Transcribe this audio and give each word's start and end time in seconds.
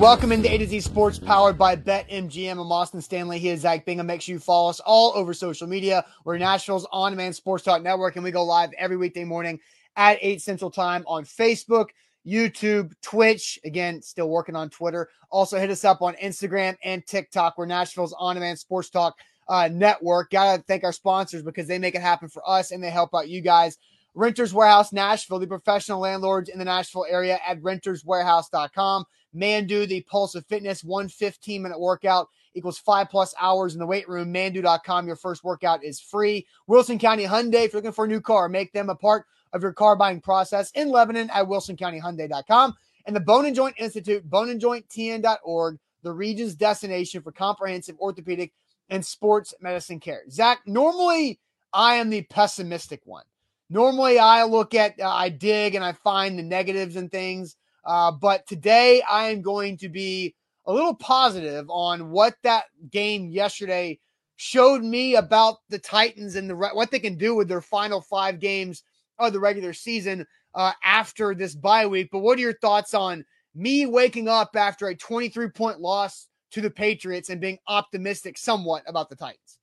welcome 0.00 0.32
into 0.32 0.50
A 0.50 0.56
to 0.56 0.66
Z 0.66 0.80
Sports 0.80 1.18
powered 1.18 1.58
by 1.58 1.76
BetMGM. 1.76 2.52
I'm 2.52 2.72
Austin 2.72 3.02
Stanley. 3.02 3.38
He 3.38 3.50
is 3.50 3.60
Zach 3.60 3.84
Bingham. 3.84 4.06
Make 4.06 4.22
sure 4.22 4.32
you 4.32 4.38
follow 4.38 4.70
us 4.70 4.80
all 4.80 5.12
over 5.14 5.34
social 5.34 5.66
media. 5.66 6.06
We're 6.24 6.38
Nashville's 6.38 6.86
on 6.90 7.12
demand 7.12 7.36
sports 7.36 7.64
talk 7.64 7.82
network, 7.82 8.16
and 8.16 8.24
we 8.24 8.30
go 8.30 8.42
live 8.42 8.70
every 8.78 8.96
weekday 8.96 9.24
morning 9.24 9.60
at 9.96 10.16
8 10.22 10.40
Central 10.40 10.70
Time 10.70 11.04
on 11.06 11.26
Facebook, 11.26 11.88
YouTube, 12.26 12.94
Twitch. 13.02 13.58
Again, 13.62 14.00
still 14.00 14.30
working 14.30 14.56
on 14.56 14.70
Twitter. 14.70 15.10
Also, 15.28 15.58
hit 15.58 15.68
us 15.68 15.84
up 15.84 16.00
on 16.00 16.14
Instagram 16.14 16.78
and 16.82 17.06
TikTok. 17.06 17.58
We're 17.58 17.66
Nashville's 17.66 18.14
on 18.18 18.36
demand 18.36 18.58
sports 18.58 18.88
talk 18.88 19.18
uh, 19.48 19.68
network. 19.70 20.30
Got 20.30 20.56
to 20.56 20.62
thank 20.62 20.82
our 20.82 20.92
sponsors 20.92 21.42
because 21.42 21.66
they 21.66 21.78
make 21.78 21.94
it 21.94 22.00
happen 22.00 22.30
for 22.30 22.42
us 22.48 22.70
and 22.70 22.82
they 22.82 22.88
help 22.88 23.10
out 23.14 23.28
you 23.28 23.42
guys. 23.42 23.76
Renters 24.14 24.54
Warehouse 24.54 24.94
Nashville, 24.94 25.38
the 25.38 25.46
professional 25.46 26.00
landlords 26.00 26.48
in 26.48 26.58
the 26.58 26.64
Nashville 26.64 27.06
area 27.08 27.38
at 27.46 27.60
renterswarehouse.com. 27.60 29.04
Mandu, 29.34 29.86
the 29.86 30.02
Pulse 30.02 30.34
of 30.34 30.46
Fitness, 30.46 30.82
one 30.82 31.08
15 31.08 31.62
minute 31.62 31.78
workout 31.78 32.28
equals 32.54 32.78
five 32.78 33.08
plus 33.08 33.34
hours 33.40 33.74
in 33.74 33.78
the 33.78 33.86
weight 33.86 34.08
room. 34.08 34.32
Mandu.com, 34.32 35.06
your 35.06 35.16
first 35.16 35.44
workout 35.44 35.84
is 35.84 36.00
free. 36.00 36.46
Wilson 36.66 36.98
County 36.98 37.24
Hyundai, 37.24 37.64
if 37.64 37.72
you're 37.72 37.80
looking 37.80 37.92
for 37.92 38.04
a 38.04 38.08
new 38.08 38.20
car, 38.20 38.48
make 38.48 38.72
them 38.72 38.90
a 38.90 38.94
part 38.94 39.26
of 39.52 39.62
your 39.62 39.72
car 39.72 39.96
buying 39.96 40.20
process 40.20 40.70
in 40.72 40.90
Lebanon 40.90 41.30
at 41.30 41.46
wilsoncountyhyundai.com. 41.46 42.74
And 43.06 43.16
the 43.16 43.20
Bone 43.20 43.46
and 43.46 43.56
Joint 43.56 43.76
Institute, 43.78 44.28
boneandjointtn.org, 44.28 45.78
the 46.02 46.12
region's 46.12 46.54
destination 46.54 47.22
for 47.22 47.32
comprehensive 47.32 47.98
orthopedic 47.98 48.52
and 48.88 49.04
sports 49.04 49.54
medicine 49.60 50.00
care. 50.00 50.22
Zach, 50.30 50.60
normally 50.66 51.40
I 51.72 51.96
am 51.96 52.10
the 52.10 52.22
pessimistic 52.22 53.00
one. 53.04 53.24
Normally 53.68 54.18
I 54.18 54.44
look 54.44 54.74
at, 54.74 55.00
uh, 55.00 55.08
I 55.08 55.28
dig 55.28 55.76
and 55.76 55.84
I 55.84 55.92
find 55.92 56.38
the 56.38 56.42
negatives 56.42 56.96
and 56.96 57.10
things. 57.10 57.56
Uh, 57.84 58.12
but 58.12 58.46
today 58.46 59.02
I 59.08 59.30
am 59.30 59.42
going 59.42 59.76
to 59.78 59.88
be 59.88 60.34
a 60.66 60.72
little 60.72 60.94
positive 60.94 61.68
on 61.70 62.10
what 62.10 62.34
that 62.42 62.64
game 62.90 63.30
yesterday 63.30 63.98
showed 64.36 64.82
me 64.82 65.16
about 65.16 65.56
the 65.68 65.78
Titans 65.78 66.36
and 66.36 66.48
the 66.48 66.56
what 66.56 66.90
they 66.90 66.98
can 66.98 67.16
do 67.16 67.34
with 67.34 67.48
their 67.48 67.60
final 67.60 68.00
five 68.00 68.40
games 68.40 68.82
of 69.18 69.32
the 69.32 69.40
regular 69.40 69.72
season 69.72 70.26
uh, 70.54 70.72
after 70.84 71.34
this 71.34 71.54
bye 71.54 71.86
week. 71.86 72.08
But 72.10 72.20
what 72.20 72.38
are 72.38 72.42
your 72.42 72.58
thoughts 72.58 72.94
on 72.94 73.24
me 73.54 73.86
waking 73.86 74.28
up 74.28 74.56
after 74.56 74.88
a 74.88 74.96
23 74.96 75.50
point 75.50 75.80
loss 75.80 76.28
to 76.52 76.60
the 76.60 76.70
Patriots 76.70 77.30
and 77.30 77.40
being 77.40 77.58
optimistic 77.68 78.38
somewhat 78.38 78.82
about 78.86 79.08
the 79.08 79.16
Titans? 79.16 79.59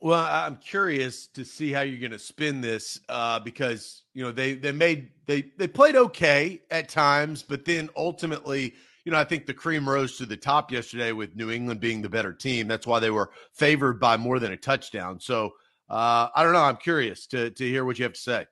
Well, 0.00 0.24
I'm 0.24 0.56
curious 0.56 1.26
to 1.28 1.44
see 1.44 1.72
how 1.72 1.80
you're 1.80 2.00
going 2.00 2.12
to 2.12 2.18
spin 2.18 2.60
this 2.60 3.00
uh, 3.08 3.40
because 3.40 4.02
you 4.14 4.22
know 4.22 4.32
they 4.32 4.54
they 4.54 4.72
made 4.72 5.10
they 5.26 5.50
they 5.56 5.66
played 5.66 5.96
okay 5.96 6.60
at 6.70 6.88
times, 6.88 7.42
but 7.42 7.64
then 7.64 7.88
ultimately, 7.96 8.74
you 9.04 9.12
know, 9.12 9.18
I 9.18 9.24
think 9.24 9.46
the 9.46 9.54
cream 9.54 9.88
rose 9.88 10.18
to 10.18 10.26
the 10.26 10.36
top 10.36 10.70
yesterday 10.70 11.12
with 11.12 11.34
New 11.36 11.50
England 11.50 11.80
being 11.80 12.02
the 12.02 12.08
better 12.08 12.32
team. 12.32 12.68
That's 12.68 12.86
why 12.86 13.00
they 13.00 13.10
were 13.10 13.30
favored 13.52 13.98
by 13.98 14.16
more 14.16 14.38
than 14.38 14.52
a 14.52 14.56
touchdown. 14.56 15.18
So 15.18 15.54
uh, 15.88 16.28
I 16.34 16.42
don't 16.42 16.52
know. 16.52 16.62
I'm 16.62 16.76
curious 16.76 17.26
to 17.28 17.50
to 17.50 17.64
hear 17.64 17.84
what 17.84 17.98
you 17.98 18.04
have 18.04 18.14
to 18.14 18.20
say. 18.20 18.46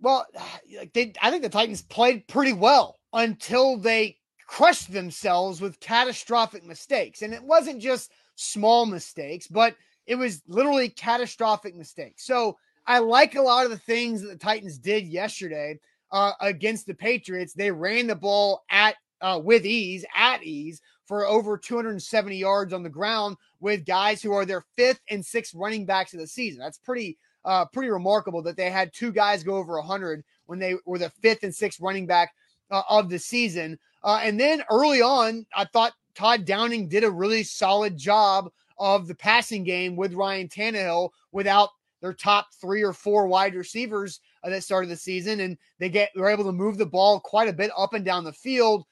Well, 0.00 0.26
they, 0.94 1.12
I 1.20 1.30
think 1.30 1.42
the 1.42 1.48
Titans 1.48 1.82
played 1.82 2.26
pretty 2.28 2.52
well 2.52 2.98
until 3.12 3.76
they 3.76 4.18
crushed 4.46 4.92
themselves 4.92 5.60
with 5.60 5.80
catastrophic 5.80 6.64
mistakes, 6.64 7.22
and 7.22 7.34
it 7.34 7.42
wasn't 7.42 7.80
just 7.80 8.10
small 8.36 8.86
mistakes, 8.86 9.46
but 9.46 9.76
it 10.06 10.16
was 10.16 10.42
literally 10.46 10.88
catastrophic 10.88 11.74
mistake. 11.74 12.14
So 12.16 12.56
I 12.86 12.98
like 12.98 13.34
a 13.34 13.42
lot 13.42 13.64
of 13.64 13.70
the 13.70 13.78
things 13.78 14.22
that 14.22 14.28
the 14.28 14.36
Titans 14.36 14.78
did 14.78 15.06
yesterday 15.06 15.78
uh, 16.12 16.32
against 16.40 16.86
the 16.86 16.94
Patriots. 16.94 17.54
They 17.54 17.70
ran 17.70 18.06
the 18.06 18.14
ball 18.14 18.64
at 18.70 18.96
uh, 19.20 19.40
with 19.42 19.64
ease, 19.64 20.04
at 20.14 20.42
ease 20.42 20.82
for 21.06 21.26
over 21.26 21.56
270 21.56 22.36
yards 22.36 22.72
on 22.72 22.82
the 22.82 22.90
ground 22.90 23.36
with 23.60 23.86
guys 23.86 24.22
who 24.22 24.32
are 24.32 24.44
their 24.44 24.64
fifth 24.76 25.00
and 25.08 25.24
sixth 25.24 25.54
running 25.54 25.86
backs 25.86 26.12
of 26.12 26.20
the 26.20 26.26
season. 26.26 26.60
That's 26.60 26.78
pretty 26.78 27.18
uh, 27.44 27.66
pretty 27.66 27.90
remarkable 27.90 28.42
that 28.42 28.56
they 28.56 28.70
had 28.70 28.92
two 28.92 29.12
guys 29.12 29.42
go 29.42 29.56
over 29.56 29.74
100 29.76 30.24
when 30.46 30.58
they 30.58 30.76
were 30.86 30.98
the 30.98 31.10
fifth 31.10 31.42
and 31.42 31.54
sixth 31.54 31.80
running 31.80 32.06
back 32.06 32.32
uh, 32.70 32.82
of 32.88 33.08
the 33.08 33.18
season. 33.18 33.78
Uh, 34.02 34.20
and 34.22 34.38
then 34.38 34.62
early 34.70 35.02
on, 35.02 35.46
I 35.54 35.64
thought 35.66 35.92
Todd 36.14 36.44
Downing 36.44 36.88
did 36.88 37.04
a 37.04 37.10
really 37.10 37.42
solid 37.42 37.96
job 37.96 38.50
of 38.78 39.06
the 39.06 39.14
passing 39.14 39.64
game 39.64 39.96
with 39.96 40.14
Ryan 40.14 40.48
Tannehill 40.48 41.10
without 41.32 41.70
their 42.00 42.12
top 42.12 42.48
three 42.60 42.82
or 42.82 42.92
four 42.92 43.26
wide 43.26 43.54
receivers 43.54 44.20
uh, 44.42 44.50
that 44.50 44.62
started 44.62 44.90
the 44.90 44.96
season, 44.96 45.40
and 45.40 45.56
they 45.78 45.88
get 45.88 46.10
were 46.14 46.28
able 46.28 46.44
to 46.44 46.52
move 46.52 46.76
the 46.76 46.84
ball 46.84 47.18
quite 47.18 47.48
a 47.48 47.52
bit 47.52 47.70
up 47.76 47.94
and 47.94 48.04
down 48.04 48.24
the 48.24 48.32
field, 48.32 48.84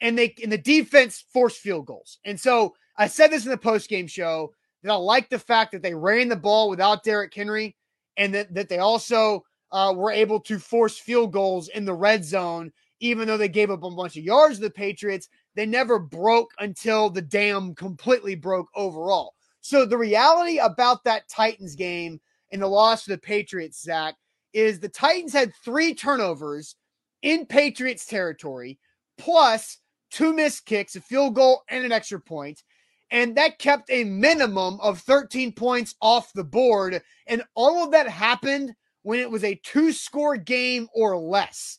and 0.00 0.18
they 0.18 0.34
in 0.38 0.50
the 0.50 0.58
defense 0.58 1.24
forced 1.32 1.58
field 1.58 1.86
goals. 1.86 2.18
And 2.24 2.38
so 2.38 2.74
I 2.96 3.06
said 3.06 3.30
this 3.30 3.44
in 3.44 3.50
the 3.50 3.56
post 3.56 3.88
game 3.88 4.06
show 4.08 4.52
that 4.82 4.90
I 4.90 4.96
like 4.96 5.28
the 5.28 5.38
fact 5.38 5.72
that 5.72 5.82
they 5.82 5.94
ran 5.94 6.28
the 6.28 6.36
ball 6.36 6.68
without 6.68 7.04
Derrick 7.04 7.32
Henry, 7.32 7.76
and 8.16 8.34
that 8.34 8.52
that 8.54 8.68
they 8.68 8.78
also 8.78 9.44
uh, 9.70 9.92
were 9.94 10.10
able 10.10 10.40
to 10.40 10.58
force 10.58 10.98
field 10.98 11.32
goals 11.32 11.68
in 11.68 11.84
the 11.84 11.94
red 11.94 12.24
zone, 12.24 12.72
even 12.98 13.28
though 13.28 13.36
they 13.36 13.48
gave 13.48 13.70
up 13.70 13.84
a 13.84 13.90
bunch 13.90 14.16
of 14.16 14.24
yards 14.24 14.56
to 14.56 14.62
the 14.62 14.70
Patriots 14.70 15.28
they 15.56 15.66
never 15.66 15.98
broke 15.98 16.50
until 16.60 17.10
the 17.10 17.22
dam 17.22 17.74
completely 17.74 18.34
broke 18.34 18.68
overall. 18.76 19.34
So 19.62 19.84
the 19.84 19.98
reality 19.98 20.58
about 20.58 21.02
that 21.04 21.28
Titans 21.28 21.74
game 21.74 22.20
and 22.52 22.62
the 22.62 22.68
loss 22.68 23.04
to 23.04 23.10
the 23.10 23.18
Patriots, 23.18 23.82
Zach, 23.82 24.14
is 24.52 24.78
the 24.78 24.88
Titans 24.88 25.32
had 25.32 25.52
three 25.64 25.94
turnovers 25.94 26.76
in 27.22 27.46
Patriots 27.46 28.06
territory, 28.06 28.78
plus 29.18 29.78
two 30.10 30.32
missed 30.32 30.66
kicks, 30.66 30.94
a 30.94 31.00
field 31.00 31.34
goal, 31.34 31.62
and 31.68 31.84
an 31.84 31.90
extra 31.90 32.20
point. 32.20 32.62
And 33.10 33.36
that 33.36 33.58
kept 33.58 33.90
a 33.90 34.04
minimum 34.04 34.78
of 34.80 35.00
13 35.00 35.52
points 35.52 35.94
off 36.00 36.32
the 36.32 36.44
board. 36.44 37.00
And 37.26 37.42
all 37.54 37.82
of 37.82 37.92
that 37.92 38.08
happened 38.08 38.74
when 39.02 39.20
it 39.20 39.30
was 39.30 39.44
a 39.44 39.60
two 39.64 39.92
score 39.92 40.36
game 40.36 40.88
or 40.94 41.16
less. 41.16 41.78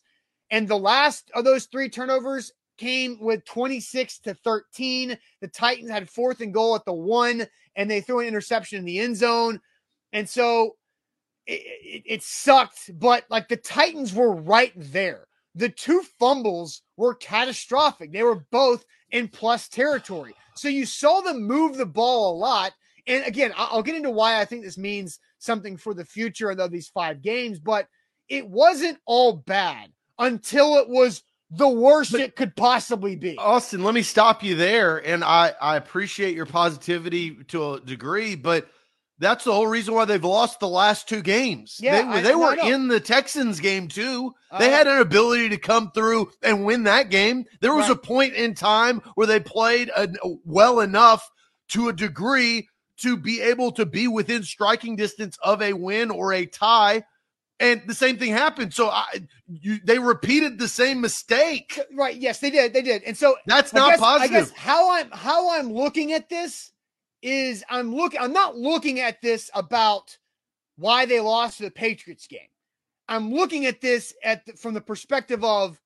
And 0.50 0.68
the 0.68 0.78
last 0.78 1.30
of 1.36 1.44
those 1.44 1.66
three 1.66 1.90
turnovers 1.90 2.52
came 2.78 3.18
with 3.20 3.46
26 3.46 4.20
to 4.20 4.34
13. 4.34 5.18
The 5.42 5.48
Titans 5.48 5.90
had 5.90 6.10
fourth 6.10 6.42
and 6.42 6.54
goal 6.54 6.76
at 6.76 6.86
the 6.86 6.94
one, 6.94 7.46
and 7.76 7.90
they 7.90 8.02
threw 8.02 8.20
an 8.20 8.28
interception 8.28 8.80
in 8.80 8.86
the 8.86 9.00
end 9.00 9.18
zone. 9.18 9.60
And 10.14 10.28
so 10.28 10.76
it, 11.46 11.62
it, 11.64 12.04
it, 12.06 12.24
sucked, 12.24 12.92
but 13.00 13.26
like 13.30 13.48
the 13.48 13.58
Titans 13.58 14.14
were 14.14 14.34
right 14.34 14.74
there. 14.76 15.28
The 15.56 15.70
two 15.70 16.04
fumbles 16.20 16.84
were 16.98 17.16
catastrophic. 17.16 18.12
They 18.12 18.24
were 18.24 18.46
both 18.52 18.86
in 19.12 19.28
plus 19.28 19.68
territory. 19.68 20.36
So 20.56 20.68
you 20.68 20.86
saw 20.86 21.22
them 21.22 21.44
move 21.44 21.78
the 21.78 21.86
ball 21.86 22.36
a 22.36 22.38
lot. 22.38 22.74
And 23.08 23.26
again, 23.26 23.54
I'll 23.56 23.84
get 23.84 23.96
into 23.96 24.12
why 24.12 24.40
I 24.40 24.46
think 24.46 24.64
this 24.64 24.78
means 24.78 25.20
something 25.40 25.78
for 25.78 25.94
the 25.94 26.06
future 26.06 26.50
of 26.50 26.72
these 26.72 26.90
five 26.90 27.22
games, 27.22 27.60
but 27.60 27.88
it 28.28 28.48
wasn't 28.48 29.00
all 29.06 29.34
bad 29.34 29.92
until 30.20 30.78
it 30.78 30.90
was 30.90 31.24
the 31.50 31.68
worst 31.68 32.12
but, 32.12 32.22
it 32.22 32.36
could 32.36 32.56
possibly 32.56 33.16
be. 33.16 33.38
Austin, 33.38 33.84
let 33.84 33.94
me 33.94 34.02
stop 34.02 34.44
you 34.44 34.56
there. 34.56 34.98
And 34.98 35.24
I, 35.24 35.54
I 35.62 35.78
appreciate 35.78 36.36
your 36.36 36.46
positivity 36.46 37.36
to 37.46 37.74
a 37.74 37.80
degree, 37.80 38.36
but 38.36 38.68
that's 39.20 39.46
the 39.46 39.54
whole 39.54 39.68
reason 39.68 39.94
why 39.94 40.06
they've 40.06 40.24
lost 40.24 40.60
the 40.60 40.68
last 40.68 41.10
two 41.10 41.22
games. 41.22 41.78
Yeah, 41.82 42.02
they, 42.02 42.20
I, 42.20 42.22
they 42.22 42.36
were 42.36 42.56
in 42.56 42.88
the 42.88 43.00
Texans 43.00 43.60
game 43.60 43.88
too. 43.88 44.34
Uh, 44.52 44.60
they 44.60 44.70
had 44.70 44.88
an 44.88 45.00
ability 45.00 45.50
to 45.50 45.58
come 45.58 45.92
through 45.92 46.32
and 46.44 46.66
win 46.66 46.84
that 46.84 47.10
game. 47.10 47.46
There 47.62 47.74
was 47.74 47.88
right. 47.88 47.98
a 47.98 48.00
point 48.00 48.34
in 48.34 48.54
time 48.54 49.02
where 49.16 49.28
they 49.28 49.40
played 49.40 49.90
a, 49.96 50.08
well 50.44 50.82
enough 50.82 51.30
to 51.70 51.90
a 51.90 51.94
degree 51.94 52.68
to 52.98 53.18
be 53.18 53.42
able 53.42 53.72
to 53.74 53.86
be 53.86 54.08
within 54.08 54.44
striking 54.44 54.96
distance 54.96 55.38
of 55.44 55.62
a 55.62 55.74
win 55.74 56.12
or 56.12 56.34
a 56.34 56.46
tie 56.46 57.04
and 57.60 57.82
the 57.88 57.94
same 57.94 58.18
thing 58.18 58.32
happened. 58.32 58.74
So 58.74 58.90
I, 58.90 59.06
you, 59.48 59.80
they 59.84 60.00
repeated 60.00 60.60
the 60.60 60.68
same 60.68 61.02
mistake. 61.02 61.80
Right? 61.94 62.16
Yes, 62.16 62.40
they 62.40 62.52
did. 62.52 62.74
They 62.74 62.82
did. 62.82 63.04
And 63.04 63.18
so 63.18 63.36
that's 63.46 63.74
not 63.74 63.92
guess, 63.92 64.00
positive. 64.00 64.36
I 64.36 64.40
guess 64.40 64.52
how 64.52 64.92
I'm 64.92 65.10
how 65.12 65.58
I'm 65.58 65.72
looking 65.72 66.14
at 66.14 66.30
this 66.30 66.72
is 67.22 67.64
I'm 67.70 67.96
looking. 67.96 68.20
I'm 68.20 68.34
not 68.34 68.58
looking 68.58 69.00
at 69.00 69.22
this 69.22 69.50
about 69.54 70.18
why 70.78 71.06
they 71.06 71.20
lost 71.20 71.60
the 71.60 71.72
Patriots 71.72 72.28
game. 72.28 72.40
I'm 73.10 73.34
looking 73.34 73.66
at 73.66 73.82
this 73.82 74.14
at 74.24 74.46
the, 74.46 74.54
from 74.54 74.74
the 74.74 74.82
perspective 74.82 75.44
of 75.44 75.80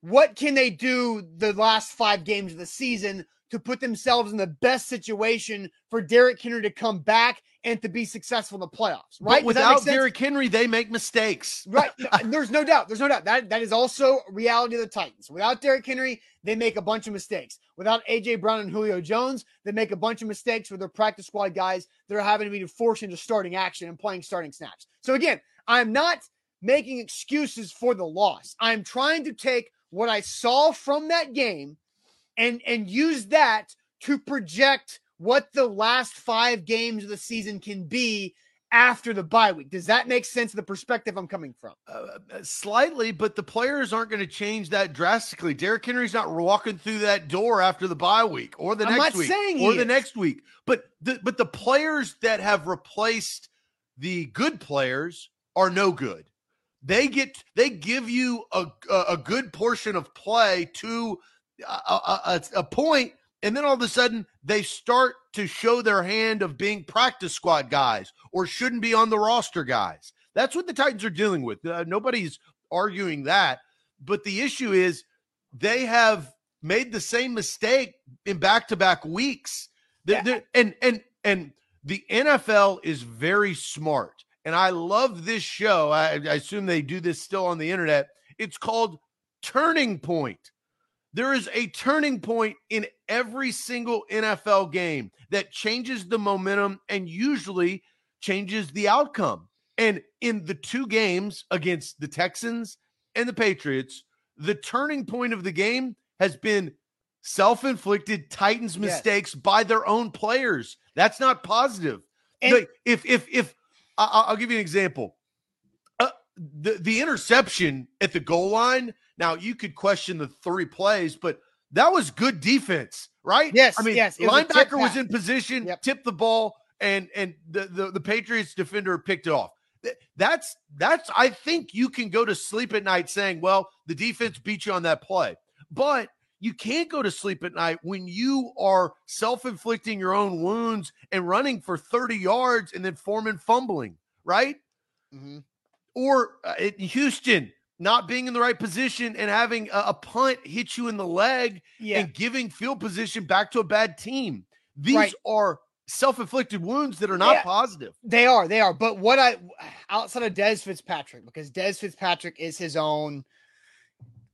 what 0.00 0.34
can 0.34 0.54
they 0.54 0.70
do 0.70 1.24
the 1.36 1.52
last 1.52 1.92
five 1.92 2.24
games 2.24 2.52
of 2.52 2.58
the 2.58 2.66
season 2.66 3.24
to 3.50 3.60
put 3.60 3.80
themselves 3.80 4.32
in 4.32 4.38
the 4.38 4.46
best 4.46 4.88
situation 4.88 5.70
for 5.90 6.00
Derrick 6.00 6.40
Henry 6.40 6.62
to 6.62 6.70
come 6.70 6.98
back 6.98 7.42
and 7.64 7.80
to 7.82 7.88
be 7.88 8.04
successful 8.04 8.56
in 8.56 8.60
the 8.60 8.68
playoffs, 8.68 9.18
right? 9.20 9.42
But 9.42 9.44
without 9.44 9.84
Derrick 9.84 10.16
Henry, 10.16 10.48
they 10.48 10.66
make 10.66 10.90
mistakes. 10.90 11.66
Right. 11.72 11.90
There's 12.24 12.50
no 12.50 12.64
doubt. 12.64 12.88
There's 12.88 13.00
no 13.00 13.08
doubt. 13.08 13.24
That 13.24 13.48
that 13.50 13.62
is 13.62 13.72
also 13.72 14.20
reality 14.30 14.74
of 14.74 14.80
the 14.82 14.86
Titans. 14.86 15.30
Without 15.30 15.60
Derrick 15.60 15.86
Henry, 15.86 16.20
they 16.44 16.54
make 16.54 16.76
a 16.76 16.82
bunch 16.82 17.06
of 17.06 17.12
mistakes. 17.12 17.58
Without 17.76 18.02
AJ 18.10 18.40
Brown 18.40 18.60
and 18.60 18.70
Julio 18.70 19.00
Jones, 19.00 19.44
they 19.64 19.72
make 19.72 19.92
a 19.92 19.96
bunch 19.96 20.22
of 20.22 20.28
mistakes 20.28 20.70
with 20.70 20.80
their 20.80 20.88
practice 20.88 21.26
squad 21.26 21.54
guys 21.54 21.86
that 22.08 22.16
are 22.16 22.20
having 22.20 22.46
to 22.46 22.50
be 22.50 22.66
forced 22.66 23.02
into 23.02 23.16
starting 23.16 23.56
action 23.56 23.88
and 23.88 23.98
playing 23.98 24.22
starting 24.22 24.52
snaps. 24.52 24.86
So 25.02 25.14
again, 25.14 25.40
I'm 25.66 25.92
not 25.92 26.18
making 26.60 26.98
excuses 26.98 27.72
for 27.72 27.94
the 27.94 28.04
loss. 28.04 28.54
I'm 28.60 28.84
trying 28.84 29.24
to 29.24 29.32
take 29.32 29.70
what 29.90 30.08
I 30.08 30.20
saw 30.20 30.72
from 30.72 31.08
that 31.08 31.32
game 31.32 31.76
and 32.36 32.60
and 32.66 32.88
use 32.88 33.26
that 33.26 33.74
to 34.00 34.18
project 34.18 35.00
what 35.22 35.52
the 35.52 35.66
last 35.66 36.14
five 36.14 36.64
games 36.64 37.04
of 37.04 37.10
the 37.10 37.16
season 37.16 37.60
can 37.60 37.84
be 37.84 38.34
after 38.72 39.12
the 39.12 39.22
bye 39.22 39.52
week. 39.52 39.70
Does 39.70 39.86
that 39.86 40.08
make 40.08 40.24
sense? 40.24 40.52
The 40.52 40.62
perspective 40.62 41.16
I'm 41.16 41.28
coming 41.28 41.54
from, 41.60 41.74
uh, 41.86 42.18
uh 42.32 42.42
slightly, 42.42 43.12
but 43.12 43.36
the 43.36 43.42
players 43.42 43.92
aren't 43.92 44.10
going 44.10 44.20
to 44.20 44.26
change 44.26 44.70
that 44.70 44.94
drastically. 44.94 45.54
Derrick 45.54 45.84
Henry's 45.84 46.14
not 46.14 46.32
walking 46.32 46.78
through 46.78 46.98
that 47.00 47.28
door 47.28 47.60
after 47.60 47.86
the 47.86 47.94
bye 47.94 48.24
week 48.24 48.54
or 48.58 48.74
the 48.74 48.86
I'm 48.86 48.98
next 48.98 49.16
week 49.16 49.30
or 49.60 49.74
the 49.74 49.82
is. 49.82 49.86
next 49.86 50.16
week. 50.16 50.42
But 50.66 50.84
the 51.00 51.20
but 51.22 51.38
the 51.38 51.46
players 51.46 52.16
that 52.22 52.40
have 52.40 52.66
replaced 52.66 53.48
the 53.98 54.26
good 54.26 54.58
players 54.58 55.30
are 55.54 55.70
no 55.70 55.92
good. 55.92 56.24
They 56.82 57.06
get 57.06 57.44
they 57.54 57.70
give 57.70 58.10
you 58.10 58.44
a 58.52 58.66
a 58.90 59.16
good 59.16 59.52
portion 59.52 59.94
of 59.94 60.12
play 60.14 60.68
to 60.74 61.18
a, 61.68 61.72
a, 62.24 62.42
a 62.56 62.64
point 62.64 63.12
and 63.42 63.56
then 63.56 63.64
all 63.64 63.74
of 63.74 63.82
a 63.82 63.88
sudden 63.88 64.26
they 64.44 64.62
start 64.62 65.14
to 65.34 65.46
show 65.46 65.82
their 65.82 66.02
hand 66.02 66.42
of 66.42 66.58
being 66.58 66.84
practice 66.84 67.32
squad 67.32 67.70
guys 67.70 68.12
or 68.32 68.46
shouldn't 68.46 68.82
be 68.82 68.94
on 68.94 69.10
the 69.10 69.18
roster 69.18 69.64
guys. 69.64 70.12
That's 70.34 70.54
what 70.54 70.66
the 70.66 70.72
Titans 70.72 71.04
are 71.04 71.10
dealing 71.10 71.42
with. 71.42 71.64
Uh, 71.66 71.84
nobody's 71.86 72.38
arguing 72.70 73.24
that. 73.24 73.60
But 74.00 74.24
the 74.24 74.40
issue 74.40 74.72
is 74.72 75.04
they 75.52 75.86
have 75.86 76.32
made 76.62 76.92
the 76.92 77.00
same 77.00 77.34
mistake 77.34 77.94
in 78.24 78.38
back 78.38 78.68
to 78.68 78.76
back 78.76 79.04
weeks. 79.04 79.68
They're, 80.04 80.22
they're, 80.22 80.42
and, 80.54 80.74
and, 80.80 81.02
and 81.24 81.52
the 81.84 82.04
NFL 82.10 82.78
is 82.84 83.02
very 83.02 83.54
smart. 83.54 84.24
And 84.44 84.54
I 84.54 84.70
love 84.70 85.24
this 85.24 85.42
show. 85.42 85.90
I, 85.90 86.12
I 86.12 86.34
assume 86.34 86.66
they 86.66 86.82
do 86.82 87.00
this 87.00 87.20
still 87.20 87.46
on 87.46 87.58
the 87.58 87.70
internet. 87.70 88.08
It's 88.38 88.56
called 88.56 88.98
Turning 89.42 89.98
Point. 89.98 90.50
There 91.14 91.34
is 91.34 91.48
a 91.52 91.66
turning 91.68 92.20
point 92.20 92.56
in 92.70 92.86
every 93.08 93.52
single 93.52 94.04
NFL 94.10 94.72
game 94.72 95.10
that 95.30 95.52
changes 95.52 96.08
the 96.08 96.18
momentum 96.18 96.80
and 96.88 97.08
usually 97.08 97.82
changes 98.20 98.70
the 98.70 98.88
outcome. 98.88 99.48
And 99.76 100.02
in 100.20 100.44
the 100.44 100.54
two 100.54 100.86
games 100.86 101.44
against 101.50 102.00
the 102.00 102.08
Texans 102.08 102.78
and 103.14 103.28
the 103.28 103.34
Patriots, 103.34 104.04
the 104.36 104.54
turning 104.54 105.04
point 105.04 105.32
of 105.32 105.44
the 105.44 105.52
game 105.52 105.96
has 106.18 106.36
been 106.36 106.72
self 107.20 107.64
inflicted 107.64 108.30
Titans 108.30 108.78
mistakes 108.78 109.34
yes. 109.34 109.42
by 109.42 109.64
their 109.64 109.86
own 109.86 110.10
players. 110.10 110.78
That's 110.94 111.20
not 111.20 111.42
positive. 111.42 112.00
And 112.40 112.54
like, 112.54 112.70
if, 112.84 113.04
if, 113.04 113.26
if, 113.30 113.54
I'll 113.98 114.36
give 114.36 114.50
you 114.50 114.56
an 114.56 114.62
example. 114.62 115.16
Uh, 116.00 116.08
the, 116.36 116.72
the 116.72 117.00
interception 117.00 117.88
at 118.00 118.12
the 118.12 118.20
goal 118.20 118.50
line 118.50 118.94
now 119.18 119.34
you 119.34 119.54
could 119.54 119.74
question 119.74 120.18
the 120.18 120.28
three 120.28 120.66
plays, 120.66 121.16
but 121.16 121.40
that 121.72 121.92
was 121.92 122.10
good 122.10 122.40
defense, 122.40 123.08
right? 123.22 123.52
Yes. 123.54 123.76
I 123.78 123.82
mean, 123.82 123.96
yes, 123.96 124.18
linebacker 124.18 124.72
was, 124.72 124.90
was 124.90 124.96
in 124.96 125.08
position, 125.08 125.66
yep. 125.66 125.82
tipped 125.82 126.04
the 126.04 126.12
ball, 126.12 126.56
and 126.80 127.08
and 127.14 127.34
the, 127.50 127.66
the 127.66 127.90
the 127.90 128.00
Patriots 128.00 128.54
defender 128.54 128.98
picked 128.98 129.26
it 129.26 129.32
off. 129.32 129.52
That's 130.16 130.56
that's 130.76 131.10
I 131.16 131.30
think 131.30 131.74
you 131.74 131.88
can 131.88 132.08
go 132.08 132.24
to 132.24 132.34
sleep 132.34 132.74
at 132.74 132.84
night 132.84 133.10
saying, 133.10 133.40
well, 133.40 133.70
the 133.86 133.94
defense 133.94 134.38
beat 134.38 134.66
you 134.66 134.72
on 134.72 134.82
that 134.84 135.02
play, 135.02 135.36
but 135.70 136.08
you 136.42 136.52
can't 136.52 136.90
go 136.90 137.02
to 137.02 137.10
sleep 137.10 137.44
at 137.44 137.54
night 137.54 137.78
when 137.82 138.08
you 138.08 138.52
are 138.58 138.94
self-inflicting 139.06 140.00
your 140.00 140.12
own 140.12 140.42
wounds 140.42 140.92
and 141.12 141.28
running 141.28 141.60
for 141.60 141.78
30 141.78 142.16
yards 142.16 142.72
and 142.72 142.84
then 142.84 142.96
Foreman 142.96 143.38
fumbling, 143.38 143.96
right? 144.24 144.56
Mm-hmm. 145.14 145.38
Or 145.94 146.30
uh, 146.42 146.54
in 146.58 146.74
Houston, 146.80 147.52
not 147.78 148.06
being 148.06 148.26
in 148.26 148.34
the 148.34 148.40
right 148.40 148.58
position 148.58 149.16
and 149.16 149.30
having 149.30 149.68
a, 149.72 149.84
a 149.88 149.94
punt 149.94 150.38
hit 150.44 150.76
you 150.76 150.88
in 150.88 150.96
the 150.96 151.06
leg 151.06 151.62
yeah. 151.80 151.98
and 151.98 152.14
giving 152.14 152.48
field 152.48 152.80
position 152.80 153.24
back 153.24 153.50
to 153.50 153.60
a 153.60 153.64
bad 153.64 153.98
team. 153.98 154.44
These 154.76 154.96
right. 154.96 155.14
are 155.26 155.58
self-inflicted 155.86 156.62
wounds 156.62 156.98
that 157.00 157.10
are 157.10 157.18
not 157.18 157.34
yeah, 157.34 157.42
positive. 157.42 157.94
They 158.02 158.26
are, 158.26 158.48
they 158.48 158.60
are. 158.60 158.72
But 158.72 158.98
what 158.98 159.18
I 159.18 159.36
outside 159.90 160.22
of 160.22 160.34
Dez 160.34 160.62
Fitzpatrick, 160.62 161.26
because 161.26 161.50
Dez 161.50 161.78
Fitzpatrick 161.78 162.36
is 162.38 162.56
his 162.56 162.76
own 162.76 163.24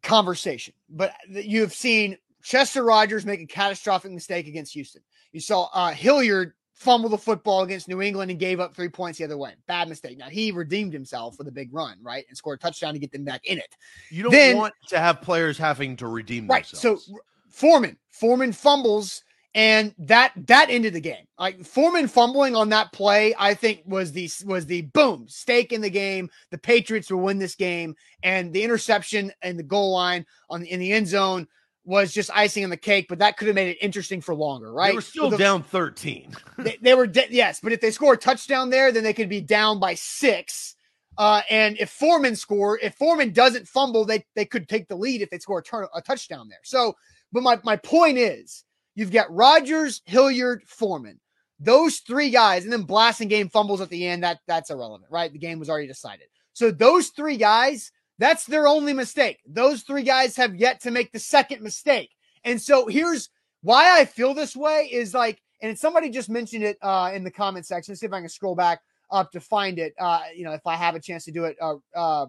conversation. 0.03 0.75
But 0.89 1.15
you 1.29 1.63
have 1.63 1.75
seen 1.75 2.19
Chester 2.43 2.85
Rogers 2.85 3.27
make 3.27 3.41
a 3.41 3.47
catastrophic 3.47 4.13
mistake 4.13 4.47
against 4.47 4.73
Houston. 4.75 5.03
You 5.33 5.41
saw 5.41 5.69
uh, 5.73 5.91
Hilliard 5.91 6.53
fumbled 6.79 7.13
the 7.13 7.19
football 7.19 7.63
against 7.63 7.89
New 7.89 8.01
England 8.01 8.31
and 8.31 8.39
gave 8.39 8.61
up 8.61 8.75
three 8.75 8.89
points 8.89 9.19
the 9.19 9.25
other 9.25 9.37
way. 9.37 9.55
Bad 9.67 9.89
mistake. 9.89 10.17
Now 10.17 10.29
he 10.29 10.53
redeemed 10.53 10.93
himself 10.93 11.37
with 11.37 11.49
a 11.49 11.53
big 11.53 11.75
run, 11.75 11.99
right, 12.01 12.25
and 12.29 12.37
scored 12.37 12.61
a 12.61 12.63
touchdown 12.63 12.95
to 12.95 13.01
get 13.01 13.11
them 13.11 13.25
back 13.25 13.45
in 13.45 13.59
it. 13.59 13.77
You 14.11 14.23
don't 14.23 14.33
then, 14.33 14.57
want 14.57 14.75
to 14.89 14.99
have 14.99 15.21
players 15.21 15.59
having 15.59 15.97
to 15.97 16.07
redeem 16.07 16.47
right, 16.47 16.65
themselves. 16.65 17.07
So 17.07 17.19
Foreman, 17.51 17.97
Foreman 18.11 18.53
fumbles, 18.53 19.25
and 19.55 19.93
that 19.99 20.33
that 20.47 20.71
ended 20.71 20.93
the 20.93 21.01
game. 21.01 21.27
Like 21.37 21.65
Foreman 21.65 22.07
fumbling 22.07 22.55
on 22.55 22.69
that 22.69 22.93
play, 22.93 23.35
I 23.37 23.55
think 23.55 23.83
was 23.85 24.13
the 24.13 24.31
was 24.45 24.65
the 24.67 24.83
boom 24.83 25.27
stake 25.29 25.73
in 25.73 25.81
the 25.81 25.91
game. 25.91 26.31
The 26.53 26.59
Patriots 26.59 27.11
will 27.11 27.21
win 27.21 27.39
this 27.39 27.57
game, 27.57 27.97
and 28.23 28.53
the 28.53 28.63
interception 28.63 29.33
and 29.43 29.59
the 29.59 29.65
goal 29.65 29.93
line 29.93 30.25
on 30.49 30.61
the, 30.61 30.71
in 30.71 30.79
the 30.79 30.93
end 30.93 31.09
zone 31.09 31.49
was 31.89 32.13
just 32.13 32.31
icing 32.35 32.65
on 32.65 32.71
the 32.71 32.77
cake, 32.77 33.07
but 33.09 33.19
that 33.19 33.39
could 33.39 33.49
have 33.49 33.55
made 33.55 33.71
it 33.71 33.79
interesting 33.81 34.21
for 34.21 34.35
longer, 34.35 34.71
right? 34.71 34.91
They 34.91 34.97
were 34.97 35.01
still 35.01 35.31
the, 35.31 35.39
down 35.39 35.63
13. 35.63 36.35
they, 36.59 36.77
they, 36.83 36.95
were, 36.95 37.07
de- 37.07 37.29
yes, 37.31 37.61
but 37.63 37.73
if 37.73 37.81
they 37.81 37.91
score 37.91 38.13
a 38.13 38.17
touchdown 38.17 38.69
there, 38.69 38.93
then 38.93 39.03
they 39.03 39.15
could 39.15 39.31
be 39.31 39.41
down 39.41 39.81
by 39.81 39.95
six. 39.95 40.77
Uh, 41.17 41.41
and 41.49 41.79
if 41.79 41.89
Foreman 41.89 42.37
score, 42.37 42.79
if 42.83 42.95
Foreman 42.97 43.33
doesn't 43.33 43.67
fumble, 43.67 44.05
they, 44.05 44.23
they 44.37 44.45
could 44.45 44.69
take 44.69 44.87
the 44.87 44.97
lead 44.97 45.23
if 45.23 45.31
they 45.31 45.39
score 45.39 45.61
a, 45.61 45.63
turn, 45.63 45.87
a 45.95 46.03
touchdown 46.03 46.51
there. 46.51 46.59
So, 46.63 46.95
but 47.33 47.43
my, 47.43 47.59
my 47.65 47.77
point 47.77 48.19
is 48.19 48.65
you've 48.95 49.11
got 49.11 49.35
Rogers, 49.35 50.03
Hilliard, 50.05 50.65
Foreman. 50.67 51.19
Those 51.59 52.01
three 52.01 52.29
guys, 52.29 52.65
and 52.65 52.73
then 52.73 52.85
Blasingame 52.85 53.51
fumbles 53.51 53.81
at 53.81 53.89
the 53.89 54.07
end. 54.07 54.23
That 54.23 54.39
that's 54.47 54.71
irrelevant, 54.71 55.11
right? 55.11 55.33
The 55.33 55.41
game 55.41 55.59
was 55.59 55.69
already 55.69 55.89
decided. 55.89 56.27
So 56.53 56.71
those 56.71 57.09
three 57.09 57.37
guys 57.37 57.91
that's 58.19 58.45
their 58.45 58.67
only 58.67 58.93
mistake. 58.93 59.39
Those 59.47 59.83
three 59.83 60.03
guys 60.03 60.37
have 60.37 60.57
yet 60.57 60.81
to 60.81 60.91
make 60.91 61.13
the 61.13 61.19
second 61.19 61.63
mistake. 61.63 62.11
And 62.45 62.61
so 62.61 62.87
here's 62.87 63.31
why 63.63 64.01
I 64.01 64.05
feel 64.05 64.35
this 64.35 64.57
way 64.57 64.89
is 64.93 65.15
like, 65.15 65.41
and 65.61 65.79
somebody 65.79 66.11
just 66.11 66.29
mentioned 66.29 66.65
it 66.65 66.79
uh, 66.83 67.11
in 67.15 67.25
the 67.25 67.31
comment 67.31 67.67
section. 67.67 67.93
Let's 67.93 68.01
see 68.01 68.07
if 68.07 68.13
I 68.13 68.21
can 68.21 68.29
scroll 68.29 68.55
back 68.55 68.81
up 69.11 69.33
to 69.33 69.41
find 69.41 69.79
it. 69.79 69.95
Uh, 69.99 70.21
you 70.35 70.45
know, 70.45 70.53
if 70.53 70.67
I 70.67 70.77
have 70.77 70.95
a 70.95 71.01
chance 71.01 71.25
to 71.25 71.33
do 71.33 71.45
it 71.45 71.57
uh, 71.61 71.77
uh, 71.95 72.27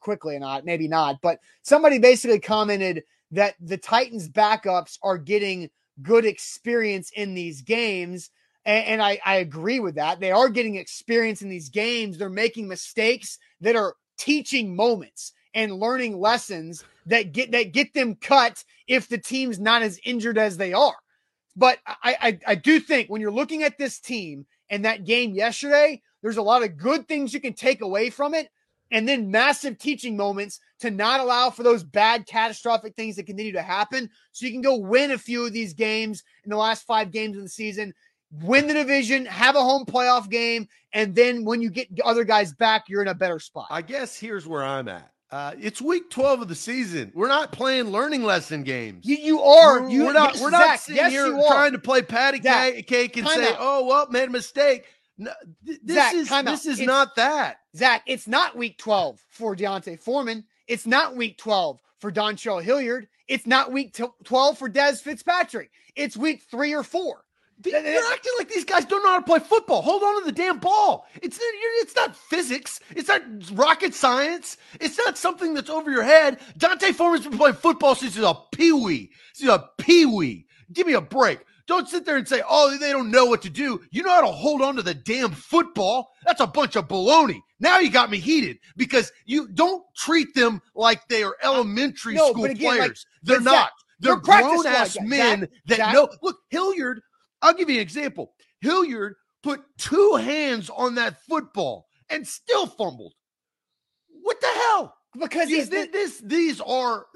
quickly 0.00 0.36
or 0.36 0.40
not, 0.40 0.64
maybe 0.64 0.88
not. 0.88 1.20
But 1.22 1.38
somebody 1.62 1.98
basically 1.98 2.40
commented 2.40 3.04
that 3.30 3.54
the 3.60 3.76
Titans 3.76 4.28
backups 4.28 4.98
are 5.02 5.18
getting 5.18 5.70
good 6.02 6.24
experience 6.24 7.10
in 7.14 7.34
these 7.34 7.62
games. 7.62 8.30
And, 8.64 8.86
and 8.86 9.02
I, 9.02 9.20
I 9.24 9.36
agree 9.36 9.80
with 9.80 9.96
that. 9.96 10.20
They 10.20 10.32
are 10.32 10.48
getting 10.48 10.76
experience 10.76 11.42
in 11.42 11.48
these 11.48 11.68
games. 11.68 12.18
They're 12.18 12.28
making 12.28 12.68
mistakes 12.68 13.38
that 13.60 13.76
are 13.76 13.94
teaching 14.16 14.74
moments 14.74 15.32
and 15.54 15.74
learning 15.74 16.18
lessons 16.18 16.84
that 17.06 17.32
get 17.32 17.52
that 17.52 17.72
get 17.72 17.94
them 17.94 18.16
cut 18.16 18.64
if 18.86 19.08
the 19.08 19.18
team's 19.18 19.58
not 19.58 19.82
as 19.82 20.00
injured 20.04 20.38
as 20.38 20.56
they 20.56 20.72
are. 20.72 20.96
But 21.56 21.78
I, 21.86 22.16
I, 22.20 22.38
I 22.48 22.54
do 22.56 22.80
think 22.80 23.08
when 23.08 23.20
you're 23.20 23.30
looking 23.30 23.62
at 23.62 23.78
this 23.78 24.00
team 24.00 24.46
and 24.70 24.84
that 24.84 25.04
game 25.04 25.34
yesterday, 25.34 26.02
there's 26.22 26.36
a 26.36 26.42
lot 26.42 26.64
of 26.64 26.76
good 26.76 27.06
things 27.06 27.32
you 27.32 27.40
can 27.40 27.52
take 27.52 27.80
away 27.80 28.10
from 28.10 28.34
it, 28.34 28.48
and 28.90 29.08
then 29.08 29.30
massive 29.30 29.78
teaching 29.78 30.16
moments 30.16 30.58
to 30.80 30.90
not 30.90 31.20
allow 31.20 31.50
for 31.50 31.62
those 31.62 31.84
bad 31.84 32.26
catastrophic 32.26 32.94
things 32.96 33.16
that 33.16 33.26
continue 33.26 33.52
to 33.52 33.62
happen. 33.62 34.10
So 34.32 34.46
you 34.46 34.52
can 34.52 34.62
go 34.62 34.76
win 34.76 35.12
a 35.12 35.18
few 35.18 35.46
of 35.46 35.52
these 35.52 35.74
games 35.74 36.24
in 36.44 36.50
the 36.50 36.56
last 36.56 36.86
five 36.86 37.10
games 37.12 37.36
of 37.36 37.42
the 37.42 37.48
season 37.48 37.92
win 38.42 38.66
the 38.66 38.74
division, 38.74 39.26
have 39.26 39.56
a 39.56 39.60
home 39.60 39.84
playoff 39.84 40.28
game, 40.30 40.68
and 40.92 41.14
then 41.14 41.44
when 41.44 41.60
you 41.60 41.70
get 41.70 41.88
other 42.04 42.24
guys 42.24 42.52
back, 42.52 42.88
you're 42.88 43.02
in 43.02 43.08
a 43.08 43.14
better 43.14 43.38
spot. 43.38 43.66
I 43.70 43.82
guess 43.82 44.18
here's 44.18 44.46
where 44.46 44.64
I'm 44.64 44.88
at. 44.88 45.10
Uh, 45.30 45.52
it's 45.60 45.82
week 45.82 46.10
12 46.10 46.42
of 46.42 46.48
the 46.48 46.54
season. 46.54 47.10
We're 47.12 47.26
not 47.26 47.50
playing 47.50 47.86
learning 47.86 48.22
lesson 48.22 48.62
games. 48.62 49.04
You, 49.04 49.16
you 49.16 49.42
are. 49.42 49.82
We're, 49.82 49.88
you, 49.88 50.04
we're 50.04 50.12
not. 50.12 50.34
Yes, 50.34 50.42
we're 50.42 50.50
not 50.50 50.60
Zach, 50.60 50.80
sitting 50.80 50.96
yes, 50.96 51.10
here 51.10 51.28
trying 51.48 51.72
to 51.72 51.78
play 51.80 52.02
patty 52.02 52.40
Zach, 52.40 52.86
cake 52.86 53.16
and 53.16 53.26
say, 53.26 53.48
out. 53.48 53.56
"Oh, 53.58 53.84
well, 53.84 54.06
made 54.10 54.28
a 54.28 54.30
mistake." 54.30 54.84
No, 55.18 55.32
th- 55.66 55.80
this 55.82 55.96
Zach, 55.96 56.14
is 56.14 56.28
this 56.44 56.66
is 56.66 56.78
it's, 56.80 56.86
not 56.86 57.16
that. 57.16 57.56
Zach, 57.76 58.02
it's 58.06 58.28
not 58.28 58.56
week 58.56 58.78
12 58.78 59.20
for 59.30 59.56
D'Onta 59.56 59.98
Foreman. 59.98 60.44
It's 60.68 60.86
not 60.86 61.16
week 61.16 61.38
12 61.38 61.80
for 61.98 62.12
Dontrell 62.12 62.62
Hilliard. 62.62 63.08
It's 63.26 63.46
not 63.46 63.72
week 63.72 63.98
12 64.24 64.58
for 64.58 64.70
Dez 64.70 65.00
Fitzpatrick. 65.00 65.70
It's 65.96 66.16
week 66.16 66.42
three 66.48 66.74
or 66.74 66.82
four. 66.82 67.23
They're 67.60 68.12
acting 68.12 68.32
like 68.38 68.48
these 68.48 68.64
guys 68.64 68.84
don't 68.84 69.02
know 69.02 69.10
how 69.10 69.18
to 69.20 69.24
play 69.24 69.38
football. 69.38 69.80
Hold 69.82 70.02
on 70.02 70.20
to 70.20 70.26
the 70.26 70.32
damn 70.32 70.58
ball. 70.58 71.06
It's 71.22 71.38
it's 71.40 71.96
not 71.96 72.16
physics. 72.16 72.80
It's 72.90 73.08
not 73.08 73.22
rocket 73.52 73.94
science. 73.94 74.56
It's 74.80 74.98
not 74.98 75.16
something 75.16 75.54
that's 75.54 75.70
over 75.70 75.90
your 75.90 76.02
head. 76.02 76.38
D'Onta 76.58 76.92
Foreman's 76.92 77.26
been 77.26 77.38
playing 77.38 77.56
football 77.56 77.94
since 77.94 78.16
he's 78.16 78.24
a 78.24 78.34
peewee. 78.52 79.10
He's 79.36 79.48
a 79.48 79.70
peewee. 79.78 80.46
Give 80.72 80.86
me 80.86 80.94
a 80.94 81.00
break. 81.00 81.40
Don't 81.66 81.88
sit 81.88 82.04
there 82.04 82.16
and 82.16 82.28
say, 82.28 82.42
"Oh, 82.46 82.76
they 82.76 82.92
don't 82.92 83.10
know 83.10 83.24
what 83.24 83.40
to 83.42 83.50
do." 83.50 83.80
You 83.90 84.02
know 84.02 84.10
how 84.10 84.20
to 84.20 84.26
hold 84.26 84.60
on 84.60 84.76
to 84.76 84.82
the 84.82 84.92
damn 84.92 85.32
football. 85.32 86.12
That's 86.26 86.40
a 86.40 86.46
bunch 86.46 86.76
of 86.76 86.88
baloney. 86.88 87.40
Now 87.60 87.78
you 87.78 87.90
got 87.90 88.10
me 88.10 88.18
heated 88.18 88.58
because 88.76 89.10
you 89.24 89.48
don't 89.48 89.82
treat 89.96 90.34
them 90.34 90.60
like 90.74 91.08
they 91.08 91.22
are 91.22 91.36
elementary 91.42 92.14
no, 92.14 92.30
school 92.30 92.44
again, 92.44 92.58
players. 92.58 93.06
Like, 93.22 93.22
They're 93.22 93.40
not. 93.40 93.70
They're, 94.00 94.16
They're 94.16 94.20
grown 94.20 94.66
ass 94.66 94.98
men 95.00 95.48
that 95.66 95.76
Zach. 95.76 95.94
know. 95.94 96.08
Look, 96.20 96.36
Hilliard, 96.50 97.00
I'll 97.44 97.52
give 97.52 97.68
you 97.68 97.76
an 97.76 97.82
example. 97.82 98.32
Hilliard 98.62 99.16
put 99.42 99.60
two 99.76 100.16
hands 100.16 100.70
on 100.70 100.94
that 100.94 101.20
football 101.28 101.86
and 102.08 102.26
still 102.26 102.66
fumbled. 102.66 103.12
What 104.22 104.40
the 104.40 104.46
hell? 104.46 104.96
Because 105.18 105.48
he's 105.48 105.68
this, 105.68 105.86
the, 105.86 105.92
this 105.92 106.20
these 106.20 106.60
are 106.60 107.06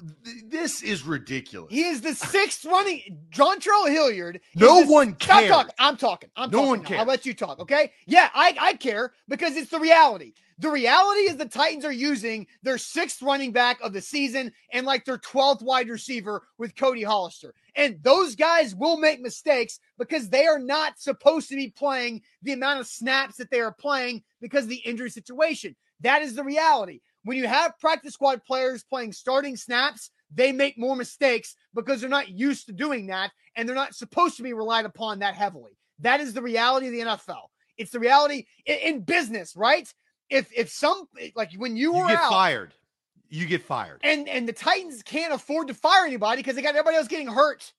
this 0.47 0.83
is 0.83 1.03
ridiculous. 1.05 1.73
He 1.73 1.85
is 1.85 2.01
the 2.01 2.15
sixth 2.15 2.65
running 2.65 3.19
John 3.31 3.59
Dontrell 3.59 3.91
Hilliard. 3.91 4.41
No 4.55 4.85
one 4.85 5.15
cares. 5.15 5.49
Talking. 5.49 5.75
I'm 5.79 5.97
talking. 5.97 6.31
I'm 6.37 6.51
no 6.51 6.59
talking 6.59 6.69
one 6.69 6.85
cares. 6.85 7.01
I'll 7.01 7.07
let 7.07 7.27
you 7.27 7.35
talk. 7.35 7.59
Okay. 7.61 7.93
Yeah, 8.07 8.29
I, 8.35 8.57
I 8.61 8.73
care 8.75 9.13
because 9.29 9.57
it's 9.57 9.71
the 9.71 9.81
reality. 9.81 10.35
The 10.61 10.71
reality 10.71 11.21
is 11.21 11.37
the 11.37 11.47
Titans 11.47 11.85
are 11.85 11.93
using 11.93 12.47
their 12.63 12.79
sixth 12.79 13.23
running 13.23 13.53
back 13.53 13.81
of 13.81 13.93
the 13.93 14.01
season 14.01 14.53
and 14.73 14.85
like 14.85 15.05
their 15.05 15.19
12th 15.19 15.63
wide 15.63 15.89
receiver 15.89 16.43
with 16.59 16.75
Cody 16.75 17.05
Hollister. 17.05 17.55
And 17.77 17.99
those 18.03 18.35
guys 18.35 18.75
will 18.75 18.97
make 18.99 19.21
mistakes 19.21 19.79
because 19.99 20.29
they 20.29 20.47
are 20.47 20.59
not 20.59 20.99
supposed 20.99 21.49
to 21.51 21.55
be 21.55 21.69
playing 21.69 22.23
the 22.43 22.55
amount 22.55 22.81
of 22.81 22.89
snaps 22.89 23.37
that 23.37 23.53
they 23.53 23.61
are 23.61 23.73
playing 23.73 24.25
because 24.41 24.65
of 24.65 24.71
the 24.71 24.77
injury 24.77 25.11
situation. 25.11 25.77
That 26.01 26.23
is 26.23 26.35
the 26.35 26.45
reality. 26.45 27.01
When 27.29 27.37
you 27.37 27.47
have 27.47 27.79
practice 27.79 28.15
squad 28.15 28.43
players 28.43 28.83
playing 28.85 29.13
starting 29.13 29.55
snaps, 29.55 30.09
they 30.35 30.51
make 30.51 30.79
more 30.79 30.97
mistakes 30.97 31.57
because 31.75 32.01
they're 32.01 32.09
not 32.09 32.31
used 32.31 32.65
to 32.69 32.73
doing 32.73 33.09
that 33.09 33.33
and 33.55 33.69
they're 33.69 33.77
not 33.77 33.95
supposed 33.95 34.39
to 34.39 34.43
be 34.43 34.55
relied 34.55 34.87
upon 34.87 35.19
that 35.19 35.35
heavily. 35.35 35.73
That 35.99 36.21
is 36.21 36.33
the 36.33 36.41
reality 36.41 36.87
of 36.87 36.93
the 36.93 37.01
NFL. 37.01 37.49
It's 37.77 37.91
the 37.91 38.01
reality 38.01 38.47
in, 38.65 38.79
in 38.79 39.01
business, 39.03 39.55
right? 39.57 39.93
If 40.31 40.51
if 40.57 40.71
some 40.71 41.07
like 41.37 41.51
when 41.59 41.77
you, 41.77 41.93
you 41.97 42.01
were 42.01 42.09
get 42.09 42.19
out, 42.19 42.31
fired, 42.31 42.73
you 43.29 43.45
get 43.45 43.61
fired, 43.61 44.01
and 44.03 44.27
and 44.27 44.49
the 44.49 44.55
Titans 44.55 45.03
can't 45.03 45.35
afford 45.35 45.69
to 45.69 45.75
fire 45.75 46.07
anybody 46.07 46.41
because 46.41 46.57
they 46.57 46.63
got 46.63 46.77
everybody 46.77 46.97
else 46.97 47.09
getting 47.09 47.29
hurt. 47.29 47.75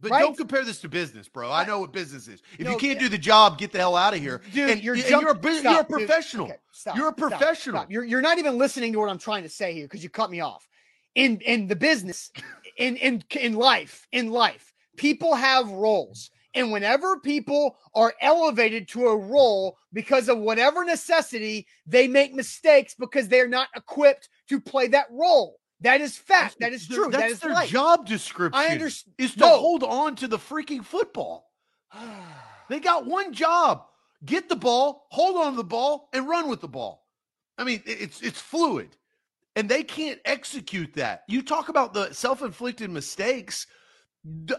But 0.00 0.10
right? 0.10 0.20
don't 0.20 0.36
compare 0.36 0.62
this 0.62 0.80
to 0.82 0.88
business, 0.88 1.26
bro. 1.28 1.50
I 1.50 1.64
know 1.64 1.80
what 1.80 1.92
business 1.92 2.28
is. 2.28 2.42
If 2.58 2.66
no, 2.66 2.72
you 2.72 2.76
can't 2.76 2.94
yeah. 2.94 3.04
do 3.04 3.08
the 3.08 3.18
job, 3.18 3.56
get 3.56 3.72
the 3.72 3.78
hell 3.78 3.96
out 3.96 4.12
of 4.12 4.20
here. 4.20 4.42
Dude, 4.52 4.70
and, 4.70 4.82
you're, 4.82 4.94
and 4.94 5.04
you're, 5.08 5.30
a, 5.30 5.54
stop, 5.54 5.72
you're 5.72 5.80
a 5.80 5.84
professional. 5.84 6.46
Okay, 6.46 6.56
stop, 6.70 6.96
you're 6.96 7.08
a 7.08 7.12
professional. 7.14 7.80
Stop, 7.80 7.90
You're, 7.90 8.04
you're 8.04 8.20
not 8.20 8.38
even 8.38 8.58
listening 8.58 8.92
to 8.92 8.98
what 8.98 9.08
I'm 9.08 9.18
trying 9.18 9.44
to 9.44 9.48
say 9.48 9.72
here 9.72 9.84
because 9.84 10.02
you 10.02 10.10
cut 10.10 10.30
me 10.30 10.40
off. 10.40 10.68
In 11.14 11.40
in 11.40 11.66
the 11.66 11.76
business, 11.76 12.30
in 12.76 12.96
in 12.96 13.24
in 13.40 13.54
life, 13.54 14.06
in 14.12 14.30
life, 14.30 14.74
people 14.96 15.34
have 15.34 15.70
roles. 15.70 16.30
And 16.54 16.72
whenever 16.72 17.20
people 17.20 17.76
are 17.94 18.14
elevated 18.22 18.88
to 18.88 19.08
a 19.08 19.16
role 19.16 19.76
because 19.92 20.30
of 20.30 20.38
whatever 20.38 20.84
necessity, 20.84 21.66
they 21.86 22.08
make 22.08 22.32
mistakes 22.32 22.94
because 22.98 23.28
they're 23.28 23.46
not 23.46 23.68
equipped 23.76 24.30
to 24.48 24.58
play 24.58 24.86
that 24.88 25.06
role. 25.10 25.58
That 25.80 26.00
is 26.00 26.16
fact. 26.16 26.56
That 26.60 26.72
is 26.72 26.88
true. 26.88 27.10
That's 27.10 27.22
that 27.22 27.30
is 27.30 27.40
their 27.40 27.52
life. 27.52 27.68
job 27.68 28.06
description. 28.06 28.58
I 28.58 28.68
understand. 28.68 29.14
Is 29.18 29.34
to 29.34 29.40
no. 29.40 29.58
hold 29.58 29.82
on 29.82 30.16
to 30.16 30.28
the 30.28 30.38
freaking 30.38 30.84
football. 30.84 31.50
they 32.68 32.80
got 32.80 33.06
one 33.06 33.32
job: 33.32 33.84
get 34.24 34.48
the 34.48 34.56
ball, 34.56 35.06
hold 35.10 35.36
on 35.36 35.52
to 35.52 35.56
the 35.58 35.64
ball, 35.64 36.08
and 36.12 36.28
run 36.28 36.48
with 36.48 36.60
the 36.60 36.68
ball. 36.68 37.06
I 37.58 37.64
mean, 37.64 37.82
it's 37.84 38.22
it's 38.22 38.40
fluid, 38.40 38.96
and 39.54 39.68
they 39.68 39.82
can't 39.82 40.20
execute 40.24 40.94
that. 40.94 41.24
You 41.28 41.42
talk 41.42 41.68
about 41.68 41.92
the 41.92 42.12
self-inflicted 42.12 42.90
mistakes. 42.90 43.66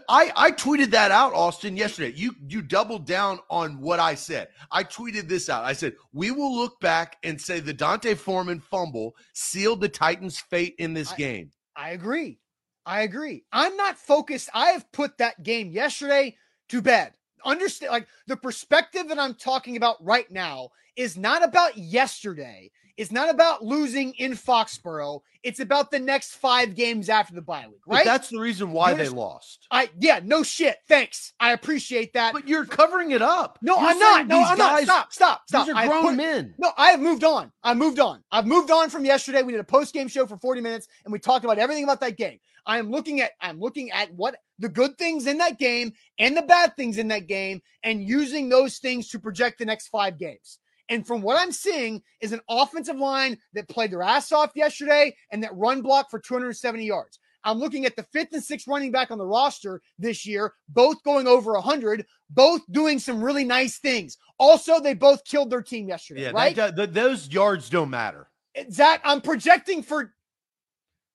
I, 0.08 0.32
I 0.34 0.50
tweeted 0.52 0.90
that 0.92 1.10
out, 1.10 1.34
Austin, 1.34 1.76
yesterday. 1.76 2.14
You 2.16 2.34
you 2.48 2.62
doubled 2.62 3.06
down 3.06 3.40
on 3.50 3.80
what 3.80 4.00
I 4.00 4.14
said. 4.14 4.48
I 4.70 4.84
tweeted 4.84 5.28
this 5.28 5.50
out. 5.50 5.64
I 5.64 5.74
said, 5.74 5.94
we 6.12 6.30
will 6.30 6.54
look 6.54 6.80
back 6.80 7.16
and 7.22 7.40
say 7.40 7.60
the 7.60 7.74
D'Onta 7.74 8.16
Foreman 8.16 8.60
fumble 8.60 9.14
sealed 9.34 9.80
the 9.80 9.88
Titans' 9.88 10.38
fate 10.38 10.74
in 10.78 10.94
this 10.94 11.12
I, 11.12 11.16
game. 11.16 11.50
I 11.76 11.90
agree. 11.90 12.38
I 12.86 13.02
agree. 13.02 13.44
I'm 13.52 13.76
not 13.76 13.98
focused. 13.98 14.48
I 14.54 14.70
have 14.70 14.90
put 14.92 15.18
that 15.18 15.42
game 15.42 15.70
yesterday 15.70 16.36
to 16.70 16.80
bed. 16.80 17.12
Understand 17.44 17.92
like 17.92 18.08
the 18.26 18.36
perspective 18.36 19.08
that 19.08 19.18
I'm 19.18 19.34
talking 19.34 19.76
about 19.76 20.02
right 20.02 20.30
now 20.30 20.70
is 20.96 21.16
not 21.16 21.44
about 21.44 21.76
yesterday. 21.76 22.70
It's 22.98 23.12
not 23.12 23.30
about 23.30 23.64
losing 23.64 24.12
in 24.14 24.32
Foxborough. 24.32 25.20
It's 25.44 25.60
about 25.60 25.92
the 25.92 26.00
next 26.00 26.34
five 26.34 26.74
games 26.74 27.08
after 27.08 27.32
the 27.32 27.40
bye 27.40 27.64
week, 27.68 27.80
right? 27.86 28.00
But 28.00 28.04
that's 28.04 28.28
the 28.28 28.40
reason 28.40 28.72
why 28.72 28.92
they 28.94 29.08
lost. 29.08 29.68
I 29.70 29.88
yeah, 30.00 30.18
no 30.22 30.42
shit. 30.42 30.78
Thanks. 30.88 31.32
I 31.38 31.52
appreciate 31.52 32.14
that. 32.14 32.32
But 32.32 32.48
you're 32.48 32.64
covering 32.64 33.12
it 33.12 33.22
up. 33.22 33.60
No, 33.62 33.76
you're 33.76 33.90
I'm 33.90 33.98
not. 34.00 34.26
No, 34.26 34.42
I'm 34.42 34.58
guys, 34.58 34.88
not. 34.88 35.12
Stop, 35.12 35.12
stop, 35.12 35.42
stop. 35.46 35.66
These 35.66 35.76
are 35.76 35.86
grown 35.86 36.02
put, 36.02 36.16
men. 36.16 36.54
No, 36.58 36.72
I 36.76 36.90
have 36.90 37.00
moved 37.00 37.22
on. 37.22 37.52
I 37.62 37.74
moved 37.74 38.00
on. 38.00 38.24
I've 38.32 38.46
moved 38.46 38.72
on 38.72 38.90
from 38.90 39.04
yesterday. 39.04 39.42
We 39.42 39.52
did 39.52 39.60
a 39.60 39.64
post 39.64 39.94
game 39.94 40.08
show 40.08 40.26
for 40.26 40.36
40 40.36 40.60
minutes 40.60 40.88
and 41.04 41.12
we 41.12 41.20
talked 41.20 41.44
about 41.44 41.58
everything 41.58 41.84
about 41.84 42.00
that 42.00 42.16
game. 42.16 42.40
I 42.66 42.78
am 42.78 42.90
looking 42.90 43.20
at 43.20 43.30
I'm 43.40 43.60
looking 43.60 43.92
at 43.92 44.12
what 44.12 44.36
the 44.58 44.68
good 44.68 44.98
things 44.98 45.28
in 45.28 45.38
that 45.38 45.58
game 45.60 45.92
and 46.18 46.36
the 46.36 46.42
bad 46.42 46.76
things 46.76 46.98
in 46.98 47.08
that 47.08 47.28
game 47.28 47.62
and 47.84 48.02
using 48.02 48.48
those 48.48 48.78
things 48.78 49.08
to 49.10 49.20
project 49.20 49.60
the 49.60 49.64
next 49.64 49.86
five 49.86 50.18
games. 50.18 50.58
And 50.88 51.06
from 51.06 51.20
what 51.20 51.38
I'm 51.38 51.52
seeing 51.52 52.02
is 52.20 52.32
an 52.32 52.40
offensive 52.48 52.96
line 52.96 53.38
that 53.54 53.68
played 53.68 53.90
their 53.90 54.02
ass 54.02 54.32
off 54.32 54.52
yesterday 54.54 55.14
and 55.30 55.42
that 55.42 55.54
run 55.54 55.82
block 55.82 56.10
for 56.10 56.18
270 56.18 56.84
yards. 56.84 57.18
I'm 57.44 57.58
looking 57.58 57.86
at 57.86 57.96
the 57.96 58.02
fifth 58.02 58.32
and 58.32 58.42
sixth 58.42 58.66
running 58.66 58.90
back 58.90 59.10
on 59.10 59.18
the 59.18 59.26
roster 59.26 59.80
this 59.98 60.26
year, 60.26 60.54
both 60.68 61.02
going 61.02 61.26
over 61.26 61.52
100, 61.52 62.04
both 62.30 62.60
doing 62.70 62.98
some 62.98 63.22
really 63.22 63.44
nice 63.44 63.78
things. 63.78 64.18
Also, 64.38 64.80
they 64.80 64.94
both 64.94 65.24
killed 65.24 65.50
their 65.50 65.62
team 65.62 65.88
yesterday, 65.88 66.22
yeah, 66.22 66.30
right? 66.30 66.56
That, 66.56 66.76
that, 66.76 66.94
those 66.94 67.28
yards 67.28 67.70
don't 67.70 67.90
matter. 67.90 68.28
Eh, 68.54 68.64
Zach, 68.70 69.00
I'm 69.04 69.20
projecting 69.20 69.82
for. 69.82 70.12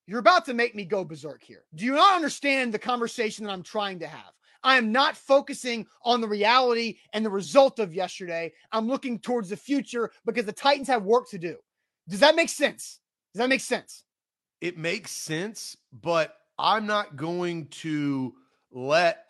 You're 0.06 0.20
about 0.20 0.46
to 0.46 0.54
make 0.54 0.76
me 0.76 0.84
go 0.86 1.06
berserk 1.06 1.44
here. 1.44 1.64
Do 1.76 1.86
you 1.86 1.94
not 1.94 2.16
understand 2.16 2.74
the 2.74 2.80
conversation 2.80 3.46
that 3.46 3.52
I'm 3.52 3.64
trying 3.64 4.00
to 4.00 4.08
have? 4.08 4.34
I 4.64 4.78
am 4.78 4.92
not 4.92 5.18
focusing 5.18 5.88
on 6.04 6.22
the 6.22 6.28
reality 6.28 6.98
and 7.12 7.26
the 7.26 7.30
result 7.30 7.80
of 7.80 7.94
yesterday. 7.94 8.54
I'm 8.72 8.88
looking 8.88 9.20
towards 9.20 9.50
the 9.50 9.58
future 9.58 10.12
because 10.26 10.46
the 10.46 10.54
Titans 10.54 10.88
have 10.88 11.04
work 11.04 11.30
to 11.30 11.38
do. 11.38 11.58
Does 12.08 12.22
that 12.22 12.36
make 12.36 12.50
sense? 12.50 13.00
Does 13.34 13.40
that 13.40 13.50
make 13.50 13.62
sense? 13.62 14.04
It 14.62 14.78
makes 14.78 15.12
sense, 15.12 15.76
but 15.92 16.36
I'm 16.58 16.86
not 16.86 17.16
going 17.16 17.68
to 17.68 18.34
let 18.72 19.26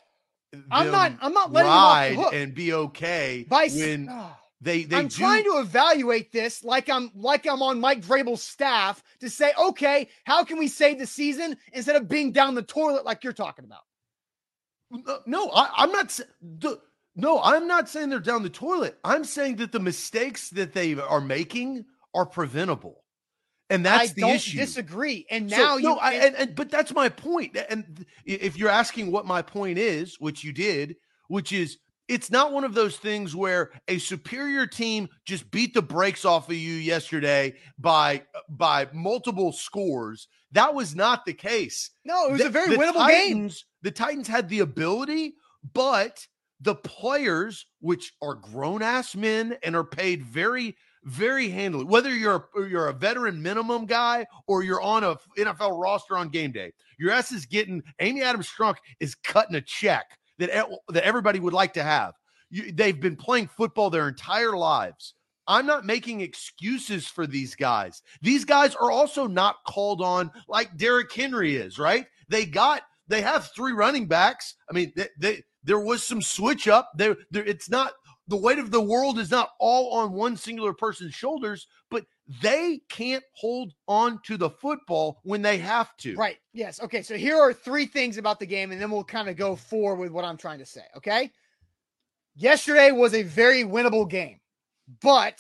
I'm 0.72 0.92
not 0.92 1.14
I'm 1.22 1.34
not 1.34 1.52
letting 1.52 1.72
ride 1.72 2.34
and 2.34 2.54
be 2.54 2.74
okay 2.74 3.46
By, 3.50 3.70
when 3.70 4.08
oh, 4.10 4.36
they 4.62 4.84
they 4.84 4.98
I'm 4.98 5.08
do. 5.08 5.18
trying 5.18 5.44
to 5.46 5.60
evaluate 5.60 6.32
this 6.32 6.64
like 6.64 6.90
I'm 6.90 7.12
like 7.16 7.48
I'm 7.48 7.62
on 7.62 7.80
Mike 7.80 8.02
Vrabel's 8.02 8.44
staff 8.44 9.04
to 9.22 9.30
say, 9.30 9.52
okay, 9.60 10.10
how 10.26 10.44
can 10.44 10.60
we 10.60 10.68
save 10.68 11.00
the 11.00 11.08
season 11.08 11.58
instead 11.72 11.96
of 11.96 12.08
being 12.08 12.32
down 12.32 12.54
the 12.54 12.62
toilet 12.62 13.06
like 13.06 13.24
you're 13.24 13.34
talking 13.34 13.66
about? 13.66 13.82
No, 15.26 15.50
I, 15.50 15.84
am 15.84 15.92
not. 15.92 16.20
The, 16.42 16.80
no, 17.16 17.42
I'm 17.42 17.68
not 17.68 17.90
saying 17.90 18.10
they're 18.10 18.20
down 18.20 18.44
the 18.44 18.50
toilet. 18.50 18.98
I'm 19.04 19.24
saying 19.24 19.58
that 19.58 19.72
the 19.72 19.80
mistakes 19.80 20.50
that 20.52 20.74
they 20.74 20.96
are 20.96 21.22
making 21.22 21.86
are 22.14 22.26
preventable, 22.26 23.04
and 23.70 23.86
that's 23.86 24.12
I 24.12 24.14
the 24.14 24.30
issue. 24.30 24.58
Disagree. 24.58 25.26
And 25.30 25.50
now 25.50 25.74
so, 25.74 25.78
you. 25.78 25.84
No, 25.84 25.96
I, 25.98 26.14
and, 26.14 26.36
and 26.36 26.56
but 26.56 26.70
that's 26.70 26.94
my 26.94 27.10
point. 27.10 27.58
And 27.70 28.06
if 28.26 28.58
you're 28.58 28.70
asking 28.70 29.12
what 29.12 29.26
my 29.26 29.42
point 29.42 29.78
is, 29.78 30.20
which 30.20 30.44
you 30.44 30.54
did, 30.54 30.96
which 31.28 31.52
is 31.52 31.78
it's 32.08 32.30
not 32.30 32.52
one 32.52 32.64
of 32.64 32.74
those 32.74 32.98
things 32.98 33.36
where 33.36 33.72
a 33.88 33.98
superior 33.98 34.68
team 34.68 35.08
just 35.26 35.50
beat 35.52 35.74
the 35.74 35.82
brakes 35.82 36.26
off 36.26 36.50
of 36.50 36.56
you 36.56 36.74
yesterday 36.74 37.56
by 37.78 38.24
by 38.50 38.88
multiple 38.94 39.52
scores. 39.52 40.28
That 40.52 40.76
was 40.76 40.96
not 40.96 41.26
the 41.26 41.34
case. 41.34 41.92
No, 42.06 42.28
it 42.28 42.32
was 42.34 42.42
the, 42.42 42.48
a 42.48 42.52
very 42.52 42.76
winnable 42.76 42.94
Titans, 42.94 43.64
game. 43.64 43.68
The 43.84 43.92
Titans 43.92 44.28
had 44.28 44.50
the 44.50 44.62
ability, 44.62 45.36
but 45.74 46.26
the 46.62 46.76
players, 46.76 47.66
which 47.82 48.14
are 48.22 48.36
grown 48.36 48.82
ass 48.82 49.16
men 49.16 49.58
and 49.64 49.76
are 49.76 49.84
paid 49.84 50.24
very, 50.24 50.76
very 51.04 51.50
handily, 51.50 51.84
whether 51.84 52.10
you're 52.16 52.48
a, 52.56 52.68
you're 52.68 52.88
a 52.88 52.94
veteran 52.94 53.42
minimum 53.42 53.86
guy 53.86 54.26
or 54.48 54.64
you're 54.64 54.82
on 54.82 55.04
a 55.04 55.18
NFL 55.38 55.80
roster 55.80 56.18
on 56.18 56.30
game 56.30 56.52
day, 56.52 56.72
your 56.98 57.12
ass 57.12 57.32
is 57.32 57.46
getting. 57.46 57.84
Amy 58.00 58.24
Adams 58.24 58.50
Strunk 58.50 58.76
is 59.00 59.16
cutting 59.16 59.56
a 59.56 59.62
check 59.62 60.18
that 60.40 60.50
that 60.90 61.06
everybody 61.06 61.40
would 61.40 61.54
like 61.54 61.74
to 61.74 61.84
have. 61.84 62.14
You, 62.50 62.72
they've 62.72 63.00
been 63.00 63.18
playing 63.18 63.48
football 63.48 63.90
their 63.90 64.08
entire 64.08 64.56
lives. 64.56 65.14
I'm 65.46 65.66
not 65.66 65.86
making 65.86 66.22
excuses 66.22 67.06
for 67.06 67.28
these 67.28 67.54
guys. 67.54 68.02
These 68.22 68.46
guys 68.46 68.76
are 68.76 68.92
also 68.92 69.28
not 69.28 69.58
called 69.68 70.02
on 70.02 70.32
like 70.48 70.78
Derrick 70.78 71.12
Henry 71.12 71.58
is, 71.58 71.78
right? 71.78 72.06
They 72.30 72.46
got 72.46 72.84
they 73.08 73.22
have 73.22 73.52
three 73.56 73.74
running 73.74 74.08
backs. 74.08 74.56
I 74.70 74.74
mean, 74.74 74.94
they, 74.96 75.08
they 75.20 75.44
there 75.64 75.80
was 75.80 76.04
some 76.04 76.22
switch 76.22 76.68
up. 76.68 76.92
There, 76.96 77.16
there 77.32 77.46
it's 77.46 77.70
not 77.70 77.94
the 78.28 78.38
weight 78.38 78.60
of 78.60 78.72
the 78.72 78.82
world 78.82 79.20
is 79.20 79.32
not 79.32 79.52
all 79.60 79.94
on 79.94 80.14
one 80.14 80.38
singular 80.38 80.74
person's 80.74 81.14
shoulders, 81.14 81.68
but 81.90 82.06
they 82.42 82.82
can't 82.90 83.24
hold 83.34 83.74
on 83.88 84.20
to 84.24 84.38
the 84.38 84.50
football 84.50 85.20
when 85.24 85.42
they 85.42 85.58
have 85.58 85.96
to. 85.98 86.16
Right. 86.16 86.38
Yes. 86.54 86.82
Okay. 86.82 87.02
So 87.02 87.18
here 87.18 87.38
are 87.38 87.54
three 87.54 87.86
things 87.86 88.18
about 88.18 88.40
the 88.40 88.46
game, 88.46 88.72
and 88.72 88.82
then 88.82 88.92
we'll 88.92 89.04
kind 89.04 89.28
of 89.30 89.36
go 89.36 89.56
forward 89.56 90.00
with 90.00 90.12
what 90.12 90.26
I'm 90.26 90.38
trying 90.38 90.60
to 90.60 90.66
say. 90.66 90.84
Okay. 90.98 91.32
Yesterday 92.36 92.92
was 92.92 93.14
a 93.14 93.24
very 93.24 93.64
winnable 93.64 94.10
game, 94.10 94.40
but 95.02 95.40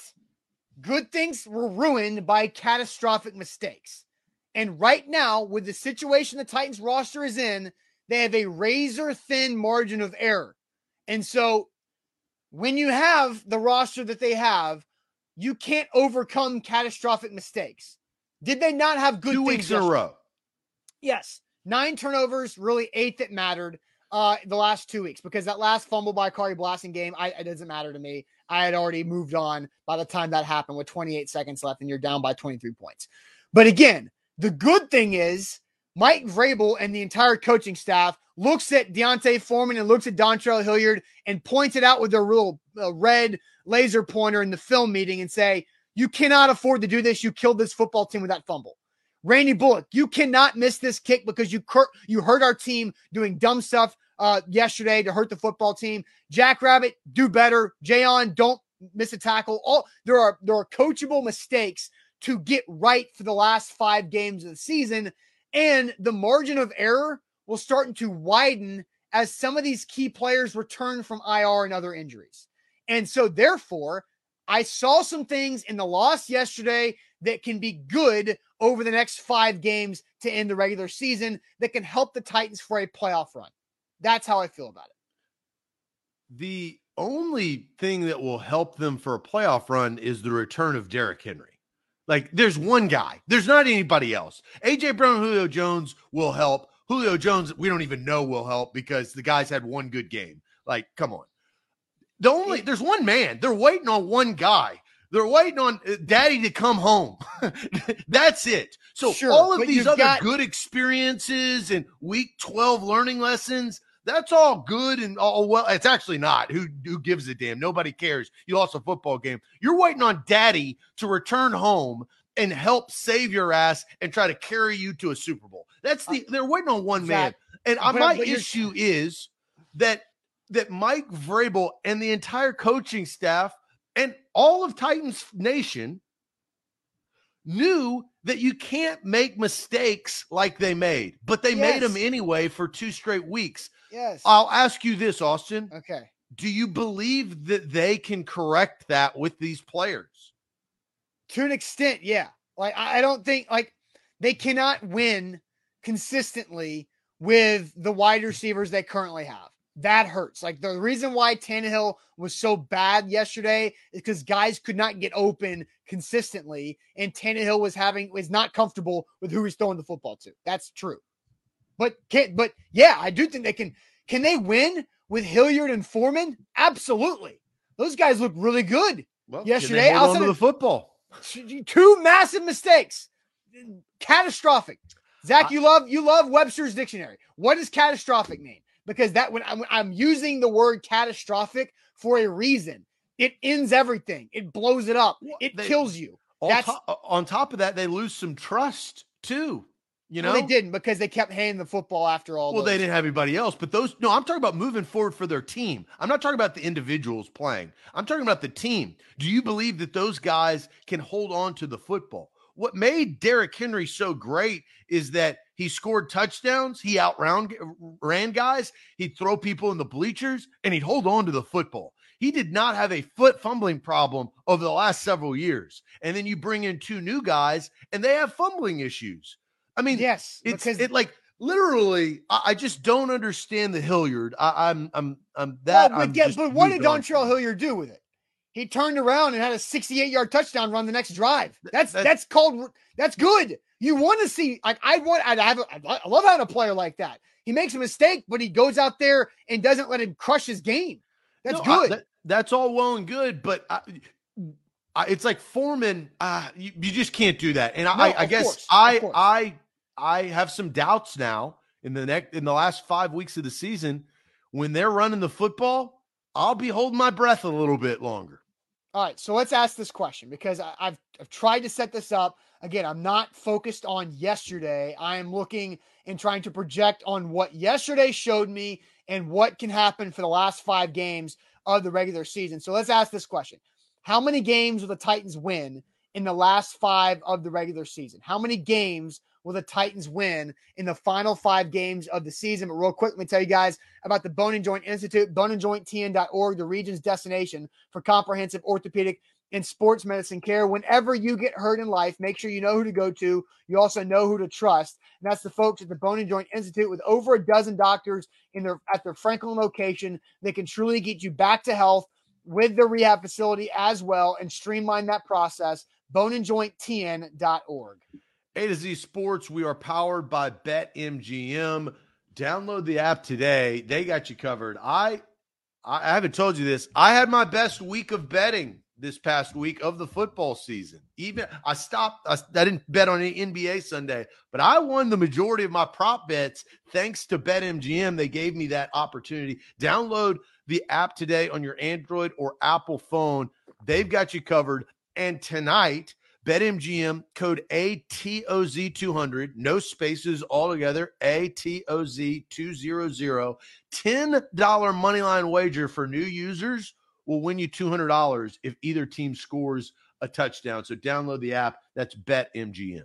good 0.81 1.11
things 1.11 1.47
were 1.47 1.69
ruined 1.69 2.27
by 2.27 2.47
catastrophic 2.47 3.35
mistakes. 3.35 4.05
And 4.55 4.79
right 4.79 5.07
now, 5.07 5.43
with 5.43 5.65
the 5.65 5.73
situation 5.73 6.37
the 6.37 6.45
Titans 6.45 6.79
roster 6.79 7.23
is 7.23 7.37
in, 7.37 7.71
they 8.09 8.23
have 8.23 8.35
a 8.35 8.45
razor 8.45 9.13
thin 9.13 9.57
margin 9.57 10.01
of 10.01 10.15
error. 10.17 10.55
And 11.07 11.25
so 11.25 11.69
when 12.51 12.77
you 12.77 12.89
have 12.89 13.47
the 13.49 13.57
roster 13.57 14.03
that 14.03 14.19
they 14.19 14.35
have, 14.35 14.85
you 15.35 15.55
can't 15.55 15.89
overcome 15.93 16.61
catastrophic 16.61 17.33
mistakes. 17.33 17.97
Did 18.43 18.59
they 18.59 18.73
not 18.73 18.97
have 18.97 19.21
good 19.21 19.33
two 19.33 19.43
weeks 19.43 19.71
in 19.71 19.77
a 19.77 19.81
row? 19.81 20.13
Yes, 21.01 21.41
nine 21.65 21.95
turnovers, 21.95 22.57
really 22.57 22.89
eight 22.93 23.17
that 23.17 23.31
mattered. 23.31 23.79
Uh, 24.11 24.37
the 24.45 24.55
last 24.55 24.91
two 24.91 25.01
weeks 25.01 25.21
because 25.21 25.45
that 25.45 25.57
last 25.57 25.87
fumble 25.87 26.13
by 26.13 26.29
Khari 26.29 26.55
Blasingame, 26.55 27.13
I, 27.17 27.29
it 27.29 27.45
doesn't 27.45 27.67
matter 27.67 27.91
to 27.91 27.97
me. 27.97 28.27
I 28.47 28.63
had 28.63 28.75
already 28.75 29.03
moved 29.03 29.33
on 29.33 29.67
by 29.87 29.97
the 29.97 30.05
time 30.05 30.29
that 30.29 30.45
happened 30.45 30.77
with 30.77 30.85
28 30.85 31.27
seconds 31.31 31.63
left, 31.63 31.81
and 31.81 31.89
you're 31.89 31.97
down 31.97 32.21
by 32.21 32.33
23 32.33 32.73
points. 32.73 33.07
But 33.53 33.65
again, 33.65 34.11
the 34.37 34.51
good 34.51 34.89
thing 34.89 35.13
is 35.13 35.59
Mike 35.95 36.25
Vrabel 36.25 36.77
and 36.79 36.93
the 36.93 37.01
entire 37.01 37.37
coaching 37.37 37.75
staff 37.75 38.17
looks 38.35 38.71
at 38.71 38.93
D'Onta 38.93 39.39
Foreman 39.39 39.77
and 39.77 39.87
looks 39.87 40.07
at 40.07 40.15
Dontrell 40.15 40.63
Hilliard 40.63 41.03
and 41.27 41.43
points 41.43 41.75
it 41.75 41.83
out 41.83 42.01
with 42.01 42.11
their 42.11 42.23
little 42.23 42.59
uh, 42.79 42.93
red 42.93 43.39
laser 43.65 44.03
pointer 44.03 44.41
in 44.41 44.49
the 44.49 44.57
film 44.57 44.91
meeting 44.91 45.21
and 45.21 45.31
say, 45.31 45.65
You 45.95 46.09
cannot 46.09 46.49
afford 46.49 46.81
to 46.81 46.87
do 46.87 47.01
this. 47.01 47.23
You 47.23 47.31
killed 47.31 47.59
this 47.59 47.73
football 47.73 48.05
team 48.05 48.21
with 48.21 48.31
that 48.31 48.45
fumble. 48.45 48.77
Randy 49.23 49.53
Bullock, 49.53 49.87
you 49.91 50.07
cannot 50.07 50.57
miss 50.57 50.79
this 50.79 50.99
kick 50.99 51.25
because 51.25 51.53
you 51.53 51.61
cur- 51.61 51.87
you 52.07 52.21
hurt 52.21 52.43
our 52.43 52.53
team 52.53 52.93
doing 53.13 53.37
dumb 53.37 53.61
stuff 53.61 53.95
uh, 54.19 54.41
yesterday 54.49 55.01
to 55.03 55.13
hurt 55.13 55.29
the 55.29 55.35
football 55.35 55.73
team. 55.73 56.03
Jack 56.29 56.61
Rabbit, 56.61 56.95
do 57.13 57.29
better. 57.29 57.73
Jayon, 57.85 58.35
don't 58.35 58.59
miss 58.93 59.13
a 59.13 59.17
tackle. 59.17 59.61
All 59.63 59.85
there 60.05 60.19
are 60.19 60.37
there 60.41 60.55
are 60.55 60.65
coachable 60.65 61.23
mistakes 61.23 61.89
to 62.23 62.39
get 62.39 62.63
right 62.67 63.07
for 63.15 63.23
the 63.23 63.33
last 63.33 63.73
five 63.73 64.09
games 64.09 64.43
of 64.43 64.51
the 64.51 64.55
season, 64.55 65.11
and 65.53 65.93
the 65.99 66.11
margin 66.11 66.57
of 66.57 66.73
error 66.77 67.21
will 67.47 67.57
start 67.57 67.95
to 67.97 68.09
widen 68.09 68.85
as 69.11 69.33
some 69.33 69.57
of 69.57 69.63
these 69.63 69.85
key 69.85 70.09
players 70.09 70.55
return 70.55 71.03
from 71.03 71.21
IR 71.27 71.65
and 71.65 71.73
other 71.73 71.93
injuries. 71.93 72.47
And 72.87 73.07
so, 73.07 73.27
therefore, 73.27 74.05
I 74.47 74.63
saw 74.63 75.01
some 75.01 75.25
things 75.25 75.63
in 75.63 75.77
the 75.77 75.85
loss 75.85 76.29
yesterday 76.29 76.97
that 77.21 77.43
can 77.43 77.59
be 77.59 77.73
good 77.73 78.37
over 78.59 78.83
the 78.83 78.91
next 78.91 79.21
five 79.21 79.61
games 79.61 80.03
to 80.21 80.31
end 80.31 80.49
the 80.49 80.55
regular 80.55 80.87
season 80.87 81.39
that 81.59 81.73
can 81.73 81.83
help 81.83 82.13
the 82.13 82.21
Titans 82.21 82.61
for 82.61 82.79
a 82.79 82.87
playoff 82.87 83.35
run. 83.35 83.49
That's 84.01 84.27
how 84.27 84.39
I 84.39 84.47
feel 84.47 84.69
about 84.69 84.85
it. 84.85 86.37
The 86.37 86.79
only 86.97 87.67
thing 87.77 88.01
that 88.01 88.21
will 88.21 88.39
help 88.39 88.77
them 88.77 88.97
for 88.97 89.15
a 89.15 89.19
playoff 89.19 89.69
run 89.69 89.97
is 89.97 90.21
the 90.21 90.31
return 90.31 90.75
of 90.75 90.89
Derrick 90.89 91.21
Henry. 91.21 91.52
Like, 92.07 92.29
there's 92.33 92.57
one 92.57 92.87
guy, 92.87 93.21
there's 93.27 93.47
not 93.47 93.65
anybody 93.67 94.13
else. 94.13 94.41
AJ 94.65 94.97
Brown, 94.97 95.21
Julio 95.21 95.47
Jones 95.47 95.95
will 96.11 96.33
help. 96.33 96.67
Julio 96.89 97.15
Jones, 97.17 97.57
we 97.57 97.69
don't 97.69 97.81
even 97.81 98.03
know 98.03 98.23
will 98.23 98.45
help 98.45 98.73
because 98.73 99.13
the 99.13 99.23
guys 99.23 99.49
had 99.49 99.63
one 99.63 99.89
good 99.89 100.09
game. 100.09 100.41
Like, 100.67 100.87
come 100.97 101.13
on. 101.13 101.23
The 102.19 102.29
only 102.29 102.61
there's 102.61 102.81
one 102.81 103.05
man. 103.05 103.39
They're 103.41 103.53
waiting 103.53 103.89
on 103.89 104.07
one 104.07 104.33
guy. 104.33 104.81
They're 105.11 105.27
waiting 105.27 105.59
on 105.59 105.79
uh, 105.87 105.95
daddy 106.03 106.41
to 106.41 106.49
come 106.49 106.77
home. 106.77 107.17
That's 108.07 108.47
it. 108.47 108.77
So 108.95 109.13
sure, 109.13 109.31
all 109.31 109.53
of 109.53 109.67
these 109.67 109.85
other 109.85 109.97
got- 109.97 110.21
good 110.21 110.39
experiences 110.39 111.69
and 111.71 111.85
week 112.01 112.31
12 112.39 112.83
learning 112.83 113.19
lessons, 113.19 113.79
that's 114.05 114.31
all 114.31 114.63
good 114.67 114.99
and 114.99 115.17
all 115.17 115.47
well. 115.47 115.65
It's 115.67 115.85
actually 115.85 116.17
not. 116.17 116.51
Who 116.51 116.67
who 116.85 116.99
gives 116.99 117.27
a 117.27 117.35
damn? 117.35 117.59
Nobody 117.59 117.91
cares. 117.91 118.31
You 118.45 118.55
lost 118.55 118.75
a 118.75 118.79
football 118.79 119.17
game. 119.17 119.41
You're 119.61 119.77
waiting 119.77 120.03
on 120.03 120.23
daddy 120.27 120.77
to 120.97 121.07
return 121.07 121.51
home 121.51 122.05
and 122.35 122.51
help 122.51 122.91
save 122.91 123.31
your 123.31 123.53
ass 123.53 123.85
and 124.01 124.11
try 124.11 124.27
to 124.27 124.35
carry 124.35 124.75
you 124.75 124.93
to 124.95 125.11
a 125.11 125.15
Super 125.15 125.47
Bowl. 125.47 125.67
That's 125.83 126.05
the 126.05 126.25
they're 126.29 126.45
waiting 126.45 126.69
on 126.69 126.83
one 126.83 127.07
man. 127.07 127.33
And 127.65 127.79
but, 127.81 127.95
my 127.95 128.17
but 128.17 128.27
issue 128.27 128.71
is 128.75 129.29
that 129.75 130.03
that 130.49 130.69
Mike 130.69 131.09
Vrabel 131.09 131.71
and 131.85 132.01
the 132.01 132.11
entire 132.11 132.53
coaching 132.53 133.05
staff 133.05 133.55
and 133.95 134.15
all 134.33 134.63
of 134.63 134.75
Titans 134.75 135.25
Nation 135.33 136.01
knew 137.45 138.03
that 138.23 138.39
you 138.39 138.53
can't 138.53 139.03
make 139.03 139.37
mistakes 139.37 140.25
like 140.31 140.57
they 140.57 140.73
made, 140.73 141.15
but 141.25 141.41
they 141.41 141.53
yes. 141.53 141.73
made 141.73 141.83
them 141.83 141.97
anyway 141.97 142.47
for 142.47 142.67
two 142.67 142.91
straight 142.91 143.27
weeks. 143.27 143.69
Yes. 143.93 144.23
I'll 144.25 144.49
ask 144.49 144.83
you 144.83 144.95
this, 144.95 145.21
Austin. 145.21 145.69
Okay. 145.71 146.09
Do 146.33 146.49
you 146.49 146.67
believe 146.67 147.45
that 147.45 147.71
they 147.71 147.99
can 147.99 148.23
correct 148.23 148.87
that 148.87 149.15
with 149.15 149.37
these 149.37 149.61
players? 149.61 150.33
To 151.29 151.45
an 151.45 151.51
extent, 151.51 152.03
yeah. 152.03 152.29
Like 152.57 152.73
I 152.75 153.01
don't 153.01 153.23
think 153.23 153.51
like 153.51 153.71
they 154.19 154.33
cannot 154.33 154.81
win 154.83 155.39
consistently 155.83 156.89
with 157.19 157.71
the 157.75 157.91
wide 157.91 158.23
receivers 158.23 158.71
they 158.71 158.81
currently 158.81 159.25
have. 159.25 159.49
That 159.75 160.07
hurts. 160.07 160.41
Like 160.41 160.59
the 160.59 160.79
reason 160.79 161.13
why 161.13 161.35
Tannehill 161.35 161.93
was 162.17 162.33
so 162.33 162.57
bad 162.57 163.09
yesterday 163.09 163.67
is 163.91 164.01
because 164.01 164.23
guys 164.23 164.57
could 164.57 164.75
not 164.75 164.99
get 164.99 165.11
open 165.15 165.67
consistently, 165.87 166.79
and 166.97 167.13
Tannehill 167.13 167.59
was 167.59 167.75
having 167.75 168.11
was 168.11 168.31
not 168.31 168.53
comfortable 168.53 169.05
with 169.21 169.31
who 169.31 169.43
he's 169.43 169.55
throwing 169.55 169.77
the 169.77 169.83
football 169.83 170.15
to. 170.17 170.31
That's 170.47 170.71
true. 170.71 170.97
But 171.77 171.95
can't 172.09 172.35
but 172.35 172.53
yeah, 172.71 172.97
I 172.99 173.09
do 173.09 173.27
think 173.27 173.43
they 173.43 173.53
can. 173.53 173.73
Can 174.07 174.21
they 174.21 174.37
win 174.37 174.85
with 175.09 175.23
Hilliard 175.23 175.71
and 175.71 175.85
Foreman? 175.85 176.37
Absolutely. 176.57 177.39
Those 177.77 177.95
guys 177.95 178.19
look 178.19 178.33
really 178.35 178.63
good 178.63 179.05
well, 179.27 179.47
yesterday. 179.47 179.93
On 179.93 180.19
to 180.19 180.25
the 180.25 180.35
football. 180.35 180.97
Two 181.65 182.01
massive 182.01 182.43
mistakes, 182.43 183.09
catastrophic. 183.99 184.79
Zach, 185.25 185.51
you 185.51 185.61
love 185.61 185.87
you 185.87 186.03
love 186.05 186.29
Webster's 186.29 186.75
dictionary. 186.75 187.17
What 187.35 187.55
does 187.55 187.69
catastrophic 187.69 188.41
mean? 188.41 188.61
Because 188.85 189.13
that 189.13 189.31
when 189.31 189.43
I'm, 189.45 189.63
I'm 189.69 189.91
using 189.91 190.39
the 190.39 190.49
word 190.49 190.83
catastrophic 190.83 191.73
for 191.95 192.17
a 192.17 192.27
reason, 192.27 192.85
it 193.17 193.33
ends 193.41 193.71
everything. 193.71 194.29
It 194.33 194.51
blows 194.51 194.89
it 194.89 194.95
up. 194.95 195.19
It 195.39 195.55
they, 195.55 195.67
kills 195.67 195.95
you. 195.95 196.19
That's 196.41 196.65
top, 196.65 196.83
uh, 196.87 196.95
on 197.03 197.25
top 197.25 197.53
of 197.53 197.59
that, 197.59 197.75
they 197.75 197.87
lose 197.87 198.13
some 198.13 198.35
trust 198.35 199.05
too. 199.21 199.65
You 200.13 200.21
know, 200.21 200.31
well, 200.31 200.41
they 200.41 200.47
didn't 200.47 200.69
because 200.69 200.99
they 200.99 201.07
kept 201.07 201.31
handing 201.31 201.57
the 201.57 201.65
football 201.65 202.07
after 202.07 202.37
all. 202.37 202.53
Well, 202.53 202.61
those. 202.61 202.71
they 202.71 202.77
didn't 202.77 202.93
have 202.93 203.03
anybody 203.03 203.35
else, 203.35 203.55
but 203.55 203.71
those. 203.71 203.95
No, 203.99 204.11
I'm 204.11 204.23
talking 204.23 204.37
about 204.37 204.55
moving 204.55 204.83
forward 204.83 205.15
for 205.15 205.25
their 205.25 205.41
team. 205.41 205.87
I'm 205.99 206.07
not 206.07 206.21
talking 206.21 206.35
about 206.35 206.53
the 206.53 206.61
individuals 206.61 207.29
playing. 207.29 207.73
I'm 207.95 208.05
talking 208.05 208.21
about 208.21 208.39
the 208.39 208.47
team. 208.47 208.95
Do 209.17 209.27
you 209.27 209.41
believe 209.41 209.79
that 209.79 209.91
those 209.91 210.19
guys 210.19 210.69
can 210.85 210.99
hold 210.99 211.31
on 211.31 211.55
to 211.55 211.65
the 211.65 211.79
football? 211.79 212.29
What 212.53 212.75
made 212.75 213.21
Derrick 213.21 213.55
Henry 213.55 213.87
so 213.87 214.13
great 214.13 214.65
is 214.87 215.09
that 215.11 215.39
he 215.55 215.67
scored 215.67 216.11
touchdowns, 216.11 216.79
he 216.79 216.99
outran 216.99 217.49
ran 217.99 218.33
guys, 218.33 218.71
he'd 218.97 219.17
throw 219.17 219.35
people 219.35 219.71
in 219.71 219.79
the 219.79 219.83
bleachers, 219.85 220.47
and 220.63 220.75
he'd 220.75 220.83
hold 220.83 221.07
on 221.07 221.25
to 221.25 221.31
the 221.31 221.41
football. 221.41 221.91
He 222.19 222.29
did 222.29 222.53
not 222.53 222.75
have 222.75 222.91
a 222.91 223.01
foot 223.01 223.41
fumbling 223.41 223.79
problem 223.79 224.29
over 224.45 224.63
the 224.63 224.71
last 224.71 225.01
several 225.01 225.35
years. 225.35 225.81
And 226.03 226.15
then 226.15 226.27
you 226.27 226.35
bring 226.35 226.65
in 226.65 226.77
two 226.77 227.01
new 227.01 227.23
guys, 227.23 227.71
and 227.91 228.03
they 228.03 228.13
have 228.13 228.35
fumbling 228.35 228.81
issues. 228.81 229.37
I 229.75 229.81
mean, 229.81 229.99
yes, 229.99 230.41
it's 230.43 230.63
because 230.63 230.79
it 230.79 230.91
like 230.91 231.13
literally. 231.39 232.21
I, 232.29 232.41
I 232.47 232.53
just 232.53 232.83
don't 232.83 233.11
understand 233.11 233.73
the 233.73 233.81
Hilliard. 233.81 234.35
I, 234.39 234.71
am 234.71 234.77
I'm, 234.77 234.91
I'm 234.93 235.17
I'm 235.35 235.59
that. 235.63 235.91
Well, 235.91 236.07
but, 236.07 236.15
yeah, 236.15 236.31
but 236.35 236.53
what 236.53 236.69
did 236.69 236.81
Dontrell 236.81 237.27
Hilliard 237.27 237.57
do 237.57 237.75
with 237.75 237.89
it? 237.89 237.99
He 238.53 238.67
turned 238.67 238.99
around 238.99 239.33
and 239.33 239.41
had 239.41 239.51
a 239.51 239.59
68 239.59 240.11
yard 240.11 240.31
touchdown 240.31 240.71
run 240.71 240.85
the 240.85 240.91
next 240.91 241.13
drive. 241.13 241.57
That's 241.71 241.91
that's, 241.91 242.03
that's 242.03 242.25
called 242.25 242.69
that's 242.97 243.15
good. 243.15 243.57
You 243.79 243.95
want 243.95 244.21
to 244.21 244.29
see 244.29 244.59
like 244.63 244.79
I 244.83 244.99
want 244.99 245.27
I 245.27 245.41
have 245.41 245.59
I 245.87 246.07
love 246.07 246.23
having 246.23 246.41
a 246.41 246.45
player 246.45 246.73
like 246.73 246.97
that. 246.97 247.19
He 247.45 247.51
makes 247.51 247.73
a 247.73 247.79
mistake, 247.79 248.23
but 248.27 248.39
he 248.39 248.49
goes 248.49 248.77
out 248.77 248.99
there 248.99 249.29
and 249.49 249.61
doesn't 249.61 249.89
let 249.89 249.99
him 249.99 250.15
crush 250.17 250.45
his 250.45 250.61
game. 250.61 251.01
That's 251.43 251.57
no, 251.57 251.63
good. 251.63 251.91
I, 251.91 251.95
that, 251.95 252.05
that's 252.25 252.53
all 252.53 252.73
well 252.73 252.95
and 252.95 253.05
good, 253.05 253.43
but 253.43 253.65
I, 253.69 253.81
I, 254.95 255.05
it's 255.05 255.25
like 255.25 255.39
Foreman. 255.41 256.09
Uh, 256.19 256.47
you, 256.55 256.71
you, 256.79 256.91
just 256.91 257.11
can't 257.11 257.37
do 257.37 257.53
that. 257.53 257.73
And 257.75 257.85
no, 257.85 257.91
I, 257.91 258.13
I 258.19 258.25
guess 258.27 258.43
course, 258.43 258.67
I 258.69 259.01
I 259.13 259.53
I 259.97 260.23
have 260.23 260.51
some 260.51 260.69
doubts 260.69 261.17
now 261.17 261.57
in 261.83 261.93
the 261.93 262.05
next 262.05 262.33
in 262.33 262.45
the 262.45 262.53
last 262.53 262.87
five 262.87 263.13
weeks 263.13 263.37
of 263.37 263.43
the 263.43 263.51
season 263.51 264.05
when 264.51 264.73
they're 264.73 264.91
running 264.91 265.19
the 265.19 265.29
football. 265.29 266.01
I'll 266.35 266.55
be 266.55 266.69
holding 266.69 266.97
my 266.97 267.11
breath 267.11 267.43
a 267.43 267.49
little 267.49 267.77
bit 267.77 268.01
longer. 268.01 268.41
All 268.93 269.03
right, 269.03 269.19
so 269.19 269.33
let's 269.33 269.53
ask 269.53 269.75
this 269.75 269.91
question 269.91 270.29
because 270.29 270.59
I, 270.59 270.73
have 270.79 270.97
I've 271.19 271.29
tried 271.29 271.61
to 271.61 271.69
set 271.69 271.91
this 271.91 272.11
up. 272.11 272.37
Again, 272.61 272.85
I'm 272.85 273.01
not 273.01 273.35
focused 273.35 273.85
on 273.85 274.11
yesterday. 274.11 274.95
I 274.99 275.17
am 275.17 275.33
looking 275.33 275.79
and 276.05 276.19
trying 276.19 276.41
to 276.43 276.51
project 276.51 277.03
on 277.05 277.29
what 277.29 277.53
yesterday 277.53 278.11
showed 278.11 278.49
me 278.49 278.81
and 279.07 279.29
what 279.29 279.57
can 279.57 279.69
happen 279.69 280.11
for 280.11 280.21
the 280.21 280.27
last 280.27 280.63
five 280.63 280.93
games 280.93 281.37
of 281.65 281.83
the 281.83 281.91
regular 281.91 282.23
season. 282.23 282.59
So 282.59 282.71
let's 282.71 282.89
ask 282.89 283.11
this 283.11 283.25
question: 283.25 283.59
How 284.01 284.19
many 284.19 284.41
games 284.41 284.81
will 284.81 284.89
the 284.89 284.95
Titans 284.95 285.37
win 285.37 285.83
in 286.13 286.23
the 286.23 286.33
last 286.33 286.79
five 286.79 287.21
of 287.25 287.43
the 287.43 287.51
regular 287.51 287.85
season? 287.85 288.21
How 288.23 288.37
many 288.37 288.57
games 288.57 289.21
will 289.43 289.53
the 289.53 289.61
Titans 289.61 290.09
win 290.09 290.53
in 290.77 290.85
the 290.85 290.95
final 290.95 291.35
five 291.35 291.71
games 291.71 292.07
of 292.07 292.23
the 292.23 292.31
season? 292.31 292.69
But 292.69 292.75
real 292.75 292.93
quick, 292.93 293.13
let 293.13 293.19
me 293.19 293.25
tell 293.25 293.41
you 293.41 293.45
guys 293.45 293.77
about 294.03 294.23
the 294.23 294.29
Bone 294.29 294.55
and 294.55 294.63
Joint 294.63 294.85
Institute, 294.85 295.33
boneandjointtn.org, 295.33 296.57
the 296.57 296.65
region's 296.65 296.99
destination 296.99 297.69
for 297.91 298.01
comprehensive 298.01 298.63
orthopedic 298.63 299.19
and 299.53 299.65
sports 299.65 300.03
medicine 300.03 300.41
care. 300.41 300.67
Whenever 300.67 301.13
you 301.15 301.37
get 301.37 301.53
hurt 301.53 301.79
in 301.79 301.87
life, 301.87 302.19
make 302.19 302.37
sure 302.37 302.49
you 302.49 302.59
know 302.59 302.73
who 302.73 302.83
to 302.83 302.91
go 302.91 303.11
to. 303.11 303.45
You 303.67 303.79
also 303.79 304.03
know 304.03 304.27
who 304.27 304.37
to 304.39 304.47
trust. 304.47 304.97
And 305.21 305.31
that's 305.31 305.43
the 305.43 305.49
folks 305.49 305.81
at 305.81 305.89
the 305.89 305.95
Bone 305.95 306.19
and 306.19 306.27
Joint 306.27 306.47
Institute 306.53 306.89
with 306.89 307.01
over 307.05 307.35
a 307.35 307.45
dozen 307.45 307.77
doctors 307.77 308.27
in 308.53 308.63
their 308.63 308.81
at 308.93 309.03
their 309.03 309.13
Franklin 309.13 309.55
location. 309.55 310.19
They 310.41 310.51
can 310.51 310.65
truly 310.65 310.99
get 310.99 311.23
you 311.23 311.31
back 311.31 311.63
to 311.63 311.75
health 311.75 312.07
with 312.45 312.75
the 312.75 312.85
rehab 312.85 313.21
facility 313.21 313.69
as 313.77 314.03
well 314.03 314.37
and 314.41 314.51
streamline 314.51 315.05
that 315.05 315.25
process. 315.25 315.85
Boneandjointtn.org. 316.13 317.97
A 318.55 318.67
to 318.67 318.75
Z 318.75 318.95
Sports, 318.95 319.49
we 319.49 319.63
are 319.63 319.73
powered 319.73 320.29
by 320.29 320.51
BetMGM. 320.51 321.93
Download 322.35 322.85
the 322.85 322.99
app 322.99 323.23
today. 323.23 323.81
They 323.81 324.05
got 324.05 324.29
you 324.29 324.35
covered. 324.35 324.77
I 324.81 325.21
I 325.83 326.13
haven't 326.13 326.33
told 326.35 326.57
you 326.57 326.63
this. 326.63 326.87
I 326.95 327.13
had 327.13 327.29
my 327.29 327.43
best 327.43 327.81
week 327.81 328.11
of 328.11 328.29
betting 328.29 328.79
this 328.97 329.17
past 329.17 329.55
week 329.55 329.83
of 329.83 329.97
the 329.97 330.07
football 330.07 330.55
season. 330.55 331.01
Even 331.17 331.45
I 331.65 331.73
stopped, 331.73 332.25
I, 332.25 332.35
I, 332.35 332.63
didn't 332.63 332.89
bet 332.89 333.09
on 333.09 333.21
any 333.21 333.33
NBA 333.33 333.83
Sunday, 333.83 334.25
but 334.51 334.61
I 334.61 334.79
won 334.79 335.09
the 335.09 335.17
majority 335.17 335.65
of 335.65 335.71
my 335.71 335.83
prop 335.83 336.29
bets 336.29 336.63
thanks 336.91 337.25
to 337.25 337.39
BetMGM. 337.39 338.15
They 338.15 338.29
gave 338.29 338.55
me 338.55 338.67
that 338.67 338.91
opportunity. 338.93 339.59
Download 339.81 340.37
the 340.67 340.83
app 340.89 341.15
today 341.15 341.49
on 341.49 341.63
your 341.63 341.75
Android 341.81 342.31
or 342.37 342.55
Apple 342.61 342.97
phone. 342.97 343.49
They've 343.85 344.07
got 344.07 344.33
you 344.33 344.41
covered. 344.41 344.85
And 345.17 345.41
tonight, 345.41 346.15
BetMGM 346.45 347.23
code 347.35 347.63
ATOZ200, 347.69 349.51
no 349.55 349.79
spaces 349.79 350.43
altogether, 350.49 351.11
ATOZ200, 351.21 353.55
$10 353.93 354.95
money 354.95 355.21
line 355.21 355.49
wager 355.49 355.87
for 355.87 356.05
new 356.05 356.19
users 356.19 356.95
will 357.25 357.41
win 357.41 357.59
you 357.59 357.69
$200 357.69 358.57
if 358.63 358.75
either 358.81 359.05
team 359.05 359.33
scores 359.33 359.93
a 360.21 360.27
touchdown. 360.27 360.83
So 360.83 360.95
download 360.95 361.39
the 361.39 361.53
app. 361.53 361.77
That's 361.95 362.15
BetMGM. 362.15 363.03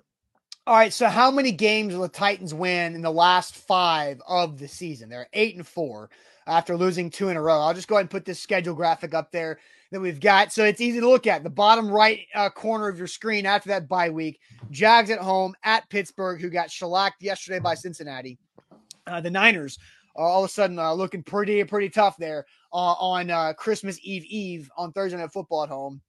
All 0.66 0.74
right. 0.74 0.92
So 0.92 1.08
how 1.08 1.30
many 1.30 1.52
games 1.52 1.94
will 1.94 2.02
the 2.02 2.08
Titans 2.08 2.52
win 2.52 2.94
in 2.94 3.02
the 3.02 3.10
last 3.10 3.54
five 3.54 4.20
of 4.26 4.58
the 4.58 4.68
season? 4.68 5.08
They're 5.08 5.28
eight 5.32 5.56
and 5.56 5.66
four 5.66 6.10
after 6.48 6.76
losing 6.76 7.10
two 7.10 7.28
in 7.28 7.36
a 7.36 7.42
row. 7.42 7.60
I'll 7.60 7.74
just 7.74 7.88
go 7.88 7.96
ahead 7.96 8.04
and 8.04 8.10
put 8.10 8.24
this 8.24 8.40
schedule 8.40 8.74
graphic 8.74 9.14
up 9.14 9.30
there 9.30 9.58
that 9.90 10.00
we've 10.00 10.20
got. 10.20 10.52
So 10.52 10.64
it's 10.64 10.80
easy 10.80 11.00
to 11.00 11.08
look 11.08 11.26
at. 11.26 11.44
The 11.44 11.50
bottom 11.50 11.90
right 11.90 12.20
uh, 12.34 12.50
corner 12.50 12.88
of 12.88 12.98
your 12.98 13.06
screen 13.06 13.46
after 13.46 13.68
that 13.68 13.88
bye 13.88 14.10
week. 14.10 14.40
Jags 14.70 15.10
at 15.10 15.20
home 15.20 15.54
at 15.62 15.88
Pittsburgh, 15.88 16.40
who 16.40 16.50
got 16.50 16.70
shellacked 16.70 17.22
yesterday 17.22 17.58
by 17.58 17.74
Cincinnati. 17.74 18.38
Uh, 19.06 19.20
the 19.20 19.30
Niners 19.30 19.78
are 20.16 20.26
all 20.26 20.44
of 20.44 20.50
a 20.50 20.52
sudden 20.52 20.78
uh, 20.78 20.92
looking 20.92 21.22
pretty, 21.22 21.62
pretty 21.64 21.88
tough 21.88 22.16
there 22.16 22.44
uh, 22.72 22.94
on 22.98 23.30
uh, 23.30 23.52
Christmas 23.54 23.98
Eve 24.02 24.24
Eve 24.24 24.70
on 24.76 24.92
Thursday 24.92 25.16
Night 25.16 25.32
Football 25.32 25.62
at 25.62 25.68
home. 25.68 26.00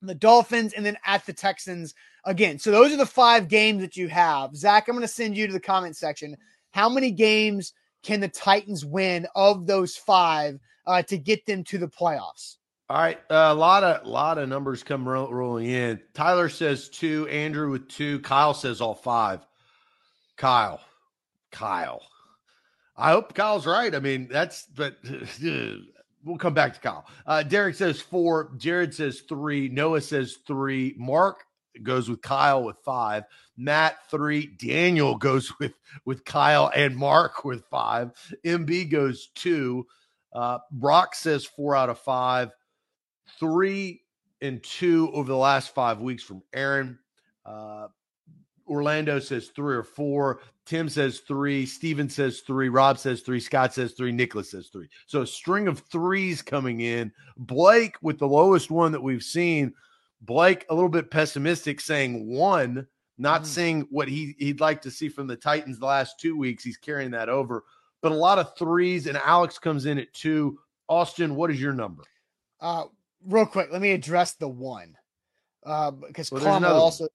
The 0.00 0.14
Dolphins 0.14 0.74
and 0.74 0.86
then 0.86 0.96
at 1.04 1.26
the 1.26 1.32
Texans 1.32 1.92
again. 2.24 2.58
So 2.58 2.70
those 2.70 2.92
are 2.92 2.96
the 2.96 3.04
five 3.04 3.48
games 3.48 3.80
that 3.82 3.96
you 3.96 4.08
have. 4.08 4.54
Zach, 4.54 4.86
I'm 4.86 4.94
going 4.94 5.02
to 5.02 5.08
send 5.08 5.36
you 5.36 5.48
to 5.48 5.52
the 5.52 5.58
comment 5.58 5.96
section. 5.96 6.36
How 6.70 6.88
many 6.88 7.10
games 7.10 7.72
can 8.02 8.20
the 8.20 8.28
Titans 8.28 8.84
win 8.84 9.26
of 9.34 9.66
those 9.66 9.96
five 9.96 10.58
uh, 10.86 11.02
to 11.02 11.18
get 11.18 11.46
them 11.46 11.64
to 11.64 11.78
the 11.78 11.88
playoffs? 11.88 12.56
All 12.90 12.96
right, 12.96 13.18
uh, 13.30 13.48
a 13.50 13.54
lot 13.54 13.84
of 13.84 14.06
lot 14.06 14.38
of 14.38 14.48
numbers 14.48 14.82
come 14.82 15.06
ro- 15.06 15.30
rolling 15.30 15.66
in. 15.66 16.00
Tyler 16.14 16.48
says 16.48 16.88
two, 16.88 17.28
Andrew 17.28 17.70
with 17.70 17.88
two, 17.88 18.20
Kyle 18.20 18.54
says 18.54 18.80
all 18.80 18.94
five. 18.94 19.40
Kyle, 20.36 20.80
Kyle, 21.50 22.00
I 22.96 23.10
hope 23.10 23.34
Kyle's 23.34 23.66
right. 23.66 23.94
I 23.94 23.98
mean, 23.98 24.26
that's 24.30 24.64
but 24.74 24.96
we'll 26.24 26.38
come 26.38 26.54
back 26.54 26.74
to 26.74 26.80
Kyle. 26.80 27.06
Uh, 27.26 27.42
Derek 27.42 27.74
says 27.74 28.00
four, 28.00 28.52
Jared 28.56 28.94
says 28.94 29.20
three, 29.20 29.68
Noah 29.68 30.00
says 30.00 30.38
three, 30.46 30.94
Mark 30.96 31.44
goes 31.82 32.08
with 32.08 32.22
Kyle 32.22 32.64
with 32.64 32.76
five, 32.84 33.24
Matt 33.56 33.96
three, 34.10 34.46
Daniel 34.46 35.16
goes 35.16 35.52
with 35.60 35.74
with 36.04 36.24
Kyle 36.24 36.70
and 36.74 36.96
Mark 36.96 37.44
with 37.44 37.64
five, 37.70 38.10
MB 38.44 38.90
goes 38.90 39.28
two, 39.34 39.86
uh, 40.32 40.58
Brock 40.72 41.14
says 41.14 41.44
four 41.44 41.74
out 41.76 41.90
of 41.90 41.98
five 41.98 42.50
three 43.38 44.02
and 44.40 44.62
two 44.62 45.10
over 45.12 45.28
the 45.28 45.36
last 45.36 45.74
five 45.74 46.00
weeks 46.00 46.22
from 46.22 46.42
Aaron. 46.52 46.98
Uh, 47.44 47.88
Orlando 48.68 49.18
says 49.18 49.48
three 49.48 49.76
or 49.76 49.82
four. 49.82 50.40
Tim 50.66 50.88
says 50.88 51.20
three. 51.20 51.64
Steven 51.64 52.08
says 52.10 52.40
three. 52.40 52.68
Rob 52.68 52.98
says 52.98 53.22
three. 53.22 53.40
Scott 53.40 53.72
says 53.72 53.92
three. 53.92 54.12
Nicholas 54.12 54.50
says 54.50 54.68
three. 54.68 54.88
So 55.06 55.22
a 55.22 55.26
string 55.26 55.66
of 55.66 55.80
threes 55.90 56.42
coming 56.42 56.80
in. 56.80 57.10
Blake 57.36 57.96
with 58.02 58.18
the 58.18 58.28
lowest 58.28 58.70
one 58.70 58.92
that 58.92 59.02
we've 59.02 59.22
seen. 59.22 59.72
Blake 60.20 60.66
a 60.68 60.74
little 60.74 60.88
bit 60.88 61.10
pessimistic, 61.10 61.80
saying 61.80 62.28
one, 62.28 62.86
not 63.18 63.42
mm. 63.42 63.46
saying 63.46 63.88
what 63.90 64.08
he, 64.08 64.34
he'd 64.38 64.60
like 64.60 64.82
to 64.82 64.90
see 64.90 65.08
from 65.08 65.26
the 65.26 65.36
Titans 65.36 65.78
the 65.78 65.86
last 65.86 66.18
two 66.20 66.36
weeks. 66.36 66.64
He's 66.64 66.76
carrying 66.76 67.10
that 67.12 67.28
over, 67.28 67.64
but 68.02 68.12
a 68.12 68.16
lot 68.16 68.38
of 68.38 68.56
threes. 68.56 69.06
And 69.06 69.16
Alex 69.16 69.58
comes 69.58 69.86
in 69.86 69.98
at 69.98 70.12
two. 70.12 70.58
Austin, 70.88 71.34
what 71.36 71.50
is 71.50 71.60
your 71.60 71.72
number? 71.72 72.02
Uh, 72.60 72.84
real 73.26 73.46
quick, 73.46 73.68
let 73.70 73.80
me 73.80 73.92
address 73.92 74.32
the 74.34 74.48
one 74.48 74.96
uh, 75.64 75.90
because 75.90 76.30
well, 76.30 76.42
Carmel 76.42 76.72
also. 76.72 77.08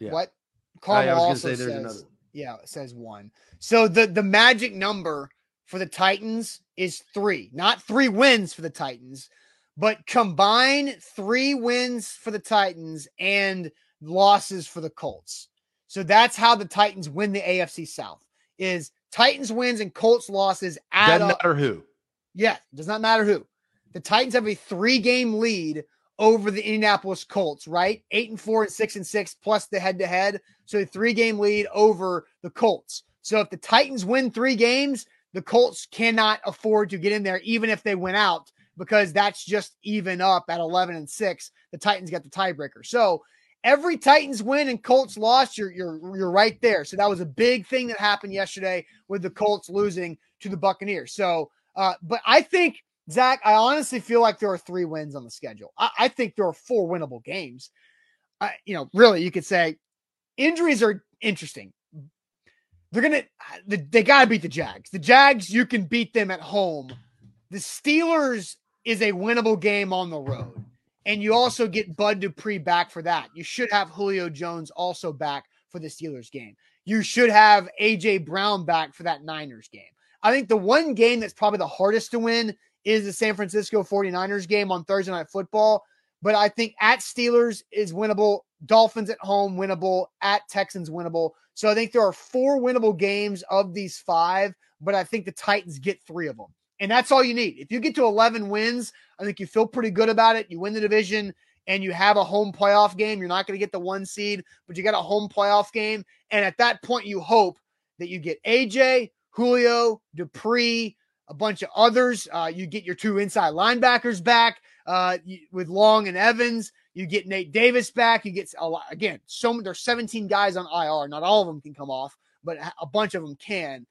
Yeah. 0.00 0.12
What? 0.12 0.32
Carmel 0.80 1.18
also 1.18 1.54
says. 1.54 2.04
Yeah, 2.32 2.56
it 2.56 2.68
says 2.68 2.94
one. 2.94 3.30
So 3.58 3.88
the 3.88 4.06
the 4.06 4.22
magic 4.22 4.74
number 4.74 5.30
for 5.64 5.78
the 5.78 5.86
Titans 5.86 6.60
is 6.76 7.02
three, 7.14 7.50
not 7.52 7.82
three 7.82 8.08
wins 8.08 8.52
for 8.52 8.62
the 8.62 8.70
Titans, 8.70 9.30
but 9.76 10.06
combine 10.06 10.94
three 11.00 11.54
wins 11.54 12.10
for 12.10 12.30
the 12.30 12.38
Titans 12.38 13.08
and 13.18 13.70
losses 14.00 14.66
for 14.66 14.80
the 14.80 14.90
Colts. 14.90 15.48
So 15.86 16.02
that's 16.02 16.36
how 16.36 16.54
the 16.54 16.64
Titans 16.64 17.08
win 17.08 17.32
the 17.32 17.40
AFC 17.40 17.86
South. 17.86 18.24
Is 18.58 18.90
Titans 19.12 19.52
wins 19.52 19.80
and 19.80 19.92
Colts 19.92 20.28
losses 20.30 20.78
add 20.92 21.18
Doesn't 21.18 21.28
matter 21.28 21.54
who. 21.54 21.82
Yeah, 22.34 22.54
it 22.54 22.76
does 22.76 22.86
not 22.86 23.00
matter 23.00 23.24
who. 23.24 23.46
The 23.92 24.00
Titans 24.00 24.34
have 24.34 24.48
a 24.48 24.54
three 24.54 24.98
game 24.98 25.38
lead 25.38 25.84
over 26.18 26.50
the 26.50 26.62
Indianapolis 26.62 27.24
Colts, 27.24 27.68
right? 27.68 28.02
Eight 28.10 28.30
and 28.30 28.40
four 28.40 28.62
and 28.62 28.72
six 28.72 28.96
and 28.96 29.06
six 29.06 29.34
plus 29.34 29.66
the 29.66 29.78
head 29.78 29.98
to 29.98 30.06
head. 30.06 30.40
So 30.64 30.78
a 30.78 30.86
three 30.86 31.12
game 31.12 31.38
lead 31.38 31.66
over 31.72 32.26
the 32.42 32.50
Colts. 32.50 33.04
So 33.22 33.40
if 33.40 33.50
the 33.50 33.56
Titans 33.56 34.04
win 34.04 34.30
three 34.30 34.56
games, 34.56 35.06
the 35.32 35.42
Colts 35.42 35.86
cannot 35.90 36.40
afford 36.46 36.90
to 36.90 36.98
get 36.98 37.12
in 37.12 37.22
there, 37.22 37.40
even 37.40 37.68
if 37.68 37.82
they 37.82 37.94
win 37.94 38.14
out, 38.14 38.50
because 38.76 39.12
that's 39.12 39.44
just 39.44 39.76
even 39.82 40.20
up 40.20 40.44
at 40.48 40.60
11 40.60 40.96
and 40.96 41.08
six. 41.08 41.50
The 41.72 41.78
Titans 41.78 42.10
got 42.10 42.22
the 42.22 42.30
tiebreaker. 42.30 42.84
So 42.84 43.22
every 43.64 43.96
Titans 43.96 44.42
win 44.42 44.68
and 44.68 44.82
Colts 44.82 45.16
loss, 45.16 45.56
you're, 45.58 45.72
you're, 45.72 45.98
you're 46.16 46.30
right 46.30 46.60
there. 46.60 46.84
So 46.84 46.96
that 46.96 47.08
was 47.08 47.20
a 47.20 47.26
big 47.26 47.66
thing 47.66 47.88
that 47.88 47.98
happened 47.98 48.32
yesterday 48.32 48.86
with 49.08 49.22
the 49.22 49.30
Colts 49.30 49.68
losing 49.68 50.16
to 50.40 50.48
the 50.48 50.56
Buccaneers. 50.56 51.14
So, 51.14 51.50
uh, 51.74 51.94
but 52.02 52.20
I 52.26 52.42
think 52.42 52.76
Zach, 53.10 53.40
I 53.44 53.54
honestly 53.54 54.00
feel 54.00 54.20
like 54.20 54.38
there 54.38 54.50
are 54.50 54.58
three 54.58 54.84
wins 54.84 55.14
on 55.14 55.24
the 55.24 55.30
schedule. 55.30 55.72
I, 55.78 55.90
I 55.98 56.08
think 56.08 56.34
there 56.34 56.46
are 56.46 56.52
four 56.52 56.88
winnable 56.88 57.24
games. 57.24 57.70
I, 58.40 58.52
you 58.64 58.74
know, 58.74 58.90
really, 58.92 59.22
you 59.22 59.30
could 59.30 59.44
say 59.44 59.76
injuries 60.36 60.82
are 60.82 61.04
interesting. 61.20 61.72
They're 62.92 63.02
gonna, 63.02 63.22
they, 63.66 63.76
they 63.78 64.02
got 64.02 64.22
to 64.22 64.26
beat 64.26 64.42
the 64.42 64.48
Jags. 64.48 64.90
The 64.90 64.98
Jags, 64.98 65.50
you 65.50 65.66
can 65.66 65.84
beat 65.84 66.12
them 66.14 66.30
at 66.30 66.40
home. 66.40 66.92
The 67.50 67.58
Steelers 67.58 68.56
is 68.86 69.02
a 69.02 69.12
winnable 69.12 69.60
game 69.60 69.92
on 69.92 70.08
the 70.08 70.18
road, 70.18 70.64
and 71.04 71.22
you 71.22 71.34
also 71.34 71.66
get 71.66 71.96
Bud 71.96 72.20
Dupree 72.20 72.56
back 72.56 72.90
for 72.90 73.02
that. 73.02 73.28
You 73.34 73.44
should 73.44 73.70
have 73.72 73.90
Julio 73.90 74.30
Jones 74.30 74.70
also 74.70 75.12
back 75.12 75.44
for 75.68 75.80
the 75.80 75.88
Steelers 75.88 76.30
game. 76.30 76.56
You 76.86 77.02
should 77.02 77.28
have 77.28 77.68
AJ 77.82 78.24
Brown 78.24 78.64
back 78.64 78.94
for 78.94 79.02
that 79.02 79.24
Niners 79.24 79.68
game. 79.68 79.82
I 80.22 80.32
think 80.32 80.48
the 80.48 80.56
one 80.56 80.94
game 80.94 81.20
that's 81.20 81.34
probably 81.34 81.58
the 81.58 81.66
hardest 81.66 82.12
to 82.12 82.20
win 82.20 82.56
is 82.84 83.04
the 83.04 83.12
San 83.12 83.34
Francisco 83.34 83.82
49ers 83.82 84.46
game 84.46 84.70
on 84.70 84.84
Thursday 84.84 85.10
Night 85.10 85.28
Football. 85.28 85.84
But 86.22 86.36
I 86.36 86.48
think 86.48 86.74
at 86.80 87.00
Steelers 87.00 87.62
is 87.72 87.92
winnable. 87.92 88.40
Dolphins 88.64 89.10
at 89.10 89.18
home, 89.20 89.56
winnable. 89.56 90.06
At 90.22 90.42
Texans, 90.48 90.88
winnable. 90.88 91.32
So 91.54 91.68
I 91.68 91.74
think 91.74 91.90
there 91.92 92.02
are 92.02 92.12
four 92.12 92.58
winnable 92.58 92.96
games 92.96 93.42
of 93.50 93.74
these 93.74 93.98
five, 93.98 94.54
but 94.80 94.94
I 94.94 95.04
think 95.04 95.24
the 95.24 95.32
Titans 95.32 95.78
get 95.78 96.00
three 96.06 96.28
of 96.28 96.36
them. 96.36 96.46
And 96.80 96.90
that's 96.90 97.10
all 97.10 97.24
you 97.24 97.34
need. 97.34 97.56
If 97.58 97.72
you 97.72 97.80
get 97.80 97.94
to 97.94 98.04
11 98.04 98.48
wins, 98.48 98.92
I 99.18 99.24
think 99.24 99.40
you 99.40 99.46
feel 99.46 99.66
pretty 99.66 99.90
good 99.90 100.08
about 100.08 100.36
it. 100.36 100.50
You 100.50 100.60
win 100.60 100.74
the 100.74 100.80
division 100.80 101.34
and 101.66 101.82
you 101.82 101.92
have 101.92 102.16
a 102.16 102.24
home 102.24 102.52
playoff 102.52 102.96
game. 102.96 103.18
You're 103.18 103.28
not 103.28 103.46
going 103.46 103.58
to 103.58 103.62
get 103.64 103.72
the 103.72 103.80
one 103.80 104.04
seed, 104.04 104.44
but 104.66 104.76
you 104.76 104.82
got 104.82 104.94
a 104.94 104.98
home 104.98 105.28
playoff 105.28 105.72
game. 105.72 106.04
And 106.30 106.44
at 106.44 106.58
that 106.58 106.82
point, 106.82 107.06
you 107.06 107.20
hope 107.20 107.58
that 107.98 108.08
you 108.08 108.18
get 108.18 108.42
AJ, 108.44 109.10
Julio, 109.30 110.00
Dupree, 110.14 110.96
a 111.28 111.34
bunch 111.34 111.62
of 111.62 111.70
others. 111.74 112.28
Uh, 112.30 112.50
you 112.54 112.66
get 112.66 112.84
your 112.84 112.94
two 112.94 113.18
inside 113.18 113.54
linebackers 113.54 114.22
back 114.22 114.60
uh, 114.86 115.18
with 115.50 115.68
Long 115.68 116.08
and 116.08 116.16
Evans. 116.16 116.72
You 116.94 117.06
get 117.06 117.26
Nate 117.26 117.52
Davis 117.52 117.90
back. 117.90 118.24
You 118.24 118.32
get 118.32 118.52
a 118.58 118.68
lot 118.68 118.84
again. 118.90 119.20
So 119.26 119.60
there's 119.60 119.80
17 119.80 120.28
guys 120.28 120.56
on 120.56 120.66
IR. 120.66 121.08
Not 121.08 121.22
all 121.22 121.42
of 121.42 121.48
them 121.48 121.60
can 121.60 121.74
come 121.74 121.90
off, 121.90 122.16
but 122.44 122.58
a 122.80 122.86
bunch 122.86 123.14
of 123.14 123.22
them 123.22 123.36
can. 123.36 123.86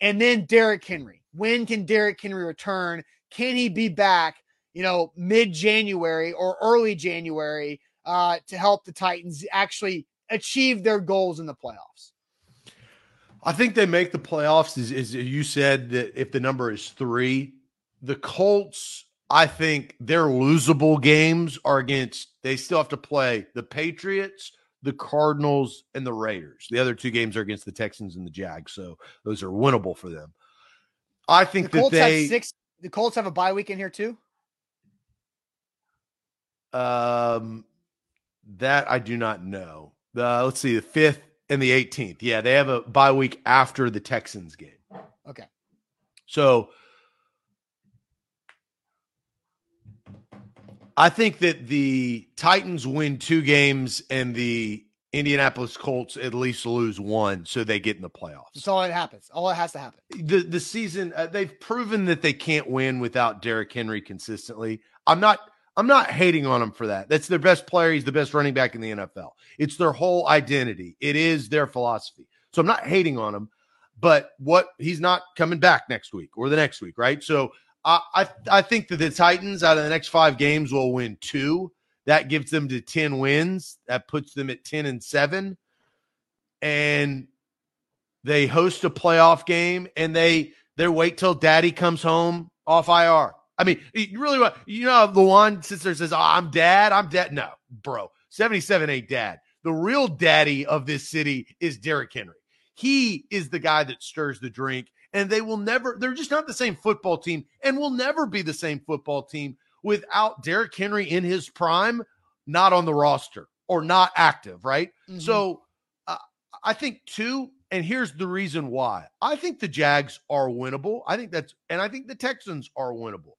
And 0.00 0.20
then 0.20 0.46
Derrick 0.46 0.84
Henry. 0.84 1.22
When 1.32 1.66
can 1.66 1.84
Derrick 1.84 2.20
Henry 2.20 2.44
return? 2.44 3.02
Can 3.30 3.54
he 3.56 3.68
be 3.68 3.88
back? 3.88 4.36
you 4.72 4.82
know, 4.82 5.12
mid 5.16 5.52
January 5.52 6.32
or 6.32 6.56
early 6.60 6.94
January 6.94 7.80
uh, 8.04 8.38
to 8.46 8.56
help 8.56 8.84
the 8.84 8.92
Titans 8.92 9.44
actually 9.52 10.06
achieve 10.30 10.82
their 10.82 11.00
goals 11.00 11.40
in 11.40 11.46
the 11.46 11.54
playoffs? 11.54 12.12
I 13.42 13.52
think 13.52 13.74
they 13.74 13.86
make 13.86 14.12
the 14.12 14.18
playoffs. 14.18 14.78
As, 14.78 14.92
as 14.92 15.14
you 15.14 15.42
said, 15.42 15.90
that 15.90 16.18
if 16.18 16.30
the 16.30 16.40
number 16.40 16.70
is 16.70 16.90
three, 16.90 17.54
the 18.02 18.16
Colts, 18.16 19.06
I 19.28 19.46
think 19.46 19.96
their 19.98 20.24
losable 20.24 21.00
games 21.00 21.58
are 21.64 21.78
against, 21.78 22.28
they 22.42 22.56
still 22.56 22.78
have 22.78 22.88
to 22.90 22.96
play 22.96 23.46
the 23.54 23.62
Patriots, 23.62 24.52
the 24.82 24.92
Cardinals, 24.92 25.84
and 25.94 26.06
the 26.06 26.12
Raiders. 26.12 26.66
The 26.70 26.78
other 26.78 26.94
two 26.94 27.10
games 27.10 27.36
are 27.36 27.42
against 27.42 27.64
the 27.64 27.72
Texans 27.72 28.16
and 28.16 28.26
the 28.26 28.30
Jags. 28.30 28.72
So 28.72 28.98
those 29.24 29.42
are 29.42 29.50
winnable 29.50 29.96
for 29.96 30.08
them. 30.08 30.32
I 31.28 31.44
think 31.44 31.70
the 31.70 31.82
that 31.82 31.90
they. 31.90 32.26
six, 32.26 32.52
the 32.80 32.88
Colts 32.88 33.16
have 33.16 33.26
a 33.26 33.30
bye 33.30 33.52
week 33.52 33.70
in 33.70 33.78
here 33.78 33.90
too? 33.90 34.16
Um, 36.72 37.64
that 38.58 38.90
I 38.90 38.98
do 38.98 39.16
not 39.16 39.44
know. 39.44 39.92
Uh, 40.16 40.44
let's 40.44 40.60
see, 40.60 40.74
the 40.74 40.82
fifth 40.82 41.22
and 41.48 41.60
the 41.60 41.70
18th. 41.70 42.18
Yeah, 42.20 42.40
they 42.40 42.52
have 42.54 42.68
a 42.68 42.80
bye 42.80 43.12
week 43.12 43.40
after 43.44 43.90
the 43.90 44.00
Texans 44.00 44.56
game. 44.56 44.70
Okay. 45.28 45.44
So 46.26 46.70
I 51.00 51.08
think 51.08 51.38
that 51.38 51.66
the 51.66 52.28
Titans 52.36 52.86
win 52.86 53.18
two 53.18 53.40
games 53.40 54.02
and 54.10 54.34
the 54.34 54.84
Indianapolis 55.14 55.78
Colts 55.78 56.18
at 56.18 56.34
least 56.34 56.66
lose 56.66 57.00
one, 57.00 57.46
so 57.46 57.64
they 57.64 57.80
get 57.80 57.96
in 57.96 58.02
the 58.02 58.10
playoffs. 58.10 58.52
That's 58.54 58.68
all 58.68 58.82
that 58.82 58.92
happens. 58.92 59.30
All 59.32 59.48
that 59.48 59.54
has 59.54 59.72
to 59.72 59.78
happen. 59.78 60.00
The 60.10 60.42
the 60.42 60.60
season 60.60 61.14
uh, 61.16 61.26
they've 61.26 61.58
proven 61.58 62.04
that 62.04 62.20
they 62.20 62.34
can't 62.34 62.68
win 62.68 63.00
without 63.00 63.40
Derrick 63.40 63.72
Henry 63.72 64.02
consistently. 64.02 64.82
I'm 65.06 65.20
not 65.20 65.40
I'm 65.74 65.86
not 65.86 66.10
hating 66.10 66.44
on 66.44 66.60
him 66.60 66.70
for 66.70 66.88
that. 66.88 67.08
That's 67.08 67.28
their 67.28 67.38
best 67.38 67.66
player. 67.66 67.92
He's 67.92 68.04
the 68.04 68.12
best 68.12 68.34
running 68.34 68.52
back 68.52 68.74
in 68.74 68.82
the 68.82 68.90
NFL. 68.90 69.30
It's 69.58 69.78
their 69.78 69.92
whole 69.92 70.28
identity. 70.28 70.98
It 71.00 71.16
is 71.16 71.48
their 71.48 71.66
philosophy. 71.66 72.28
So 72.52 72.60
I'm 72.60 72.66
not 72.66 72.86
hating 72.86 73.18
on 73.18 73.34
him, 73.34 73.48
but 73.98 74.32
what 74.38 74.68
he's 74.76 75.00
not 75.00 75.22
coming 75.34 75.60
back 75.60 75.84
next 75.88 76.12
week 76.12 76.36
or 76.36 76.50
the 76.50 76.56
next 76.56 76.82
week, 76.82 76.98
right? 76.98 77.22
So 77.22 77.52
I 77.84 78.28
I, 78.50 78.62
think 78.62 78.88
that 78.88 78.96
the 78.96 79.10
Titans 79.10 79.62
out 79.62 79.78
of 79.78 79.84
the 79.84 79.90
next 79.90 80.08
five 80.08 80.36
games 80.36 80.72
will 80.72 80.92
win 80.92 81.16
two. 81.20 81.72
That 82.06 82.28
gives 82.28 82.50
them 82.50 82.68
to 82.68 82.80
10 82.80 83.18
wins. 83.18 83.78
That 83.86 84.08
puts 84.08 84.34
them 84.34 84.50
at 84.50 84.64
10 84.64 84.86
and 84.86 85.02
7. 85.02 85.56
And 86.60 87.28
they 88.24 88.46
host 88.46 88.84
a 88.84 88.90
playoff 88.90 89.46
game 89.46 89.88
and 89.96 90.14
they 90.14 90.52
they 90.76 90.88
wait 90.88 91.18
till 91.18 91.34
daddy 91.34 91.72
comes 91.72 92.02
home 92.02 92.50
off 92.66 92.88
IR. 92.88 93.32
I 93.58 93.64
mean, 93.64 93.80
really 93.94 94.38
want, 94.38 94.54
you 94.66 94.86
know, 94.86 95.06
the 95.06 95.22
one 95.22 95.62
sister 95.62 95.94
says, 95.94 96.14
oh, 96.14 96.18
I'm 96.18 96.50
dad, 96.50 96.92
I'm 96.92 97.08
dad. 97.08 97.32
No, 97.32 97.50
bro, 97.70 98.10
77 98.30 98.88
ain't 98.88 99.08
dad. 99.08 99.40
The 99.64 99.72
real 99.72 100.08
daddy 100.08 100.64
of 100.64 100.86
this 100.86 101.08
city 101.08 101.46
is 101.60 101.76
Derrick 101.76 102.12
Henry. 102.12 102.36
He 102.74 103.26
is 103.30 103.50
the 103.50 103.58
guy 103.58 103.84
that 103.84 104.02
stirs 104.02 104.40
the 104.40 104.48
drink, 104.48 104.86
and 105.12 105.28
they 105.28 105.40
will 105.40 105.56
never, 105.56 105.96
they're 105.98 106.14
just 106.14 106.30
not 106.30 106.46
the 106.46 106.54
same 106.54 106.76
football 106.76 107.18
team 107.18 107.44
and 107.62 107.76
will 107.76 107.90
never 107.90 108.26
be 108.26 108.42
the 108.42 108.52
same 108.52 108.80
football 108.86 109.22
team 109.22 109.56
without 109.82 110.42
Derrick 110.42 110.74
Henry 110.74 111.10
in 111.10 111.24
his 111.24 111.48
prime, 111.48 112.02
not 112.46 112.72
on 112.72 112.84
the 112.84 112.94
roster 112.94 113.48
or 113.68 113.82
not 113.82 114.12
active, 114.16 114.64
right? 114.64 114.90
Mm-hmm. 115.08 115.20
So 115.20 115.62
uh, 116.06 116.16
I 116.62 116.72
think, 116.72 117.00
two, 117.06 117.50
and 117.70 117.84
here's 117.84 118.12
the 118.12 118.26
reason 118.26 118.68
why 118.68 119.06
I 119.22 119.36
think 119.36 119.60
the 119.60 119.68
Jags 119.68 120.20
are 120.28 120.48
winnable. 120.48 121.02
I 121.06 121.16
think 121.16 121.30
that's, 121.30 121.54
and 121.68 121.80
I 121.80 121.88
think 121.88 122.08
the 122.08 122.14
Texans 122.14 122.70
are 122.76 122.92
winnable. 122.92 123.34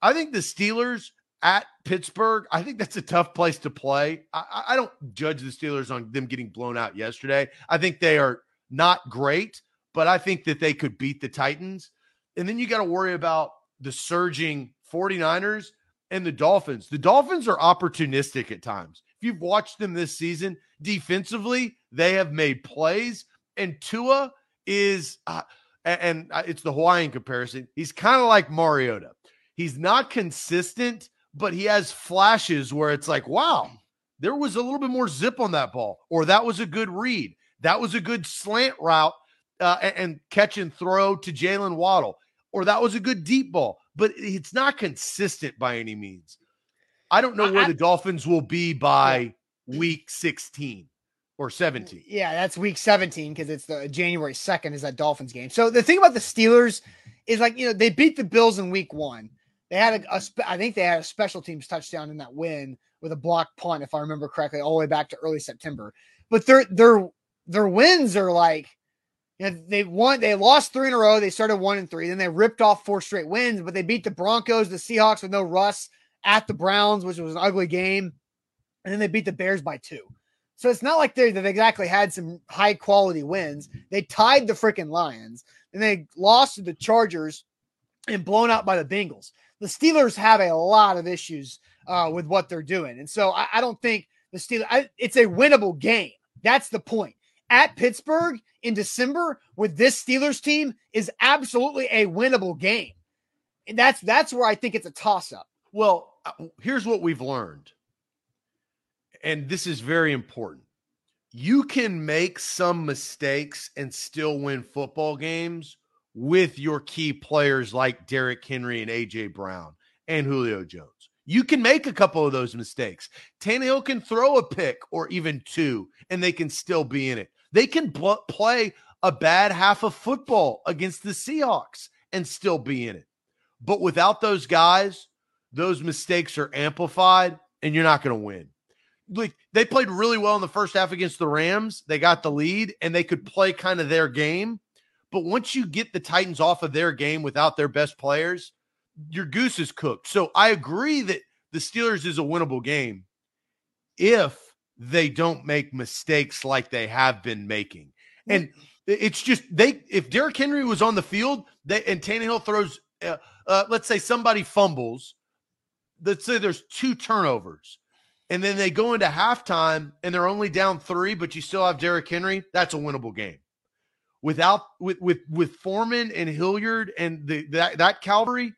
I 0.00 0.12
think 0.12 0.32
the 0.32 0.38
Steelers 0.38 1.10
at 1.42 1.66
Pittsburgh, 1.84 2.46
I 2.50 2.62
think 2.62 2.78
that's 2.78 2.96
a 2.96 3.02
tough 3.02 3.34
place 3.34 3.58
to 3.58 3.70
play. 3.70 4.22
I, 4.32 4.64
I, 4.68 4.76
don't 4.76 4.90
judge 5.14 5.42
the 5.42 5.50
Steelers 5.50 5.94
on 5.94 6.10
them 6.10 6.26
getting 6.26 6.48
blown 6.48 6.76
out 6.76 6.96
yesterday. 6.96 7.48
I 7.68 7.78
think 7.78 8.00
they 8.00 8.18
are 8.18 8.42
not 8.70 9.08
great, 9.08 9.62
but 9.98 10.06
I 10.06 10.16
think 10.16 10.44
that 10.44 10.60
they 10.60 10.74
could 10.74 10.96
beat 10.96 11.20
the 11.20 11.28
Titans. 11.28 11.90
And 12.36 12.48
then 12.48 12.56
you 12.56 12.68
got 12.68 12.78
to 12.78 12.84
worry 12.84 13.14
about 13.14 13.50
the 13.80 13.90
surging 13.90 14.72
49ers 14.92 15.70
and 16.12 16.24
the 16.24 16.30
Dolphins. 16.30 16.88
The 16.88 16.98
Dolphins 16.98 17.48
are 17.48 17.58
opportunistic 17.58 18.52
at 18.52 18.62
times. 18.62 19.02
If 19.16 19.26
you've 19.26 19.40
watched 19.40 19.80
them 19.80 19.94
this 19.94 20.16
season, 20.16 20.56
defensively, 20.80 21.78
they 21.90 22.12
have 22.12 22.30
made 22.30 22.62
plays. 22.62 23.24
And 23.56 23.74
Tua 23.80 24.30
is, 24.68 25.18
uh, 25.26 25.42
and, 25.84 26.00
and 26.00 26.30
uh, 26.30 26.44
it's 26.46 26.62
the 26.62 26.72
Hawaiian 26.72 27.10
comparison, 27.10 27.66
he's 27.74 27.90
kind 27.90 28.20
of 28.20 28.28
like 28.28 28.52
Mariota. 28.52 29.10
He's 29.56 29.76
not 29.76 30.10
consistent, 30.10 31.08
but 31.34 31.54
he 31.54 31.64
has 31.64 31.90
flashes 31.90 32.72
where 32.72 32.92
it's 32.92 33.08
like, 33.08 33.26
wow, 33.26 33.68
there 34.20 34.36
was 34.36 34.54
a 34.54 34.62
little 34.62 34.78
bit 34.78 34.90
more 34.90 35.08
zip 35.08 35.40
on 35.40 35.50
that 35.50 35.72
ball, 35.72 35.98
or 36.08 36.24
that 36.26 36.44
was 36.44 36.60
a 36.60 36.66
good 36.66 36.88
read. 36.88 37.34
That 37.62 37.80
was 37.80 37.96
a 37.96 38.00
good 38.00 38.26
slant 38.26 38.76
route 38.78 39.14
uh, 39.60 39.76
and, 39.82 40.20
catch 40.30 40.58
and 40.58 40.72
throw 40.72 41.16
to 41.16 41.32
Jalen 41.32 41.76
Waddle, 41.76 42.18
or 42.52 42.64
that 42.64 42.80
was 42.80 42.94
a 42.94 43.00
good 43.00 43.24
deep 43.24 43.52
ball, 43.52 43.78
but 43.96 44.12
it's 44.16 44.54
not 44.54 44.78
consistent 44.78 45.58
by 45.58 45.78
any 45.78 45.94
means. 45.94 46.38
I 47.10 47.20
don't 47.20 47.36
know 47.36 47.50
where 47.50 47.64
I, 47.64 47.68
the 47.68 47.74
Dolphins 47.74 48.26
will 48.26 48.40
be 48.40 48.72
by 48.72 49.34
yeah. 49.66 49.78
week 49.78 50.10
16 50.10 50.88
or 51.38 51.50
17. 51.50 52.04
Yeah, 52.06 52.32
that's 52.32 52.58
week 52.58 52.76
17 52.76 53.32
because 53.32 53.48
it's 53.48 53.66
the 53.66 53.88
January 53.88 54.34
2nd 54.34 54.74
is 54.74 54.82
that 54.82 54.96
Dolphins 54.96 55.32
game. 55.32 55.50
So 55.50 55.70
the 55.70 55.82
thing 55.82 55.98
about 55.98 56.14
the 56.14 56.20
Steelers 56.20 56.82
is 57.26 57.40
like, 57.40 57.56
you 57.58 57.66
know, 57.66 57.72
they 57.72 57.90
beat 57.90 58.16
the 58.16 58.24
Bills 58.24 58.58
in 58.58 58.70
week 58.70 58.92
one. 58.92 59.30
They 59.70 59.76
had 59.76 60.02
a, 60.02 60.16
a 60.16 60.20
spe- 60.20 60.40
I 60.46 60.56
think 60.56 60.74
they 60.74 60.82
had 60.82 61.00
a 61.00 61.04
special 61.04 61.40
teams 61.40 61.66
touchdown 61.66 62.10
in 62.10 62.16
that 62.18 62.34
win 62.34 62.76
with 63.00 63.12
a 63.12 63.16
block 63.16 63.48
punt, 63.56 63.82
if 63.82 63.94
I 63.94 64.00
remember 64.00 64.28
correctly, 64.28 64.60
all 64.60 64.72
the 64.72 64.80
way 64.80 64.86
back 64.86 65.08
to 65.10 65.16
early 65.22 65.38
September. 65.38 65.92
But 66.30 66.46
their 66.46 66.64
their 66.70 67.08
their 67.46 67.68
wins 67.68 68.16
are 68.16 68.32
like, 68.32 68.68
you 69.38 69.50
know, 69.50 69.56
they 69.68 69.84
won, 69.84 70.20
they 70.20 70.34
lost 70.34 70.72
three 70.72 70.88
in 70.88 70.94
a 70.94 70.98
row. 70.98 71.20
They 71.20 71.30
started 71.30 71.56
one 71.56 71.78
and 71.78 71.90
three, 71.90 72.08
then 72.08 72.18
they 72.18 72.28
ripped 72.28 72.60
off 72.60 72.84
four 72.84 73.00
straight 73.00 73.28
wins. 73.28 73.60
But 73.60 73.74
they 73.74 73.82
beat 73.82 74.04
the 74.04 74.10
Broncos, 74.10 74.68
the 74.68 74.76
Seahawks 74.76 75.22
with 75.22 75.30
no 75.30 75.42
Russ 75.42 75.88
at 76.24 76.46
the 76.46 76.54
Browns, 76.54 77.04
which 77.04 77.18
was 77.18 77.34
an 77.34 77.42
ugly 77.42 77.66
game, 77.66 78.12
and 78.84 78.92
then 78.92 78.98
they 78.98 79.08
beat 79.08 79.24
the 79.24 79.32
Bears 79.32 79.62
by 79.62 79.76
two. 79.78 80.02
So 80.56 80.68
it's 80.70 80.82
not 80.82 80.98
like 80.98 81.14
they 81.14 81.30
they've 81.30 81.44
exactly 81.44 81.86
had 81.86 82.12
some 82.12 82.40
high 82.50 82.74
quality 82.74 83.22
wins. 83.22 83.68
They 83.90 84.02
tied 84.02 84.46
the 84.46 84.54
freaking 84.54 84.88
Lions, 84.88 85.44
and 85.72 85.82
they 85.82 86.06
lost 86.16 86.56
to 86.56 86.62
the 86.62 86.74
Chargers 86.74 87.44
and 88.08 88.24
blown 88.24 88.50
out 88.50 88.66
by 88.66 88.82
the 88.82 88.84
Bengals 88.84 89.30
the 89.60 89.66
Steelers 89.66 90.14
have 90.14 90.40
a 90.40 90.52
lot 90.52 90.96
of 90.96 91.06
issues 91.06 91.58
uh, 91.86 92.10
with 92.12 92.26
what 92.26 92.48
they're 92.48 92.62
doing. 92.62 92.98
And 92.98 93.08
so 93.08 93.32
I, 93.32 93.46
I 93.54 93.60
don't 93.60 93.80
think 93.80 94.08
the 94.32 94.38
Steelers, 94.38 94.66
I, 94.70 94.88
it's 94.98 95.16
a 95.16 95.26
winnable 95.26 95.78
game. 95.78 96.12
That's 96.42 96.68
the 96.68 96.80
point. 96.80 97.14
At 97.50 97.76
Pittsburgh 97.76 98.40
in 98.62 98.74
December 98.74 99.40
with 99.56 99.76
this 99.76 100.02
Steelers 100.02 100.42
team 100.42 100.74
is 100.92 101.10
absolutely 101.20 101.86
a 101.90 102.06
winnable 102.06 102.58
game. 102.58 102.92
And 103.66 103.78
that's 103.78 104.00
that's 104.00 104.32
where 104.32 104.46
I 104.46 104.54
think 104.54 104.74
it's 104.74 104.86
a 104.86 104.90
toss 104.90 105.32
up. 105.32 105.46
Well, 105.72 106.14
uh, 106.24 106.46
here's 106.60 106.86
what 106.86 107.02
we've 107.02 107.20
learned. 107.20 107.72
And 109.22 109.48
this 109.48 109.66
is 109.66 109.80
very 109.80 110.12
important. 110.12 110.64
You 111.32 111.64
can 111.64 112.04
make 112.04 112.38
some 112.38 112.86
mistakes 112.86 113.70
and 113.76 113.92
still 113.92 114.38
win 114.38 114.62
football 114.62 115.16
games 115.16 115.76
with 116.14 116.58
your 116.58 116.80
key 116.80 117.12
players 117.12 117.74
like 117.74 118.06
Derrick 118.06 118.44
Henry 118.44 118.80
and 118.80 118.90
AJ 118.90 119.34
Brown 119.34 119.74
and 120.06 120.26
Julio 120.26 120.64
Jones. 120.64 121.10
You 121.26 121.44
can 121.44 121.60
make 121.60 121.86
a 121.86 121.92
couple 121.92 122.24
of 122.24 122.32
those 122.32 122.54
mistakes. 122.54 123.10
Tannehill 123.40 123.84
can 123.84 124.00
throw 124.00 124.38
a 124.38 124.42
pick 124.42 124.78
or 124.90 125.08
even 125.08 125.42
two, 125.44 125.90
and 126.08 126.22
they 126.22 126.32
can 126.32 126.48
still 126.48 126.84
be 126.84 127.10
in 127.10 127.18
it. 127.18 127.28
They 127.52 127.66
can 127.66 127.88
bl- 127.88 128.12
play 128.28 128.74
a 129.02 129.12
bad 129.12 129.52
half 129.52 129.82
of 129.82 129.94
football 129.94 130.62
against 130.66 131.02
the 131.02 131.10
Seahawks 131.10 131.88
and 132.12 132.26
still 132.26 132.58
be 132.58 132.88
in 132.88 132.96
it. 132.96 133.06
But 133.60 133.80
without 133.80 134.20
those 134.20 134.46
guys, 134.46 135.08
those 135.52 135.82
mistakes 135.82 136.38
are 136.38 136.50
amplified, 136.54 137.38
and 137.62 137.74
you're 137.74 137.84
not 137.84 138.02
going 138.02 138.16
to 138.16 138.24
win. 138.24 138.48
Like 139.10 139.34
they 139.52 139.64
played 139.64 139.88
really 139.88 140.18
well 140.18 140.34
in 140.34 140.40
the 140.40 140.48
first 140.48 140.74
half 140.74 140.92
against 140.92 141.18
the 141.18 141.28
Rams. 141.28 141.82
They 141.86 141.98
got 141.98 142.22
the 142.22 142.30
lead, 142.30 142.74
and 142.82 142.94
they 142.94 143.04
could 143.04 143.24
play 143.24 143.52
kind 143.52 143.80
of 143.80 143.88
their 143.88 144.08
game 144.08 144.60
but 145.10 145.24
once 145.24 145.54
you 145.54 145.66
get 145.66 145.92
the 145.92 146.00
Titans 146.00 146.40
off 146.40 146.62
of 146.62 146.72
their 146.72 146.92
game 146.92 147.22
without 147.22 147.56
their 147.56 147.68
best 147.68 147.98
players, 147.98 148.52
your 149.08 149.24
goose 149.24 149.58
is 149.58 149.72
cooked. 149.72 150.06
So 150.08 150.30
I 150.34 150.50
agree 150.50 151.02
that 151.02 151.20
the 151.52 151.58
Steelers 151.58 152.04
is 152.04 152.18
a 152.18 152.22
winnable 152.22 152.62
game 152.62 153.04
if 153.96 154.38
they 154.78 155.08
don't 155.08 155.44
make 155.44 155.74
mistakes 155.74 156.44
like 156.44 156.70
they 156.70 156.86
have 156.86 157.22
been 157.22 157.46
making. 157.46 157.92
And 158.26 158.50
it's 158.86 159.22
just 159.22 159.42
they 159.50 159.82
if 159.90 160.10
Derrick 160.10 160.36
Henry 160.36 160.64
was 160.64 160.82
on 160.82 160.94
the 160.94 161.02
field, 161.02 161.44
they 161.64 161.82
and 161.84 162.00
Tannehill 162.00 162.44
throws 162.44 162.80
uh, 163.02 163.16
uh, 163.46 163.64
let's 163.68 163.88
say 163.88 163.98
somebody 163.98 164.42
fumbles, 164.42 165.14
let's 166.02 166.24
say 166.24 166.38
there's 166.38 166.62
two 166.70 166.94
turnovers, 166.94 167.78
and 168.30 168.42
then 168.42 168.56
they 168.56 168.70
go 168.70 168.94
into 168.94 169.06
halftime 169.06 169.92
and 170.02 170.14
they're 170.14 170.28
only 170.28 170.48
down 170.48 170.78
three, 170.78 171.14
but 171.14 171.34
you 171.34 171.40
still 171.40 171.66
have 171.66 171.78
Derrick 171.78 172.08
Henry, 172.08 172.42
that's 172.52 172.74
a 172.74 172.78
winnable 172.78 173.14
game 173.14 173.38
without 174.22 174.62
with 174.80 175.00
with 175.00 175.18
with 175.30 175.56
Foreman 175.56 176.12
and 176.12 176.28
Hilliard 176.28 176.92
and 176.98 177.26
the 177.26 177.46
that 177.50 177.78
that 177.78 178.00
cavalry, 178.00 178.52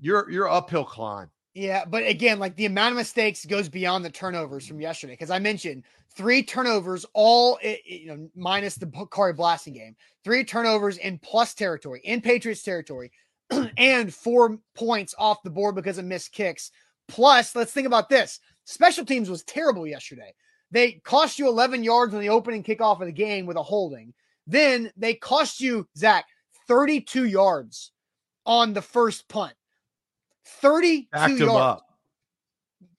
you're 0.00 0.30
you're 0.30 0.48
uphill 0.48 0.84
climb. 0.84 1.30
Yeah, 1.54 1.84
but 1.84 2.06
again, 2.06 2.38
like 2.38 2.56
the 2.56 2.66
amount 2.66 2.92
of 2.92 2.96
mistakes 2.96 3.44
goes 3.44 3.68
beyond 3.68 4.04
the 4.04 4.10
turnovers 4.10 4.66
from 4.66 4.80
yesterday. 4.80 5.12
Because 5.12 5.30
I 5.30 5.38
mentioned 5.38 5.84
three 6.14 6.42
turnovers, 6.42 7.04
all 7.12 7.58
you 7.62 8.06
know, 8.06 8.28
minus 8.34 8.76
the 8.76 8.86
Khari 8.86 9.36
Blasingame, 9.36 9.94
three 10.24 10.44
turnovers 10.44 10.96
in 10.96 11.18
plus 11.18 11.52
territory, 11.52 12.00
in 12.04 12.22
Patriots 12.22 12.62
territory, 12.62 13.12
and 13.76 14.14
four 14.14 14.58
points 14.74 15.14
off 15.18 15.42
the 15.42 15.50
board 15.50 15.74
because 15.74 15.98
of 15.98 16.06
missed 16.06 16.32
kicks. 16.32 16.70
Plus, 17.06 17.54
let's 17.54 17.72
think 17.72 17.86
about 17.86 18.08
this: 18.08 18.40
special 18.64 19.04
teams 19.04 19.28
was 19.28 19.42
terrible 19.42 19.86
yesterday. 19.86 20.32
They 20.70 20.92
cost 21.04 21.38
you 21.38 21.48
11 21.48 21.84
yards 21.84 22.14
on 22.14 22.20
the 22.20 22.30
opening 22.30 22.62
kickoff 22.62 23.00
of 23.00 23.06
the 23.06 23.12
game 23.12 23.44
with 23.44 23.58
a 23.58 23.62
holding. 23.62 24.14
Then 24.46 24.90
they 24.96 25.14
cost 25.14 25.60
you 25.60 25.86
Zach 25.98 26.24
32 26.66 27.26
yards 27.26 27.92
on 28.46 28.72
the 28.72 28.80
first 28.80 29.28
punt. 29.28 29.52
32 30.44 31.08
Backed 31.12 31.38
yards. 31.38 31.54
Up. 31.54 31.88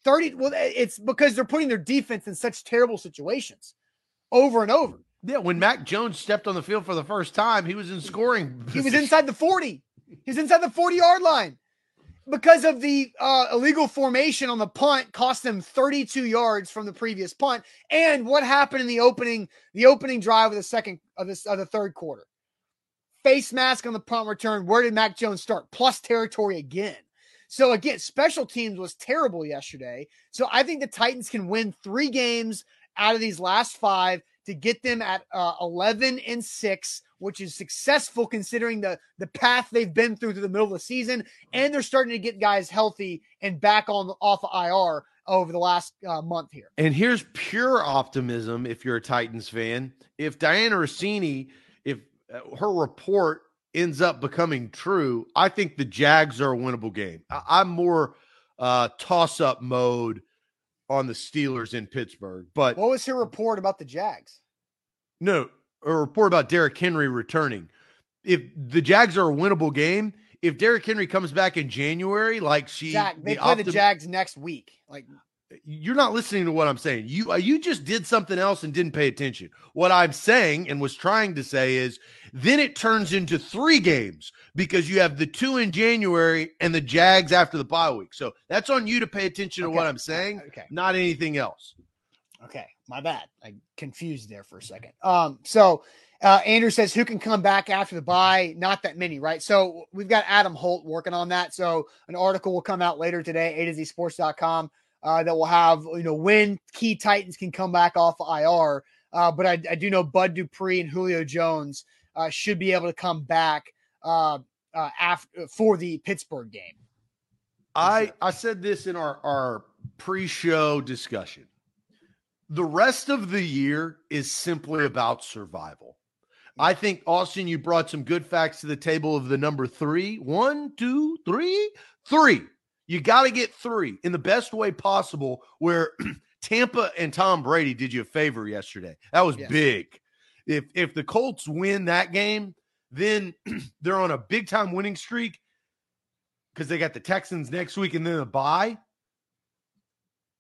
30 0.04 0.34
well 0.34 0.52
it's 0.54 1.00
because 1.00 1.34
they're 1.34 1.46
putting 1.46 1.70
their 1.70 1.78
defense 1.78 2.28
in 2.28 2.36
such 2.36 2.64
terrible 2.64 2.98
situations 2.98 3.74
over 4.32 4.62
and 4.62 4.72
over. 4.72 5.00
Yeah, 5.26 5.38
when 5.38 5.58
Mac 5.58 5.86
Jones 5.86 6.20
stepped 6.20 6.48
on 6.48 6.56
the 6.56 6.64
field 6.64 6.86
for 6.86 6.96
the 6.96 7.04
first 7.04 7.34
time, 7.34 7.66
he 7.66 7.76
was 7.76 7.90
in 7.90 8.02
scoring. 8.02 8.66
He 8.74 8.82
was 8.82 8.94
inside 8.94 9.26
the 9.26 9.34
40. 9.34 9.82
He's 10.26 10.38
inside 10.38 10.62
the 10.62 10.70
40 10.70 10.98
yard 10.98 11.22
line 11.22 11.58
because 12.30 12.64
of 12.64 12.82
the 12.82 13.12
uh, 13.20 13.48
illegal 13.52 13.88
formation 13.88 14.50
on 14.50 14.58
the 14.58 14.68
punt 14.68 15.12
cost 15.12 15.44
them 15.44 15.62
32 15.62 16.26
yards 16.26 16.70
from 16.70 16.86
the 16.86 16.94
previous 16.94 17.34
punt 17.34 17.64
and 17.90 18.26
what 18.26 18.44
happened 18.44 18.82
in 18.82 18.88
the 18.88 19.00
opening 19.00 19.48
the 19.74 19.86
opening 19.86 20.20
drive 20.20 20.52
of 20.52 20.56
the 20.56 20.64
second 20.64 21.00
of 21.18 21.28
this 21.28 21.46
of 21.46 21.58
the 21.58 21.66
third 21.66 21.94
quarter 21.94 22.26
face 23.24 23.52
mask 23.52 23.86
on 23.86 23.94
the 23.94 24.00
punt 24.00 24.28
return 24.28 24.66
where 24.66 24.82
did 24.82 24.94
mac 24.94 25.18
jones 25.18 25.42
start 25.42 25.70
plus 25.72 26.00
territory 26.00 26.58
again 26.58 26.96
so 27.54 27.74
again 27.74 28.00
special 28.00 28.48
teams 28.48 28.80
was 28.80 28.96
terrible 28.96 29.46
yesterday 29.46 30.08
so 30.32 30.48
i 30.52 30.64
think 30.64 30.82
the 30.82 30.88
titans 30.88 31.30
can 31.30 31.48
win 31.48 31.74
three 31.84 32.10
games 32.10 32.66
out 32.98 33.14
of 33.14 33.22
these 33.22 33.40
last 33.40 33.78
five 33.78 34.22
to 34.46 34.54
get 34.54 34.82
them 34.82 35.02
at 35.02 35.24
uh, 35.34 35.54
11 35.62 36.20
and 36.28 36.44
6 36.44 37.02
which 37.20 37.40
is 37.40 37.54
successful 37.54 38.26
considering 38.26 38.82
the 38.82 38.98
the 39.20 39.28
path 39.28 39.70
they've 39.72 39.94
been 39.94 40.16
through 40.16 40.34
through 40.34 40.42
the 40.42 40.50
middle 40.50 40.66
of 40.66 40.74
the 40.74 40.80
season 40.80 41.24
and 41.54 41.72
they're 41.72 41.84
starting 41.84 42.12
to 42.12 42.20
get 42.20 42.40
guys 42.40 42.70
healthy 42.70 43.22
and 43.42 43.62
back 43.62 43.88
on 43.88 44.10
off 44.20 44.44
of 44.44 44.50
IR 44.54 45.04
over 45.28 45.54
the 45.54 45.60
last 45.60 45.94
uh, 46.06 46.22
month 46.22 46.50
here. 46.52 46.70
And 46.78 46.94
here's 46.94 47.26
pure 47.34 47.82
optimism 47.82 48.66
if 48.66 48.84
you're 48.84 48.98
a 48.98 49.02
Titans 49.02 49.48
fan. 49.48 49.94
If 50.18 50.38
Dianna 50.38 50.74
Russini 50.74 51.48
if 51.86 52.00
uh, 52.34 52.58
her 52.58 52.74
report 52.74 53.44
ends 53.74 54.02
up 54.02 54.22
becoming 54.22 54.70
true, 54.70 55.28
I 55.36 55.50
think 55.50 55.78
the 55.78 55.86
Jags 55.86 56.40
are 56.42 56.54
a 56.54 56.58
winnable 56.58 56.94
game. 56.94 57.22
I, 57.30 57.62
am 57.62 57.70
more 57.70 58.16
uh, 58.60 58.90
toss 58.98 59.42
up 59.42 59.62
mode 59.62 60.22
on 60.90 61.08
the 61.08 61.14
Steelers 61.14 61.74
in 61.74 61.88
Pittsburgh. 61.88 62.48
But 62.54 62.78
what 62.78 62.90
was 62.90 63.06
her 63.06 63.16
report 63.16 63.60
about 63.60 63.80
the 63.80 63.86
Jags? 63.86 64.42
No, 65.20 65.50
a 65.86 65.94
report 65.94 66.28
about 66.28 66.50
Derrick 66.50 66.78
Henry 66.78 67.08
returning. 67.08 67.70
If 68.24 68.42
the 68.56 68.82
Jags 68.82 69.18
are 69.18 69.30
a 69.30 69.34
winnable 69.34 69.74
game, 69.74 70.14
if 70.42 70.58
Derrick 70.58 70.86
Henry 70.86 71.08
comes 71.08 71.32
back 71.32 71.58
in 71.58 71.70
January, 71.70 72.40
like 72.40 72.68
she, 72.68 72.92
Jack, 72.92 73.16
they 73.22 73.36
the 73.36 73.42
play 73.42 73.56
optim- 73.56 73.66
the 73.66 73.72
Jags 73.72 74.08
next 74.08 74.38
week. 74.38 74.72
Like 74.88 75.06
you're 75.66 75.96
not 75.96 76.14
listening 76.14 76.46
to 76.46 76.52
what 76.52 76.68
I'm 76.68 76.78
saying. 76.78 77.06
You 77.08 77.32
uh, 77.32 77.36
you 77.36 77.60
just 77.60 77.84
did 77.84 78.06
something 78.06 78.40
else 78.40 78.64
and 78.64 78.74
didn't 78.74 78.94
pay 78.94 79.08
attention. 79.08 79.50
What 79.74 79.92
I'm 79.92 80.14
saying 80.14 80.70
and 80.70 80.82
was 80.82 80.96
trying 80.96 81.36
to 81.36 81.44
say 81.44 81.76
is 81.76 82.00
then 82.34 82.60
it 82.60 82.76
turns 82.76 83.14
into 83.14 83.38
three 83.38 83.80
games 83.80 84.32
because 84.56 84.90
you 84.90 85.00
have 85.00 85.18
the 85.18 85.28
two 85.28 85.58
in 85.58 85.72
January 85.72 86.52
and 86.60 86.74
the 86.74 86.82
Jags 86.82 87.32
after 87.32 87.58
the 87.58 87.66
bye 87.66 87.92
week. 87.92 88.14
So 88.14 88.34
that's 88.48 88.70
on 88.70 88.88
you 88.88 89.00
to 89.00 89.08
pay 89.08 89.26
attention 89.26 89.64
okay. 89.64 89.72
to 89.72 89.76
what 89.76 89.88
I'm 89.88 89.98
saying, 89.98 90.42
okay. 90.48 90.66
not 90.70 90.96
anything 90.96 91.38
else. 91.38 91.76
Okay, 92.44 92.66
my 92.90 93.00
bad. 93.00 93.24
I 93.44 93.54
confused 93.78 94.30
there 94.30 94.44
for 94.44 94.58
a 94.58 94.64
second. 94.64 94.92
Um, 95.02 95.40
so 95.44 95.84
uh, 96.24 96.42
Andrew 96.46 96.70
says 96.70 96.94
who 96.94 97.06
can 97.06 97.20
come 97.20 97.42
back 97.42 97.70
after 97.70 97.96
the 97.96 98.02
bye? 98.02 98.54
Not 98.58 98.82
that 98.84 98.98
many, 98.98 99.20
right? 99.20 99.42
So 99.42 99.86
we've 99.94 100.08
got 100.08 100.24
Adam 100.28 100.56
Holt 100.56 100.86
working 100.86 101.14
on 101.14 101.30
that. 101.30 101.54
So 101.54 101.88
an 102.08 102.16
article 102.16 102.54
will 102.54 102.62
come 102.62 102.82
out 102.82 102.98
later 102.98 103.22
today, 103.22 103.56
A 103.56 103.66
to 103.66 103.74
Z 103.74 103.86
Sports.com, 103.86 104.72
uh, 105.04 105.24
that 105.24 105.36
will 105.36 105.46
have 105.46 105.84
you 105.84 106.04
know 106.04 106.14
when 106.14 106.60
key 106.74 106.96
Titans 106.96 107.38
can 107.38 107.52
come 107.52 107.72
back 107.72 107.94
off 107.96 108.16
IR. 108.20 108.84
Uh, 109.12 109.32
but 109.32 109.46
I, 109.46 109.62
I, 109.70 109.76
do 109.76 109.92
know 109.92 110.02
Bud 110.04 110.34
Dupree 110.34 110.82
and 110.82 110.90
Julio 110.90 111.24
Jones 111.24 111.86
uh, 112.16 112.32
should 112.32 112.58
be 112.58 112.72
able 112.72 112.88
to 112.88 112.94
come 112.94 113.24
back 113.24 113.66
uh, 114.04 114.40
uh, 114.74 114.90
after 115.00 115.48
for 115.48 115.78
the 115.78 116.00
Pittsburgh 116.00 116.52
game. 116.52 116.78
I 117.76 118.12
I 118.22 118.32
said 118.32 118.62
this 118.62 118.88
in 118.88 118.96
our 118.96 119.20
our 119.24 119.66
pre-show 119.98 120.82
discussion 120.82 121.48
the 122.54 122.64
rest 122.64 123.10
of 123.10 123.32
the 123.32 123.42
year 123.42 123.98
is 124.12 124.32
simply 124.32 124.86
about 124.86 125.24
survival. 125.24 125.98
I 126.60 126.76
think, 126.76 127.02
Austin, 127.08 127.48
you 127.48 127.58
brought 127.58 127.90
some 127.90 128.04
good 128.04 128.28
facts 128.28 128.62
to 128.62 128.68
the 128.68 128.76
table 128.76 129.16
of 129.16 129.28
the 129.28 129.40
number 129.40 129.66
three. 129.66 130.18
One, 130.18 130.72
two, 130.78 131.18
three, 131.26 131.72
three. 132.08 132.44
You 132.88 133.02
got 133.02 133.24
to 133.24 133.32
get 133.32 133.54
three 133.54 133.98
in 134.04 134.12
the 134.12 134.20
best 134.20 134.54
way 134.54 134.72
possible. 134.72 135.44
Where 135.60 135.92
Tampa 136.42 136.92
and 136.98 137.14
Tom 137.14 137.44
Brady 137.44 137.74
did 137.74 137.94
you 137.94 138.02
a 138.02 138.06
favor 138.06 138.48
yesterday. 138.48 138.98
That 139.12 139.22
was 139.26 139.38
yes. 139.38 139.50
big. 139.50 140.00
If 140.46 140.66
if 140.76 140.94
the 140.94 141.04
Colts 141.04 141.48
win 141.48 141.86
that 141.86 142.12
game, 142.12 142.56
then 142.92 143.34
they're 143.82 144.00
on 144.00 144.12
a 144.12 144.18
big 144.18 144.48
time 144.48 144.74
winning 144.74 144.96
streak 144.96 145.40
because 146.54 146.68
they 146.68 146.78
got 146.78 146.94
the 146.94 147.00
Texans 147.00 147.50
next 147.50 147.78
week 147.78 147.94
and 147.94 148.06
then 148.06 148.20
a 148.20 148.26
bye. 148.26 148.78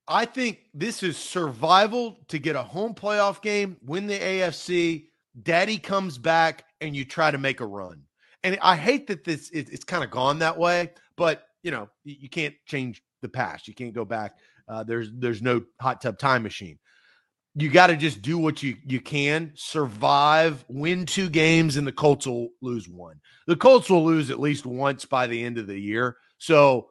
I 0.07 0.25
think 0.25 0.59
this 0.73 1.01
is 1.01 1.17
survival 1.17 2.19
to 2.27 2.37
get 2.37 2.57
a 2.57 2.63
home 2.63 2.93
playoff 2.93 3.41
game, 3.41 3.77
win 3.81 4.07
the 4.07 4.19
AFC. 4.19 5.05
Daddy 5.41 5.77
comes 5.77 6.17
back, 6.17 6.65
and 6.81 6.95
you 6.95 7.05
try 7.05 7.31
to 7.31 7.37
make 7.37 7.61
a 7.61 7.65
run. 7.65 8.03
And 8.43 8.59
I 8.61 8.75
hate 8.75 9.07
that 9.07 9.23
this 9.23 9.49
it, 9.51 9.69
it's 9.71 9.85
kind 9.85 10.03
of 10.03 10.11
gone 10.11 10.39
that 10.39 10.57
way, 10.57 10.91
but 11.15 11.45
you 11.63 11.71
know 11.71 11.89
you 12.03 12.29
can't 12.29 12.53
change 12.65 13.01
the 13.21 13.29
past. 13.29 13.67
You 13.67 13.73
can't 13.73 13.93
go 13.93 14.05
back. 14.05 14.37
Uh, 14.67 14.83
there's 14.83 15.09
there's 15.11 15.41
no 15.41 15.63
hot 15.81 16.01
tub 16.01 16.19
time 16.19 16.43
machine. 16.43 16.77
You 17.55 17.69
got 17.69 17.87
to 17.87 17.97
just 17.97 18.21
do 18.21 18.37
what 18.37 18.61
you 18.61 18.77
you 18.85 19.01
can, 19.01 19.53
survive, 19.55 20.63
win 20.67 21.05
two 21.05 21.29
games, 21.29 21.77
and 21.77 21.87
the 21.87 21.91
Colts 21.91 22.27
will 22.27 22.49
lose 22.61 22.87
one. 22.87 23.19
The 23.47 23.55
Colts 23.55 23.89
will 23.89 24.05
lose 24.05 24.29
at 24.29 24.39
least 24.39 24.65
once 24.65 25.05
by 25.05 25.27
the 25.27 25.43
end 25.43 25.57
of 25.57 25.67
the 25.67 25.79
year. 25.79 26.17
So 26.37 26.89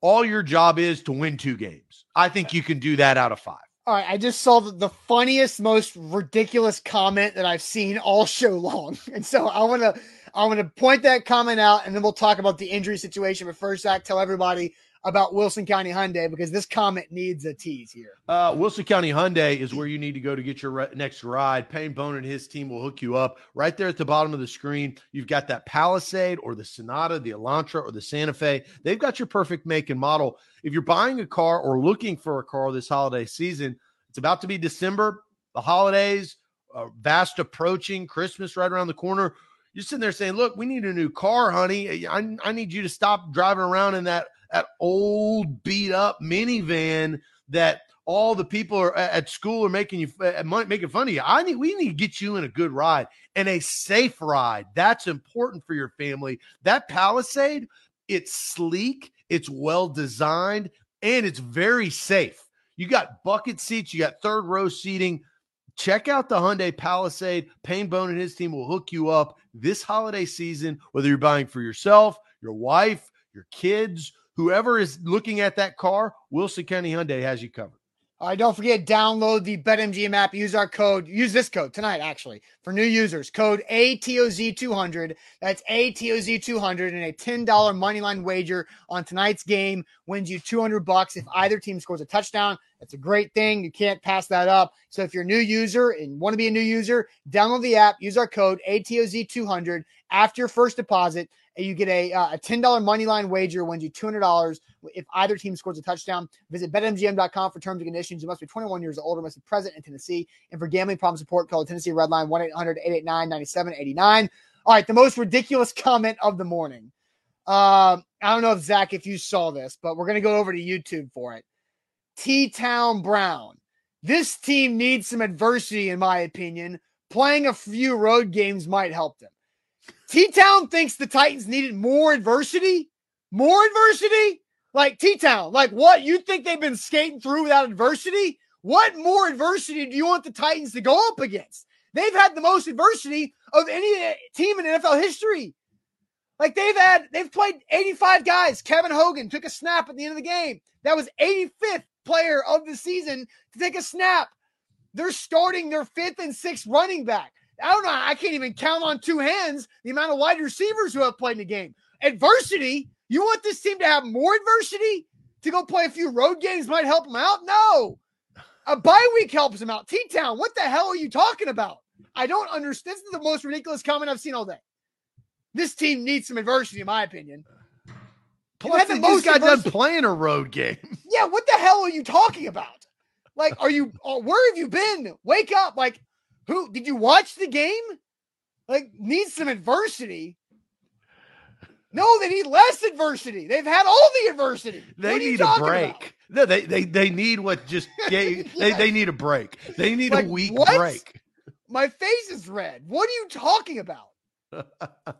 all 0.00 0.24
your 0.24 0.42
job 0.42 0.78
is 0.78 1.02
to 1.04 1.12
win 1.12 1.36
two 1.36 1.56
games. 1.56 2.04
I 2.14 2.28
think 2.28 2.52
you 2.52 2.62
can 2.62 2.78
do 2.78 2.96
that 2.96 3.16
out 3.16 3.32
of 3.32 3.40
five. 3.40 3.58
All 3.86 3.94
right, 3.94 4.06
I 4.08 4.16
just 4.16 4.40
saw 4.40 4.60
the, 4.60 4.70
the 4.70 4.88
funniest, 4.88 5.60
most 5.60 5.94
ridiculous 5.94 6.80
comment 6.80 7.34
that 7.34 7.44
I've 7.44 7.60
seen 7.60 7.98
all 7.98 8.24
show 8.24 8.50
long, 8.50 8.96
and 9.12 9.26
so 9.26 9.46
I 9.46 9.64
want 9.64 9.82
to 9.82 10.00
I 10.34 10.46
want 10.46 10.58
to 10.58 10.64
point 10.64 11.02
that 11.04 11.24
comment 11.24 11.60
out, 11.60 11.86
and 11.86 11.94
then 11.94 12.02
we'll 12.02 12.12
talk 12.12 12.38
about 12.38 12.58
the 12.58 12.66
injury 12.66 12.98
situation. 12.98 13.46
But 13.46 13.56
first, 13.56 13.84
Zach, 13.84 14.02
tell 14.02 14.18
everybody 14.18 14.74
about 15.04 15.34
Wilson 15.34 15.66
County 15.66 15.90
Hyundai 15.90 16.30
because 16.30 16.50
this 16.50 16.64
comment 16.66 17.06
needs 17.10 17.44
a 17.44 17.52
tease 17.52 17.92
here. 17.92 18.14
Uh, 18.26 18.54
Wilson 18.56 18.84
County 18.84 19.10
Hyundai 19.10 19.58
is 19.58 19.74
where 19.74 19.86
you 19.86 19.98
need 19.98 20.14
to 20.14 20.20
go 20.20 20.34
to 20.34 20.42
get 20.42 20.62
your 20.62 20.72
re- 20.72 20.88
next 20.94 21.22
ride. 21.22 21.68
Payne 21.68 21.92
Bone 21.92 22.16
and 22.16 22.24
his 22.24 22.48
team 22.48 22.70
will 22.70 22.82
hook 22.82 23.02
you 23.02 23.14
up 23.14 23.38
right 23.54 23.76
there 23.76 23.86
at 23.86 23.98
the 23.98 24.04
bottom 24.04 24.32
of 24.32 24.40
the 24.40 24.46
screen. 24.46 24.96
You've 25.12 25.26
got 25.26 25.46
that 25.48 25.66
Palisade 25.66 26.38
or 26.42 26.54
the 26.54 26.64
Sonata, 26.64 27.18
the 27.18 27.30
Elantra 27.32 27.84
or 27.84 27.92
the 27.92 28.00
Santa 28.00 28.32
Fe. 28.32 28.64
They've 28.82 28.98
got 28.98 29.18
your 29.18 29.26
perfect 29.26 29.66
make 29.66 29.90
and 29.90 30.00
model. 30.00 30.38
If 30.62 30.72
you're 30.72 30.82
buying 30.82 31.20
a 31.20 31.26
car 31.26 31.60
or 31.60 31.78
looking 31.78 32.16
for 32.16 32.38
a 32.38 32.44
car 32.44 32.72
this 32.72 32.88
holiday 32.88 33.26
season, 33.26 33.78
it's 34.08 34.18
about 34.18 34.40
to 34.40 34.46
be 34.46 34.56
December, 34.56 35.22
the 35.54 35.60
holidays, 35.60 36.36
uh, 36.74 36.86
vast 37.00 37.38
approaching, 37.38 38.06
Christmas 38.06 38.56
right 38.56 38.72
around 38.72 38.86
the 38.86 38.94
corner. 38.94 39.34
You're 39.74 39.82
sitting 39.82 40.00
there 40.00 40.12
saying, 40.12 40.34
"Look, 40.34 40.56
we 40.56 40.66
need 40.66 40.84
a 40.84 40.92
new 40.92 41.10
car, 41.10 41.50
honey. 41.50 42.06
I, 42.06 42.36
I 42.42 42.52
need 42.52 42.72
you 42.72 42.82
to 42.82 42.88
stop 42.88 43.32
driving 43.32 43.64
around 43.64 43.96
in 43.96 44.04
that 44.04 44.28
that 44.52 44.68
old 44.80 45.62
beat 45.64 45.92
up 45.92 46.18
minivan 46.22 47.20
that 47.48 47.82
all 48.06 48.34
the 48.34 48.44
people 48.44 48.78
are 48.78 48.94
at 48.96 49.28
school 49.28 49.64
are 49.64 49.70
making 49.70 50.00
you 50.00 50.08
uh, 50.20 50.42
making 50.44 50.88
fun 50.88 51.08
of 51.08 51.14
you. 51.14 51.22
I 51.24 51.42
need 51.42 51.56
we 51.56 51.74
need 51.74 51.88
to 51.88 51.94
get 51.94 52.20
you 52.20 52.36
in 52.36 52.44
a 52.44 52.48
good 52.48 52.70
ride 52.70 53.08
and 53.34 53.48
a 53.48 53.60
safe 53.60 54.20
ride. 54.20 54.66
That's 54.74 55.06
important 55.06 55.64
for 55.66 55.74
your 55.74 55.88
family. 55.98 56.38
That 56.62 56.88
Palisade, 56.88 57.66
it's 58.08 58.32
sleek, 58.32 59.12
it's 59.28 59.48
well 59.50 59.88
designed, 59.88 60.70
and 61.02 61.26
it's 61.26 61.38
very 61.38 61.90
safe. 61.90 62.40
You 62.76 62.88
got 62.88 63.24
bucket 63.24 63.60
seats, 63.60 63.94
you 63.94 64.00
got 64.00 64.20
third 64.22 64.44
row 64.44 64.68
seating. 64.68 65.22
Check 65.76 66.08
out 66.08 66.28
the 66.28 66.36
Hyundai 66.36 66.76
Palisade. 66.76 67.48
Payne 67.62 67.88
Bone 67.88 68.10
and 68.10 68.20
his 68.20 68.34
team 68.34 68.52
will 68.52 68.66
hook 68.66 68.92
you 68.92 69.08
up 69.08 69.38
this 69.52 69.82
holiday 69.82 70.24
season, 70.24 70.78
whether 70.92 71.08
you're 71.08 71.18
buying 71.18 71.46
for 71.46 71.60
yourself, 71.60 72.18
your 72.40 72.52
wife, 72.52 73.10
your 73.34 73.46
kids, 73.50 74.12
whoever 74.36 74.78
is 74.78 74.98
looking 75.02 75.40
at 75.40 75.56
that 75.56 75.76
car, 75.76 76.14
Wilson 76.30 76.64
County 76.64 76.92
Hyundai 76.92 77.22
has 77.22 77.42
you 77.42 77.50
covered. 77.50 77.80
All 78.24 78.30
right, 78.30 78.38
don't 78.38 78.56
forget, 78.56 78.86
download 78.86 79.44
the 79.44 79.58
BetMGM 79.58 80.14
app. 80.14 80.32
Use 80.32 80.54
our 80.54 80.66
code. 80.66 81.06
Use 81.06 81.30
this 81.30 81.50
code 81.50 81.74
tonight, 81.74 81.98
actually, 81.98 82.40
for 82.62 82.72
new 82.72 82.82
users. 82.82 83.28
Code 83.28 83.62
ATOZ200. 83.70 85.14
That's 85.42 85.62
ATOZ200, 85.70 86.88
and 86.88 87.04
a 87.04 87.12
$10 87.12 87.44
moneyline 87.44 88.22
wager 88.22 88.66
on 88.88 89.04
tonight's 89.04 89.42
game 89.42 89.84
wins 90.06 90.30
you 90.30 90.40
200 90.40 90.86
bucks 90.86 91.18
if 91.18 91.26
either 91.34 91.60
team 91.60 91.78
scores 91.78 92.00
a 92.00 92.06
touchdown. 92.06 92.56
That's 92.80 92.94
a 92.94 92.96
great 92.96 93.30
thing. 93.34 93.62
You 93.62 93.70
can't 93.70 94.00
pass 94.00 94.26
that 94.28 94.48
up. 94.48 94.72
So 94.88 95.02
if 95.02 95.12
you're 95.12 95.22
a 95.22 95.26
new 95.26 95.36
user 95.36 95.90
and 95.90 96.18
want 96.18 96.32
to 96.32 96.38
be 96.38 96.48
a 96.48 96.50
new 96.50 96.60
user, 96.60 97.08
download 97.28 97.60
the 97.60 97.76
app. 97.76 97.96
Use 98.00 98.16
our 98.16 98.26
code 98.26 98.58
ATOZ200 98.66 99.84
after 100.10 100.40
your 100.40 100.48
first 100.48 100.78
deposit 100.78 101.28
you 101.56 101.74
get 101.74 101.88
a, 101.88 102.12
uh, 102.12 102.34
a 102.34 102.38
$10 102.38 102.82
money 102.82 103.06
line 103.06 103.28
wager 103.28 103.64
wins 103.64 103.82
you 103.82 103.90
$200 103.90 104.58
if 104.94 105.04
either 105.14 105.36
team 105.36 105.56
scores 105.56 105.78
a 105.78 105.82
touchdown. 105.82 106.28
Visit 106.50 106.72
betmgm.com 106.72 107.52
for 107.52 107.60
terms 107.60 107.80
and 107.80 107.86
conditions. 107.86 108.22
You 108.22 108.28
must 108.28 108.40
be 108.40 108.46
21 108.46 108.82
years 108.82 108.98
old 108.98 109.18
or 109.18 109.22
must 109.22 109.36
be 109.36 109.42
present 109.46 109.76
in 109.76 109.82
Tennessee. 109.82 110.26
And 110.50 110.58
for 110.58 110.66
gambling 110.66 110.98
problem 110.98 111.16
support, 111.16 111.48
call 111.48 111.60
the 111.64 111.68
Tennessee 111.68 111.92
Red 111.92 112.10
Line 112.10 112.28
1 112.28 112.42
800 112.42 112.78
889 112.78 113.28
9789. 113.28 114.30
All 114.66 114.74
right, 114.74 114.86
the 114.86 114.92
most 114.92 115.16
ridiculous 115.16 115.72
comment 115.76 116.18
of 116.22 116.38
the 116.38 116.44
morning. 116.44 116.90
Uh, 117.46 117.98
I 118.22 118.32
don't 118.32 118.42
know 118.42 118.52
if 118.52 118.60
Zach, 118.60 118.94
if 118.94 119.06
you 119.06 119.18
saw 119.18 119.50
this, 119.50 119.78
but 119.80 119.96
we're 119.96 120.06
going 120.06 120.14
to 120.14 120.20
go 120.20 120.36
over 120.36 120.52
to 120.52 120.58
YouTube 120.58 121.12
for 121.12 121.34
it. 121.34 121.44
T 122.16 122.48
Town 122.48 123.02
Brown. 123.02 123.58
This 124.02 124.36
team 124.36 124.76
needs 124.76 125.08
some 125.08 125.20
adversity, 125.20 125.90
in 125.90 125.98
my 125.98 126.20
opinion. 126.20 126.80
Playing 127.10 127.46
a 127.46 127.54
few 127.54 127.96
road 127.96 128.30
games 128.30 128.66
might 128.66 128.92
help 128.92 129.18
them. 129.18 129.30
T 130.08 130.30
Town 130.30 130.68
thinks 130.68 130.96
the 130.96 131.06
Titans 131.06 131.46
needed 131.46 131.74
more 131.74 132.12
adversity. 132.12 132.90
More 133.30 133.66
adversity? 133.66 134.42
Like 134.72 134.98
T 134.98 135.16
Town, 135.16 135.52
like 135.52 135.70
what? 135.70 136.02
You 136.02 136.18
think 136.18 136.44
they've 136.44 136.60
been 136.60 136.76
skating 136.76 137.20
through 137.20 137.44
without 137.44 137.70
adversity? 137.70 138.38
What 138.62 138.96
more 138.96 139.28
adversity 139.28 139.86
do 139.86 139.96
you 139.96 140.06
want 140.06 140.24
the 140.24 140.32
Titans 140.32 140.72
to 140.72 140.80
go 140.80 140.98
up 141.08 141.20
against? 141.20 141.66
They've 141.92 142.14
had 142.14 142.34
the 142.34 142.40
most 142.40 142.66
adversity 142.66 143.34
of 143.52 143.68
any 143.70 144.08
uh, 144.08 144.14
team 144.34 144.58
in 144.58 144.66
NFL 144.66 145.00
history. 145.00 145.54
Like 146.38 146.54
they've 146.56 146.76
had, 146.76 147.04
they've 147.12 147.30
played 147.30 147.56
85 147.70 148.24
guys. 148.24 148.62
Kevin 148.62 148.90
Hogan 148.90 149.28
took 149.28 149.44
a 149.44 149.50
snap 149.50 149.88
at 149.88 149.96
the 149.96 150.04
end 150.04 150.12
of 150.12 150.16
the 150.16 150.22
game. 150.22 150.60
That 150.82 150.96
was 150.96 151.08
85th 151.20 151.84
player 152.04 152.42
of 152.42 152.66
the 152.66 152.76
season 152.76 153.26
to 153.52 153.58
take 153.58 153.76
a 153.76 153.82
snap. 153.82 154.28
They're 154.92 155.12
starting 155.12 155.70
their 155.70 155.84
fifth 155.84 156.18
and 156.18 156.34
sixth 156.34 156.66
running 156.66 157.04
back. 157.04 157.32
I 157.62 157.70
don't 157.70 157.84
know. 157.84 157.90
I 157.92 158.14
can't 158.14 158.34
even 158.34 158.52
count 158.52 158.82
on 158.82 158.98
two 159.00 159.18
hands 159.18 159.68
the 159.84 159.90
amount 159.90 160.12
of 160.12 160.18
wide 160.18 160.40
receivers 160.40 160.92
who 160.92 161.00
have 161.00 161.18
played 161.18 161.32
in 161.32 161.38
the 161.38 161.44
game. 161.44 161.74
Adversity. 162.02 162.88
You 163.08 163.20
want 163.20 163.42
this 163.42 163.60
team 163.60 163.78
to 163.78 163.84
have 163.84 164.04
more 164.04 164.34
adversity 164.34 165.06
to 165.42 165.50
go 165.50 165.64
play 165.64 165.84
a 165.84 165.90
few 165.90 166.10
road 166.10 166.40
games 166.40 166.66
might 166.66 166.84
help 166.84 167.06
them 167.06 167.16
out? 167.16 167.40
No. 167.44 167.98
A 168.66 168.76
bye 168.76 169.08
week 169.14 169.30
helps 169.30 169.60
them 169.60 169.70
out. 169.70 169.88
T 169.88 170.02
Town, 170.10 170.38
what 170.38 170.54
the 170.54 170.62
hell 170.62 170.88
are 170.88 170.96
you 170.96 171.10
talking 171.10 171.48
about? 171.48 171.78
I 172.16 172.26
don't 172.26 172.48
understand. 172.50 172.96
This 172.96 173.04
is 173.04 173.10
the 173.10 173.22
most 173.22 173.44
ridiculous 173.44 173.82
comment 173.82 174.10
I've 174.10 174.20
seen 174.20 174.34
all 174.34 174.46
day. 174.46 174.58
This 175.52 175.74
team 175.74 176.02
needs 176.02 176.28
some 176.28 176.38
adversity, 176.38 176.80
in 176.80 176.86
my 176.86 177.04
opinion. 177.04 177.44
Plus, 178.58 178.88
the 178.88 178.96
most 178.96 179.24
got 179.24 179.40
done 179.40 179.62
playing 179.62 180.04
a 180.04 180.12
road 180.12 180.50
game. 180.50 180.78
Yeah, 181.10 181.26
what 181.26 181.46
the 181.46 181.52
hell 181.52 181.82
are 181.82 181.90
you 181.90 182.02
talking 182.02 182.46
about? 182.46 182.86
Like, 183.36 183.54
are 183.60 183.70
you? 183.70 183.92
Uh, 184.04 184.18
where 184.20 184.50
have 184.50 184.58
you 184.58 184.68
been? 184.68 185.14
Wake 185.22 185.52
up! 185.52 185.76
Like, 185.76 186.00
who 186.46 186.72
did 186.72 186.86
you 186.86 186.96
watch 186.96 187.34
the 187.36 187.46
game? 187.46 187.82
Like, 188.68 188.92
needs 188.98 189.34
some 189.34 189.48
adversity. 189.48 190.36
No, 191.92 192.18
they 192.18 192.28
need 192.28 192.46
less 192.46 192.82
adversity. 192.82 193.46
They've 193.46 193.64
had 193.64 193.86
all 193.86 194.10
the 194.22 194.30
adversity. 194.30 194.82
They 194.98 195.18
need 195.18 195.40
a 195.40 195.54
break. 195.58 196.16
No, 196.28 196.44
they, 196.44 196.62
they 196.62 196.84
they 196.84 197.10
need 197.10 197.38
what 197.38 197.66
just 197.66 197.88
gave, 198.08 198.52
yes. 198.52 198.58
they, 198.58 198.72
they 198.72 198.90
need 198.90 199.08
a 199.08 199.12
break. 199.12 199.58
They 199.76 199.94
need 199.94 200.12
like, 200.12 200.24
a 200.24 200.28
week 200.28 200.52
what? 200.52 200.76
break. 200.76 201.20
My 201.68 201.86
face 201.88 202.30
is 202.30 202.48
red. 202.48 202.82
What 202.88 203.08
are 203.08 203.12
you 203.12 203.28
talking 203.30 203.78
about? 203.78 204.08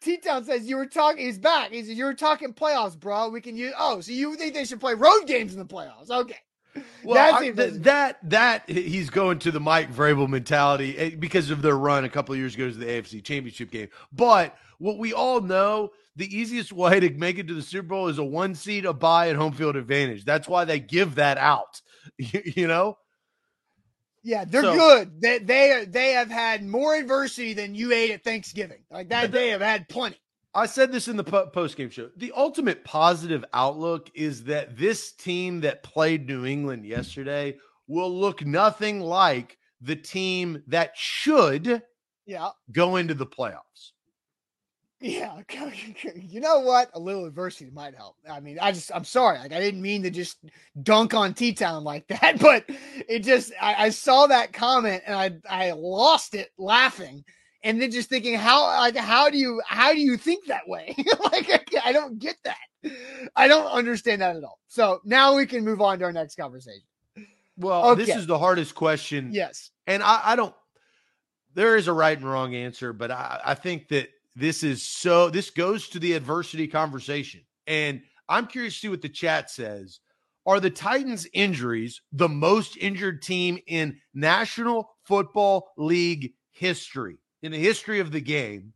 T 0.00 0.16
Town 0.18 0.44
says 0.44 0.68
you 0.68 0.76
were 0.76 0.86
talking. 0.86 1.24
He's 1.24 1.38
back. 1.38 1.70
He 1.70 1.82
says 1.82 1.96
you 1.96 2.06
were 2.06 2.14
talking 2.14 2.52
playoffs, 2.52 2.98
bro. 2.98 3.28
We 3.28 3.40
can 3.40 3.56
use. 3.56 3.72
Oh, 3.78 4.00
so 4.00 4.10
you 4.10 4.34
think 4.36 4.54
they 4.54 4.64
should 4.64 4.80
play 4.80 4.94
road 4.94 5.26
games 5.26 5.52
in 5.52 5.60
the 5.60 5.66
playoffs? 5.66 6.10
Okay. 6.10 6.38
Well, 7.04 7.36
I, 7.36 7.50
th- 7.50 7.74
that 7.82 8.18
that 8.30 8.68
he's 8.68 9.10
going 9.10 9.38
to 9.40 9.50
the 9.50 9.60
Mike 9.60 9.92
Vrabel 9.92 10.28
mentality 10.28 10.96
eh, 10.98 11.10
because 11.18 11.50
of 11.50 11.62
their 11.62 11.76
run 11.76 12.04
a 12.04 12.08
couple 12.08 12.34
years 12.36 12.54
ago 12.54 12.70
to 12.70 12.76
the 12.76 12.86
AFC 12.86 13.22
Championship 13.22 13.70
game. 13.70 13.88
But 14.12 14.56
what 14.78 14.98
we 14.98 15.12
all 15.12 15.40
know, 15.40 15.90
the 16.16 16.34
easiest 16.36 16.72
way 16.72 17.00
to 17.00 17.10
make 17.10 17.38
it 17.38 17.48
to 17.48 17.54
the 17.54 17.62
Super 17.62 17.88
Bowl 17.88 18.08
is 18.08 18.18
a 18.18 18.24
one 18.24 18.54
seed, 18.54 18.84
a 18.84 18.92
bye, 18.92 19.26
and 19.26 19.38
home 19.38 19.52
field 19.52 19.76
advantage. 19.76 20.24
That's 20.24 20.48
why 20.48 20.64
they 20.64 20.80
give 20.80 21.16
that 21.16 21.38
out. 21.38 21.80
you 22.18 22.66
know. 22.66 22.98
Yeah, 24.24 24.44
they're 24.44 24.62
so, 24.62 24.76
good. 24.76 25.20
They 25.20 25.38
they 25.38 25.86
they 25.88 26.10
have 26.12 26.30
had 26.30 26.64
more 26.64 26.94
adversity 26.94 27.54
than 27.54 27.74
you 27.74 27.92
ate 27.92 28.10
at 28.10 28.24
Thanksgiving. 28.24 28.84
Like 28.90 29.08
that, 29.10 29.32
they 29.32 29.48
have 29.50 29.60
had 29.60 29.88
plenty. 29.88 30.18
I 30.54 30.66
said 30.66 30.90
this 30.90 31.08
in 31.08 31.16
the 31.16 31.24
po- 31.24 31.46
post 31.46 31.76
game 31.76 31.90
show. 31.90 32.10
The 32.16 32.32
ultimate 32.36 32.84
positive 32.84 33.44
outlook 33.52 34.10
is 34.14 34.44
that 34.44 34.76
this 34.76 35.12
team 35.12 35.60
that 35.60 35.82
played 35.82 36.26
New 36.26 36.46
England 36.46 36.84
yesterday 36.84 37.56
will 37.86 38.10
look 38.10 38.44
nothing 38.44 39.00
like 39.00 39.58
the 39.80 39.96
team 39.96 40.62
that 40.66 40.92
should 40.96 41.82
yeah 42.26 42.50
go 42.72 42.96
into 42.96 43.14
the 43.14 43.26
playoffs. 43.26 43.92
Yeah, 45.00 45.40
you 46.16 46.40
know 46.40 46.60
what? 46.60 46.90
A 46.94 46.98
little 46.98 47.26
adversity 47.26 47.70
might 47.70 47.94
help. 47.94 48.16
I 48.28 48.40
mean, 48.40 48.58
I 48.60 48.72
just, 48.72 48.90
I'm 48.92 49.04
sorry. 49.04 49.38
Like, 49.38 49.52
I 49.52 49.60
didn't 49.60 49.80
mean 49.80 50.02
to 50.02 50.10
just 50.10 50.38
dunk 50.82 51.14
on 51.14 51.34
T 51.34 51.52
Town 51.52 51.84
like 51.84 52.06
that, 52.08 52.40
but 52.40 52.64
it 53.08 53.20
just, 53.20 53.52
I, 53.60 53.86
I, 53.86 53.88
saw 53.90 54.26
that 54.26 54.52
comment 54.52 55.04
and 55.06 55.14
I, 55.48 55.68
I 55.68 55.70
lost 55.72 56.34
it 56.34 56.50
laughing 56.58 57.24
and 57.62 57.80
then 57.80 57.90
just 57.90 58.08
thinking 58.08 58.34
how 58.34 58.66
like 58.66 58.96
how 58.96 59.30
do 59.30 59.38
you 59.38 59.60
how 59.66 59.92
do 59.92 60.00
you 60.00 60.16
think 60.16 60.46
that 60.46 60.68
way? 60.68 60.94
Like 61.32 61.74
I 61.84 61.92
don't 61.92 62.18
get 62.18 62.36
that. 62.44 62.92
I 63.36 63.48
don't 63.48 63.66
understand 63.66 64.22
that 64.22 64.36
at 64.36 64.44
all. 64.44 64.58
So 64.68 65.00
now 65.04 65.36
we 65.36 65.46
can 65.46 65.64
move 65.64 65.80
on 65.80 65.98
to 65.98 66.04
our 66.04 66.12
next 66.12 66.36
conversation. 66.36 66.86
Well 67.56 67.90
okay. 67.90 68.04
this 68.04 68.16
is 68.16 68.26
the 68.26 68.38
hardest 68.38 68.74
question. 68.74 69.30
Yes. 69.32 69.70
And 69.86 70.02
i, 70.02 70.20
I 70.24 70.36
don't 70.36 70.54
there 71.54 71.76
is 71.76 71.88
a 71.88 71.92
right 71.92 72.16
and 72.16 72.28
wrong 72.28 72.54
answer 72.54 72.92
but 72.92 73.10
I, 73.10 73.40
I 73.44 73.54
think 73.54 73.88
that 73.88 74.08
this 74.36 74.62
is 74.62 74.82
so 74.82 75.28
this 75.28 75.50
goes 75.50 75.88
to 75.90 75.98
the 75.98 76.14
adversity 76.14 76.68
conversation. 76.68 77.40
And 77.66 78.02
i'm 78.28 78.46
curious 78.46 78.74
to 78.74 78.80
see 78.80 78.88
what 78.88 79.02
the 79.02 79.08
chat 79.08 79.50
says. 79.50 80.00
Are 80.46 80.60
the 80.60 80.70
titans 80.70 81.26
injuries 81.34 82.00
the 82.12 82.28
most 82.28 82.76
injured 82.78 83.22
team 83.22 83.58
in 83.66 83.98
national 84.14 84.90
football 85.04 85.72
league 85.76 86.32
history 86.52 87.18
in 87.42 87.52
the 87.52 87.58
history 87.58 88.00
of 88.00 88.12
the 88.12 88.20
game. 88.20 88.72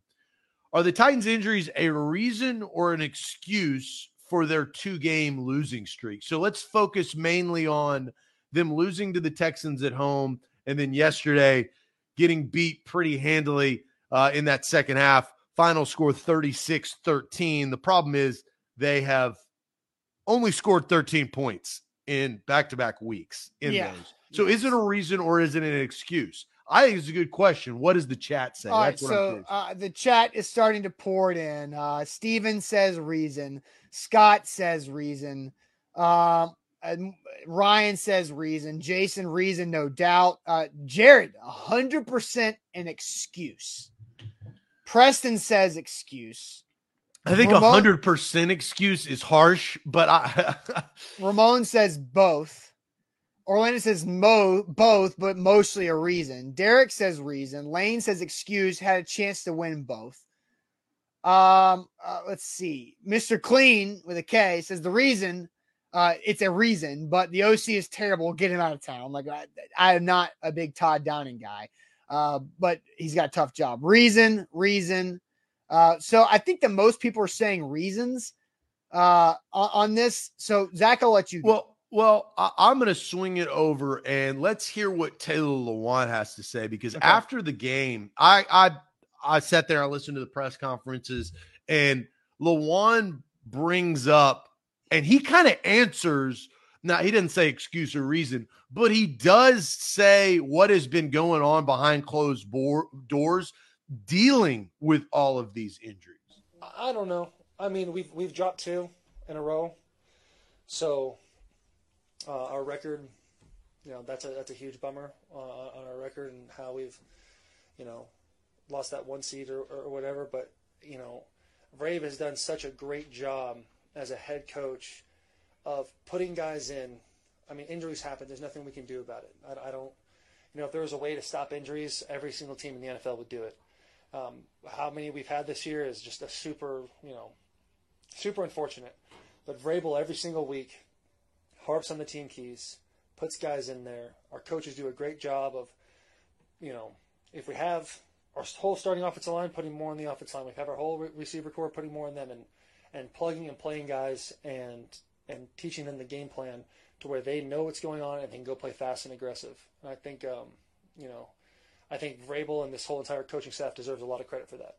Are 0.71 0.83
the 0.83 0.91
Titans' 0.91 1.27
injuries 1.27 1.69
a 1.75 1.89
reason 1.89 2.63
or 2.63 2.93
an 2.93 3.01
excuse 3.01 4.09
for 4.29 4.45
their 4.45 4.65
two 4.65 4.97
game 4.97 5.39
losing 5.39 5.85
streak? 5.85 6.23
So 6.23 6.39
let's 6.39 6.61
focus 6.61 7.15
mainly 7.15 7.67
on 7.67 8.11
them 8.51 8.73
losing 8.73 9.13
to 9.13 9.19
the 9.19 9.29
Texans 9.29 9.83
at 9.83 9.93
home 9.93 10.39
and 10.65 10.77
then 10.77 10.93
yesterday 10.93 11.69
getting 12.17 12.47
beat 12.47 12.85
pretty 12.85 13.17
handily 13.17 13.83
uh, 14.11 14.31
in 14.33 14.45
that 14.45 14.65
second 14.65 14.97
half. 14.97 15.31
Final 15.55 15.85
score 15.85 16.13
36 16.13 16.97
13. 17.03 17.69
The 17.69 17.77
problem 17.77 18.15
is 18.15 18.43
they 18.77 19.01
have 19.01 19.37
only 20.25 20.51
scored 20.51 20.89
13 20.89 21.27
points 21.27 21.81
in 22.07 22.41
back 22.47 22.69
to 22.69 22.77
back 22.77 23.01
weeks 23.01 23.51
in 23.61 23.73
yeah. 23.73 23.91
those. 23.91 24.13
So 24.31 24.47
is 24.47 24.63
it 24.63 24.73
a 24.73 24.77
reason 24.77 25.19
or 25.19 25.39
is 25.39 25.53
it 25.53 25.61
an 25.61 25.79
excuse? 25.79 26.47
I 26.67 26.85
think 26.85 26.97
it's 26.97 27.09
a 27.09 27.13
good 27.13 27.31
question. 27.31 27.79
What 27.79 27.93
does 27.93 28.07
the 28.07 28.15
chat 28.15 28.57
say? 28.57 28.69
All 28.69 28.79
right, 28.79 28.97
so 28.97 29.43
uh, 29.49 29.73
the 29.73 29.89
chat 29.89 30.33
is 30.33 30.49
starting 30.49 30.83
to 30.83 30.89
pour 30.89 31.31
it 31.31 31.37
in. 31.37 31.73
Uh, 31.73 32.05
Steven 32.05 32.61
says 32.61 32.99
reason. 32.99 33.61
Scott 33.91 34.47
says 34.47 34.89
reason. 34.89 35.51
Um, 35.95 36.55
Ryan 37.45 37.97
says 37.97 38.31
reason. 38.31 38.79
Jason 38.79 39.27
reason, 39.27 39.71
no 39.71 39.89
doubt. 39.89 40.39
Uh, 40.45 40.65
Jared, 40.85 41.33
hundred 41.41 42.07
percent 42.07 42.57
an 42.73 42.87
excuse. 42.87 43.91
Preston 44.85 45.37
says 45.37 45.77
excuse. 45.77 46.63
I 47.25 47.35
think 47.35 47.51
a 47.51 47.59
hundred 47.59 48.01
percent 48.03 48.51
excuse 48.51 49.07
is 49.07 49.21
harsh, 49.21 49.77
but 49.85 50.09
I 50.09 50.55
Ramon 51.19 51.65
says 51.65 51.97
both. 51.97 52.72
Orlando 53.45 53.79
says 53.79 54.05
mo 54.05 54.63
both, 54.67 55.15
but 55.17 55.37
mostly 55.37 55.87
a 55.87 55.95
reason. 55.95 56.51
Derek 56.51 56.91
says 56.91 57.19
reason. 57.19 57.65
Lane 57.65 57.99
says 57.99 58.21
excuse. 58.21 58.79
Had 58.79 59.01
a 59.01 59.05
chance 59.05 59.43
to 59.43 59.53
win 59.53 59.83
both. 59.83 60.23
Um, 61.23 61.87
uh, 62.03 62.21
let's 62.27 62.45
see. 62.45 62.95
Mr. 63.07 63.41
Clean 63.41 64.01
with 64.05 64.17
a 64.17 64.23
K 64.23 64.61
says 64.61 64.81
the 64.81 64.89
reason. 64.89 65.49
Uh, 65.93 66.15
it's 66.25 66.41
a 66.41 66.49
reason, 66.49 67.07
but 67.07 67.29
the 67.31 67.43
OC 67.43 67.69
is 67.69 67.87
terrible. 67.87 68.33
Get 68.33 68.49
him 68.49 68.59
out 68.59 68.73
of 68.73 68.81
town. 68.81 69.11
Like 69.11 69.27
I, 69.27 69.45
I 69.77 69.93
am 69.93 70.05
not 70.05 70.31
a 70.41 70.51
big 70.51 70.73
Todd 70.73 71.03
Downing 71.03 71.37
guy, 71.37 71.69
uh, 72.09 72.39
but 72.59 72.81
he's 72.97 73.13
got 73.13 73.27
a 73.27 73.31
tough 73.31 73.53
job. 73.53 73.81
Reason, 73.83 74.47
reason. 74.51 75.21
Uh, 75.69 75.99
so 75.99 76.25
I 76.29 76.39
think 76.39 76.61
that 76.61 76.71
most 76.71 76.99
people 76.99 77.21
are 77.21 77.27
saying 77.27 77.63
reasons 77.63 78.33
uh, 78.91 79.35
on, 79.51 79.69
on 79.73 79.95
this. 79.95 80.31
So 80.37 80.69
Zach, 80.75 81.03
I'll 81.03 81.11
let 81.11 81.31
you. 81.31 81.41
Well, 81.43 81.72
Well, 81.93 82.33
I, 82.39 82.71
am 82.71 82.79
going 82.79 82.87
to 82.87 82.95
swing 82.95 83.37
it 83.37 83.47
over 83.49 84.01
and 84.07 84.41
let's 84.41 84.67
hear 84.67 84.89
what 84.89 85.19
Taylor 85.19 85.45
Lewan 85.45 86.07
has 86.07 86.33
to 86.33 86.41
say 86.41 86.65
because 86.65 86.95
okay. 86.95 87.07
after 87.07 87.39
the 87.43 87.51
game, 87.51 88.09
I 88.17 88.47
I 88.49 88.71
I 89.23 89.37
sat 89.37 89.67
there, 89.67 89.83
I 89.83 89.85
listened 89.85 90.15
to 90.15 90.19
the 90.19 90.25
press 90.25 90.57
conferences, 90.57 91.33
and 91.69 92.07
Lewan 92.41 93.21
brings 93.45 94.07
up 94.07 94.49
and 94.89 95.05
he 95.05 95.19
kind 95.19 95.47
of 95.47 95.55
answers. 95.63 96.49
Now 96.81 96.97
he 96.97 97.11
didn't 97.11 97.29
say 97.29 97.47
excuse 97.47 97.95
or 97.95 98.01
reason, 98.01 98.47
but 98.71 98.89
he 98.89 99.05
does 99.05 99.69
say 99.69 100.39
what 100.39 100.71
has 100.71 100.87
been 100.87 101.11
going 101.11 101.43
on 101.43 101.63
behind 101.63 102.07
closed 102.07 102.49
board, 102.49 102.87
doors, 103.05 103.53
dealing 104.07 104.71
with 104.79 105.03
all 105.11 105.37
of 105.37 105.53
these 105.53 105.77
injuries. 105.79 106.17
I 106.75 106.91
don't 106.91 107.07
know. 107.07 107.29
I 107.59 107.69
mean, 107.69 107.93
we've 107.93 108.11
we've 108.11 108.33
dropped 108.33 108.61
two 108.61 108.89
in 109.29 109.37
a 109.37 109.41
row, 109.43 109.75
so 110.65 111.19
uh, 112.27 112.45
our 112.45 112.63
record, 112.63 113.07
you 113.85 113.91
know, 113.91 114.03
that's 114.05 114.25
a 114.25 114.29
that's 114.29 114.51
a 114.51 114.55
huge 114.55 114.79
bummer 114.79 115.11
uh, 115.33 115.37
on 115.37 115.87
our 115.87 115.97
record 115.97 116.33
and 116.33 116.49
how 116.55 116.73
we've, 116.73 116.97
you 117.77 117.85
know, 117.85 118.05
lost 118.69 118.91
that 118.91 119.05
one 119.05 119.21
seed 119.21 119.49
or, 119.49 119.61
or 119.61 119.89
whatever. 119.89 120.27
But 120.29 120.51
you 120.81 120.97
know, 120.97 121.23
Vrave 121.79 122.03
has 122.03 122.17
done 122.17 122.35
such 122.35 122.65
a 122.65 122.69
great 122.69 123.11
job 123.11 123.59
as 123.95 124.11
a 124.11 124.15
head 124.15 124.47
coach 124.47 125.03
of 125.65 125.91
putting 126.05 126.33
guys 126.33 126.69
in. 126.69 126.97
I 127.49 127.53
mean, 127.53 127.67
injuries 127.67 128.01
happen. 128.01 128.27
There's 128.27 128.41
nothing 128.41 128.65
we 128.65 128.71
can 128.71 128.85
do 128.85 129.01
about 129.01 129.23
it. 129.23 129.35
I, 129.47 129.69
I 129.69 129.71
don't, 129.71 129.91
you 130.53 130.61
know, 130.61 130.65
if 130.65 130.71
there 130.71 130.81
was 130.81 130.93
a 130.93 130.97
way 130.97 131.15
to 131.15 131.21
stop 131.21 131.53
injuries, 131.53 132.03
every 132.09 132.31
single 132.31 132.55
team 132.55 132.75
in 132.75 132.81
the 132.81 132.87
NFL 132.87 133.17
would 133.17 133.29
do 133.29 133.43
it. 133.43 133.57
Um, 134.13 134.43
how 134.67 134.89
many 134.91 135.09
we've 135.09 135.27
had 135.27 135.47
this 135.47 135.65
year 135.65 135.83
is 135.83 135.99
just 135.99 136.21
a 136.21 136.29
super, 136.29 136.83
you 137.03 137.11
know, 137.11 137.31
super 138.15 138.43
unfortunate. 138.43 138.95
But 139.45 139.61
Vrabel 139.61 139.99
every 139.99 140.15
single 140.15 140.45
week 140.45 140.82
harps 141.65 141.91
on 141.91 141.97
the 141.97 142.05
team 142.05 142.27
keys, 142.27 142.77
puts 143.17 143.37
guys 143.37 143.69
in 143.69 143.83
there. 143.83 144.11
Our 144.31 144.39
coaches 144.39 144.75
do 144.75 144.87
a 144.87 144.91
great 144.91 145.19
job 145.19 145.55
of, 145.55 145.69
you 146.59 146.73
know, 146.73 146.91
if 147.33 147.47
we 147.47 147.55
have 147.55 147.99
our 148.35 148.43
whole 148.57 148.75
starting 148.75 149.03
offensive 149.03 149.33
line, 149.33 149.49
putting 149.49 149.71
more 149.71 149.91
on 149.91 149.97
the 149.97 150.05
offensive 150.05 150.35
line. 150.35 150.45
We 150.45 150.53
have 150.57 150.69
our 150.69 150.75
whole 150.75 150.97
re- 150.97 151.09
receiver 151.15 151.49
core, 151.49 151.69
putting 151.69 151.93
more 151.93 152.07
on 152.07 152.15
them, 152.15 152.31
and 152.31 152.45
and 152.93 153.11
plugging 153.13 153.47
and 153.47 153.57
playing 153.57 153.87
guys 153.87 154.33
and 154.43 154.85
and 155.27 155.47
teaching 155.57 155.85
them 155.85 155.97
the 155.97 156.03
game 156.03 156.29
plan 156.29 156.63
to 156.99 157.07
where 157.07 157.21
they 157.21 157.41
know 157.41 157.63
what's 157.63 157.79
going 157.79 158.01
on 158.01 158.19
and 158.19 158.31
they 158.31 158.35
can 158.35 158.43
go 158.43 158.55
play 158.55 158.71
fast 158.71 159.05
and 159.05 159.13
aggressive. 159.13 159.57
And 159.81 159.91
I 159.91 159.95
think, 159.95 160.25
um, 160.25 160.47
you 160.97 161.07
know, 161.07 161.29
I 161.89 161.97
think 161.97 162.25
Vrabel 162.25 162.63
and 162.63 162.73
this 162.73 162.85
whole 162.85 162.99
entire 162.99 163.23
coaching 163.23 163.51
staff 163.51 163.75
deserves 163.75 164.01
a 164.01 164.05
lot 164.05 164.21
of 164.21 164.27
credit 164.27 164.49
for 164.49 164.57
that. 164.57 164.75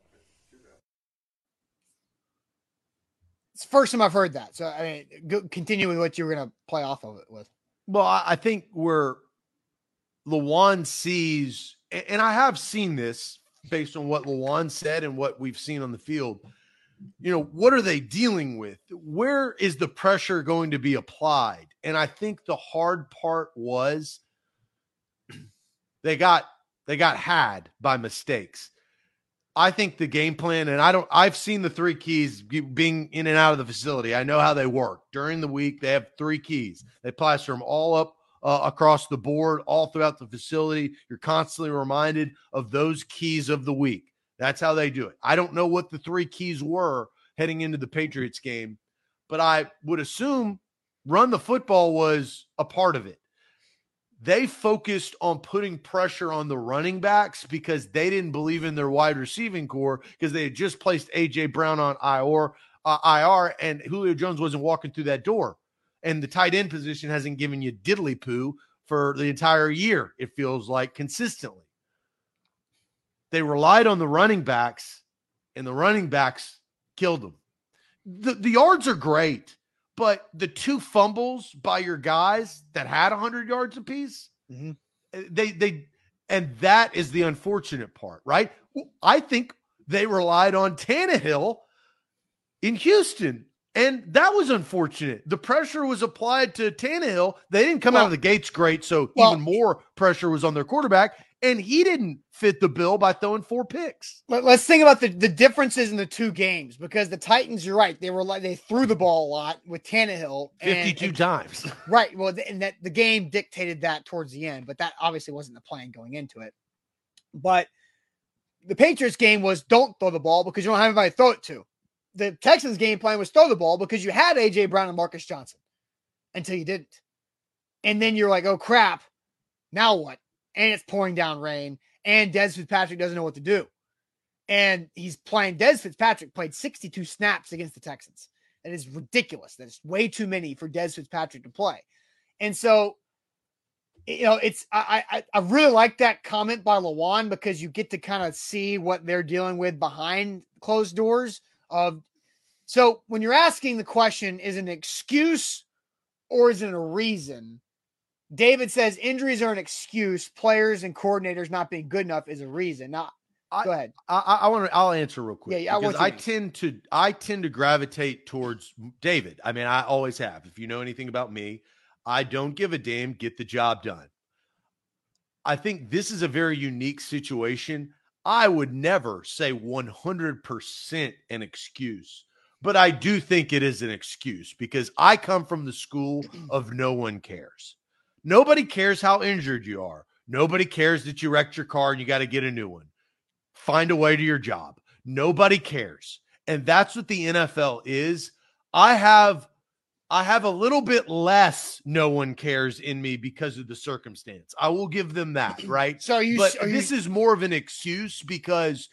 It's 3.55 3.63
first 3.63 3.93
time 3.93 4.01
I've 4.01 4.11
heard 4.11 4.33
that. 4.33 4.53
So 4.53 4.65
I 4.65 4.81
mean, 4.83 5.27
go, 5.29 5.41
continue 5.49 5.87
with 5.87 5.97
what 5.97 6.17
you 6.17 6.25
were 6.25 6.35
going 6.35 6.47
to 6.47 6.53
play 6.67 6.83
off 6.83 7.05
of 7.05 7.17
it 7.19 7.25
with. 7.29 7.49
Well, 7.87 8.05
I 8.05 8.35
think 8.35 8.65
where 8.73 9.15
Lewan 10.27 10.85
sees, 10.85 11.77
and 11.89 12.21
I 12.21 12.33
have 12.33 12.59
seen 12.59 12.97
this 12.97 13.39
based 13.69 13.95
on 13.95 14.09
what 14.09 14.25
Lewan 14.25 14.69
said 14.69 15.05
and 15.05 15.15
what 15.15 15.39
we've 15.39 15.57
seen 15.57 15.81
on 15.81 15.93
the 15.93 15.97
field. 15.97 16.41
You 17.21 17.31
know, 17.31 17.43
what 17.43 17.71
are 17.71 17.81
they 17.81 18.01
dealing 18.01 18.57
with? 18.57 18.79
Where 18.91 19.53
is 19.53 19.77
the 19.77 19.87
pressure 19.87 20.43
going 20.43 20.71
to 20.71 20.79
be 20.79 20.95
applied? 20.95 21.67
And 21.81 21.95
I 21.95 22.07
think 22.07 22.43
the 22.43 22.57
hard 22.57 23.09
part 23.09 23.51
was 23.55 24.19
they 26.03 26.17
got 26.17 26.43
they 26.87 26.97
got 26.97 27.15
had 27.15 27.69
by 27.79 27.95
mistakes. 27.95 28.71
I 29.55 29.71
think 29.71 29.97
the 29.97 30.07
game 30.07 30.35
plan, 30.35 30.67
and 30.67 30.81
I 30.81 30.91
don't, 30.91 31.07
I've 31.09 31.35
seen 31.35 31.61
the 31.61 31.69
three 31.69 31.95
keys 31.95 32.41
being 32.41 33.09
in 33.13 33.27
and 33.27 33.37
out 33.37 33.53
of 33.53 33.57
the 33.57 33.65
facility. 33.65 34.13
I 34.13 34.23
know 34.23 34.39
how 34.39 34.53
they 34.53 34.65
work. 34.65 35.01
During 35.13 35.39
the 35.39 35.47
week, 35.47 35.79
they 35.79 35.91
have 35.91 36.07
three 36.17 36.39
keys. 36.39 36.83
They 37.03 37.11
plaster 37.11 37.53
them 37.53 37.61
all 37.61 37.95
up 37.95 38.15
uh, 38.43 38.61
across 38.63 39.07
the 39.07 39.17
board, 39.17 39.61
all 39.65 39.87
throughout 39.87 40.19
the 40.19 40.27
facility. 40.27 40.93
You're 41.09 41.19
constantly 41.19 41.71
reminded 41.71 42.31
of 42.51 42.69
those 42.69 43.05
keys 43.05 43.49
of 43.49 43.63
the 43.63 43.73
week. 43.73 44.11
That's 44.37 44.59
how 44.59 44.73
they 44.73 44.89
do 44.89 45.07
it. 45.07 45.17
I 45.23 45.37
don't 45.37 45.53
know 45.53 45.67
what 45.67 45.89
the 45.89 45.99
three 45.99 46.25
keys 46.25 46.61
were 46.61 47.07
heading 47.37 47.61
into 47.61 47.77
the 47.77 47.87
Patriots 47.87 48.39
game, 48.39 48.77
but 49.29 49.39
I 49.39 49.67
would 49.83 50.01
assume 50.01 50.59
run 51.05 51.29
the 51.29 51.39
football 51.39 51.93
was 51.93 52.47
a 52.57 52.65
part 52.65 52.97
of 52.97 53.05
it 53.05 53.19
they 54.25 54.47
focused 54.47 55.15
on 55.21 55.39
putting 55.39 55.77
pressure 55.77 56.33
on 56.33 56.47
the 56.47 56.57
running 56.57 56.99
backs 56.99 57.45
because 57.45 57.87
they 57.87 58.09
didn't 58.09 58.31
believe 58.31 58.63
in 58.63 58.73
their 58.73 58.89
wide 58.89 59.17
receiving 59.17 59.67
core 59.67 60.01
because 60.11 60.33
they 60.33 60.43
had 60.43 60.55
just 60.55 60.79
placed 60.79 61.11
AJ 61.11 61.53
Brown 61.53 61.79
on 61.79 61.95
IR, 62.03 62.53
uh, 62.85 62.97
IR, 63.05 63.55
and 63.61 63.81
Julio 63.83 64.15
Jones 64.15 64.41
wasn't 64.41 64.63
walking 64.63 64.91
through 64.91 65.03
that 65.05 65.23
door. 65.23 65.57
And 66.01 66.21
the 66.21 66.27
tight 66.27 66.55
end 66.55 66.71
position 66.71 67.09
hasn't 67.09 67.37
given 67.37 67.61
you 67.61 67.71
diddly 67.71 68.19
poo 68.19 68.55
for 68.87 69.15
the 69.17 69.25
entire 69.25 69.69
year, 69.69 70.13
it 70.17 70.35
feels 70.35 70.69
like 70.69 70.93
consistently. 70.93 71.63
They 73.31 73.41
relied 73.41 73.87
on 73.87 73.99
the 73.99 74.07
running 74.07 74.43
backs, 74.43 75.03
and 75.55 75.65
the 75.65 75.73
running 75.73 76.07
backs 76.07 76.59
killed 76.95 77.21
them. 77.21 77.35
The, 78.05 78.35
the 78.35 78.51
yards 78.51 78.87
are 78.87 78.95
great. 78.95 79.55
But 79.97 80.27
the 80.33 80.47
two 80.47 80.79
fumbles 80.79 81.51
by 81.51 81.79
your 81.79 81.97
guys 81.97 82.63
that 82.73 82.87
had 82.87 83.11
100 83.11 83.47
yards 83.47 83.77
apiece, 83.77 84.29
mm-hmm. 84.51 84.71
Eh, 85.13 85.23
they 85.31 85.51
they 85.51 85.85
and 86.29 86.55
that 86.57 86.95
is 86.95 87.11
the 87.11 87.21
unfortunate 87.23 87.93
part, 87.93 88.21
right? 88.25 88.51
I 89.01 89.19
think 89.19 89.53
they 89.87 90.05
relied 90.05 90.55
on 90.55 90.75
Tannehill 90.75 91.57
in 92.61 92.75
Houston, 92.75 93.45
and 93.75 94.03
that 94.07 94.33
was 94.33 94.49
unfortunate. 94.49 95.23
The 95.27 95.37
pressure 95.37 95.85
was 95.85 96.01
applied 96.01 96.55
to 96.55 96.71
Tannehill. 96.71 97.35
They 97.51 97.63
didn't 97.63 97.81
come 97.81 97.93
well, 97.93 98.03
out 98.03 98.07
of 98.07 98.11
the 98.11 98.17
gates 98.17 98.49
great, 98.49 98.83
so 98.83 99.11
well, 99.15 99.31
even 99.31 99.41
more 99.41 99.83
pressure 99.95 100.29
was 100.29 100.43
on 100.43 100.53
their 100.53 100.63
quarterback 100.63 101.13
and 101.45 101.61
he 101.61 101.83
didn't 101.83 102.19
fit 102.31 102.59
the 102.59 102.67
bill 102.67 102.97
by 102.97 103.13
throwing 103.13 103.43
four 103.43 103.63
picks. 103.63 104.23
Let, 104.27 104.43
us 104.43 104.65
think 104.65 104.81
about 104.81 104.99
the, 104.99 105.09
the 105.09 105.29
differences 105.29 105.91
in 105.91 105.97
the 105.97 106.05
two 106.05 106.31
games 106.31 106.75
because 106.75 107.07
the 107.07 107.17
Titans, 107.17 107.65
you're 107.65 107.77
right, 107.77 107.99
they 108.01 108.09
were 108.09 108.23
like 108.23 108.41
they 108.41 108.55
threw 108.55 108.85
the 108.85 108.95
ball 108.95 109.27
a 109.27 109.29
lot 109.29 109.61
with 109.67 109.83
Tannehill, 109.83 110.49
fifty-two 110.59 111.05
and, 111.07 111.17
times. 111.17 111.67
Right. 111.87 112.17
Well, 112.17 112.33
and 112.47 112.61
that 112.61 112.75
the 112.81 112.89
game 112.89 113.29
dictated 113.29 113.81
that 113.81 114.05
towards 114.05 114.31
the 114.31 114.47
end, 114.47 114.65
but 114.65 114.77
that 114.79 114.93
obviously 114.99 115.33
wasn't 115.33 115.55
the 115.55 115.61
plan 115.61 115.91
going 115.91 116.15
into 116.15 116.39
it. 116.39 116.53
But 117.33 117.67
the 118.65 118.75
Patriots 118.75 119.15
game 119.15 119.41
was 119.41 119.63
don't 119.63 119.97
throw 119.99 120.09
the 120.09 120.19
ball 120.19 120.43
because 120.43 120.65
you 120.65 120.71
don't 120.71 120.79
have 120.79 120.87
anybody 120.87 121.11
to 121.11 121.15
throw 121.15 121.31
it 121.31 121.43
to. 121.43 121.63
The 122.15 122.31
Texans 122.41 122.77
game 122.77 122.97
plan 122.97 123.19
was 123.19 123.29
throw 123.29 123.47
the 123.47 123.55
ball 123.55 123.77
because 123.77 124.03
you 124.03 124.11
had 124.11 124.37
AJ 124.37 124.71
Brown 124.71 124.87
and 124.87 124.97
Marcus 124.97 125.25
Johnson 125.25 125.59
until 126.33 126.55
you 126.55 126.65
didn't. 126.65 127.01
And 127.83 128.01
then 128.01 128.15
you're 128.15 128.29
like, 128.29 128.45
oh 128.45 128.57
crap, 128.57 129.03
now 129.71 129.95
what? 129.95 130.17
And 130.55 130.73
it's 130.73 130.83
pouring 130.83 131.15
down 131.15 131.39
rain, 131.39 131.77
and 132.03 132.33
Dez 132.33 132.55
Fitzpatrick 132.55 132.99
doesn't 132.99 133.15
know 133.15 133.23
what 133.23 133.35
to 133.35 133.41
do. 133.41 133.67
And 134.47 134.89
he's 134.93 135.17
playing. 135.17 135.57
Dez 135.57 135.79
Fitzpatrick 135.79 136.33
played 136.33 136.53
62 136.53 137.03
snaps 137.03 137.51
against 137.51 137.73
the 137.73 137.79
Texans. 137.79 138.29
That 138.63 138.73
is 138.73 138.87
ridiculous. 138.87 139.55
That 139.55 139.67
is 139.67 139.79
way 139.83 140.07
too 140.07 140.27
many 140.27 140.53
for 140.53 140.69
Dez 140.69 140.95
Fitzpatrick 140.95 141.43
to 141.43 141.49
play. 141.49 141.83
And 142.39 142.55
so, 142.55 142.97
you 144.05 144.23
know, 144.23 144.35
it's 144.35 144.65
I 144.71 145.03
I, 145.09 145.23
I 145.33 145.39
really 145.39 145.71
like 145.71 145.97
that 145.97 146.23
comment 146.23 146.63
by 146.63 146.77
Lewan 146.77 147.29
because 147.29 147.61
you 147.61 147.69
get 147.69 147.89
to 147.91 147.97
kind 147.97 148.23
of 148.23 148.35
see 148.35 148.77
what 148.77 149.05
they're 149.05 149.23
dealing 149.23 149.57
with 149.57 149.79
behind 149.79 150.43
closed 150.61 150.95
doors. 150.95 151.41
Of 151.69 152.01
so 152.67 153.01
when 153.07 153.21
you're 153.21 153.33
asking 153.33 153.77
the 153.77 153.83
question, 153.83 154.39
is 154.39 154.57
it 154.57 154.59
an 154.59 154.67
excuse 154.67 155.63
or 156.29 156.51
is 156.51 156.61
it 156.61 156.73
a 156.73 156.79
reason? 156.79 157.61
David 158.35 158.71
says 158.71 158.97
injuries 158.97 159.41
are 159.41 159.51
an 159.51 159.57
excuse. 159.57 160.29
Players 160.29 160.83
and 160.83 160.95
coordinators 160.95 161.49
not 161.49 161.69
being 161.69 161.87
good 161.87 162.05
enough 162.05 162.27
is 162.27 162.41
a 162.41 162.47
reason. 162.47 162.91
Now, 162.91 163.11
I, 163.51 163.63
go 163.63 163.71
ahead. 163.71 163.93
I, 164.09 164.39
I 164.41 164.47
want 164.49 164.65
to. 164.65 164.75
I'll 164.75 164.91
answer 164.91 165.23
real 165.23 165.35
quick. 165.35 165.61
Yeah, 165.61 165.79
yeah. 165.79 165.89
I, 165.97 166.05
I 166.05 166.09
tend 166.11 166.53
to. 166.55 166.79
I 166.91 167.11
tend 167.11 167.43
to 167.43 167.49
gravitate 167.49 168.25
towards 168.25 168.73
David. 169.01 169.39
I 169.43 169.51
mean, 169.51 169.65
I 169.65 169.83
always 169.83 170.17
have. 170.17 170.45
If 170.45 170.59
you 170.59 170.67
know 170.67 170.81
anything 170.81 171.07
about 171.07 171.31
me, 171.31 171.61
I 172.05 172.23
don't 172.23 172.55
give 172.55 172.73
a 172.73 172.77
damn. 172.77 173.13
Get 173.13 173.37
the 173.37 173.45
job 173.45 173.83
done. 173.83 174.07
I 175.45 175.55
think 175.55 175.91
this 175.91 176.09
is 176.11 176.23
a 176.23 176.27
very 176.27 176.57
unique 176.57 176.99
situation. 176.99 177.93
I 178.25 178.47
would 178.47 178.73
never 178.73 179.23
say 179.23 179.53
100% 179.53 181.13
an 181.29 181.41
excuse, 181.43 182.25
but 182.63 182.75
I 182.75 182.89
do 182.89 183.19
think 183.19 183.53
it 183.53 183.61
is 183.61 183.83
an 183.83 183.91
excuse 183.91 184.55
because 184.57 184.89
I 184.97 185.15
come 185.15 185.45
from 185.45 185.63
the 185.63 185.71
school 185.71 186.25
of 186.49 186.73
no 186.73 186.93
one 186.93 187.19
cares. 187.19 187.75
Nobody 188.25 188.63
cares 188.63 188.99
how 188.99 189.21
injured 189.21 189.67
you 189.67 189.83
are. 189.83 190.05
Nobody 190.27 190.65
cares 190.65 191.05
that 191.05 191.21
you 191.21 191.29
wrecked 191.29 191.55
your 191.55 191.67
car 191.67 191.91
and 191.91 192.01
you 192.01 192.07
got 192.07 192.17
to 192.17 192.25
get 192.25 192.43
a 192.43 192.51
new 192.51 192.67
one. 192.67 192.87
Find 193.53 193.91
a 193.91 193.95
way 193.95 194.15
to 194.15 194.23
your 194.23 194.39
job. 194.39 194.79
Nobody 195.05 195.59
cares. 195.59 196.19
And 196.47 196.65
that's 196.65 196.95
what 196.95 197.07
the 197.07 197.27
NFL 197.27 197.81
is. 197.85 198.31
I 198.73 198.95
have 198.95 199.47
I 200.09 200.23
have 200.23 200.43
a 200.43 200.49
little 200.49 200.81
bit 200.81 201.09
less 201.09 201.81
no 201.85 202.09
one 202.09 202.35
cares 202.35 202.79
in 202.79 203.01
me 203.01 203.17
because 203.17 203.57
of 203.57 203.67
the 203.67 203.75
circumstance. 203.75 204.53
I 204.59 204.69
will 204.69 204.87
give 204.87 205.13
them 205.13 205.33
that, 205.33 205.63
right? 205.67 206.01
So 206.01 206.19
you 206.19 206.37
But 206.37 206.55
you, 206.55 206.71
this 206.71 206.91
is 206.91 207.07
more 207.07 207.33
of 207.33 207.43
an 207.43 207.53
excuse 207.53 208.21
because 208.21 208.89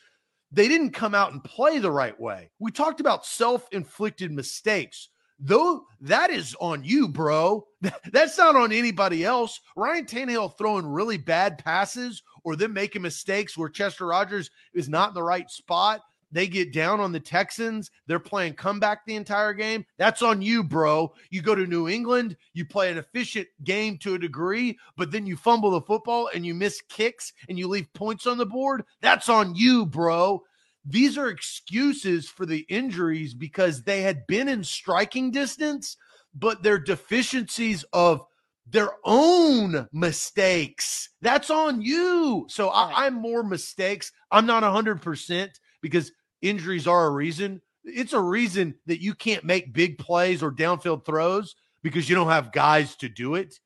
they 0.50 0.68
didn't 0.68 0.90
come 0.90 1.14
out 1.14 1.32
and 1.32 1.42
play 1.42 1.78
the 1.78 1.90
right 1.90 2.18
way. 2.18 2.50
We 2.58 2.70
talked 2.70 3.00
about 3.00 3.24
self-inflicted 3.24 4.30
mistakes 4.30 5.08
though 5.42 5.84
that 6.00 6.30
is 6.30 6.56
on 6.60 6.84
you, 6.84 7.08
bro. 7.08 7.66
That's 8.12 8.38
not 8.38 8.56
on 8.56 8.72
anybody 8.72 9.24
else. 9.24 9.60
Ryan 9.76 10.06
Tannehill 10.06 10.56
throwing 10.56 10.86
really 10.86 11.18
bad 11.18 11.58
passes 11.58 12.22
or 12.44 12.56
them 12.56 12.72
making 12.72 13.02
mistakes 13.02 13.56
where 13.56 13.68
Chester 13.68 14.06
Rogers 14.06 14.50
is 14.72 14.88
not 14.88 15.10
in 15.10 15.14
the 15.14 15.22
right 15.22 15.50
spot. 15.50 16.00
They 16.32 16.46
get 16.46 16.72
down 16.72 16.98
on 16.98 17.12
the 17.12 17.20
Texans. 17.20 17.90
They're 18.06 18.18
playing 18.18 18.54
comeback 18.54 19.04
the 19.04 19.16
entire 19.16 19.52
game. 19.52 19.84
That's 19.98 20.22
on 20.22 20.40
you, 20.40 20.64
bro. 20.64 21.12
You 21.30 21.42
go 21.42 21.54
to 21.54 21.66
New 21.66 21.88
England, 21.88 22.36
you 22.54 22.64
play 22.64 22.90
an 22.90 22.96
efficient 22.96 23.46
game 23.64 23.98
to 23.98 24.14
a 24.14 24.18
degree, 24.18 24.78
but 24.96 25.10
then 25.10 25.26
you 25.26 25.36
fumble 25.36 25.72
the 25.72 25.82
football 25.82 26.30
and 26.34 26.46
you 26.46 26.54
miss 26.54 26.80
kicks 26.88 27.34
and 27.50 27.58
you 27.58 27.68
leave 27.68 27.92
points 27.92 28.26
on 28.26 28.38
the 28.38 28.46
board. 28.46 28.84
That's 29.02 29.28
on 29.28 29.54
you, 29.54 29.84
bro. 29.84 30.42
These 30.84 31.16
are 31.16 31.28
excuses 31.28 32.28
for 32.28 32.46
the 32.46 32.66
injuries 32.68 33.34
because 33.34 33.82
they 33.82 34.02
had 34.02 34.26
been 34.26 34.48
in 34.48 34.64
striking 34.64 35.30
distance, 35.30 35.96
but 36.34 36.62
their 36.62 36.78
deficiencies 36.78 37.84
of 37.92 38.22
their 38.66 38.90
own 39.04 39.86
mistakes. 39.92 41.10
That's 41.20 41.50
on 41.50 41.82
you. 41.82 42.46
So 42.48 42.68
I, 42.70 43.06
am 43.06 43.14
more 43.14 43.42
mistakes. 43.42 44.12
I'm 44.30 44.46
not 44.46 44.62
100% 44.62 45.50
because 45.82 46.12
injuries 46.40 46.86
are 46.86 47.06
a 47.06 47.10
reason. 47.10 47.60
It's 47.84 48.12
a 48.12 48.20
reason 48.20 48.74
that 48.86 49.02
you 49.02 49.14
can't 49.14 49.44
make 49.44 49.72
big 49.72 49.98
plays 49.98 50.42
or 50.42 50.52
downfield 50.52 51.04
throws 51.04 51.54
because 51.82 52.08
you 52.08 52.14
don't 52.14 52.28
have 52.28 52.52
guys 52.52 52.96
to 52.96 53.08
do 53.08 53.34
it. 53.34 53.58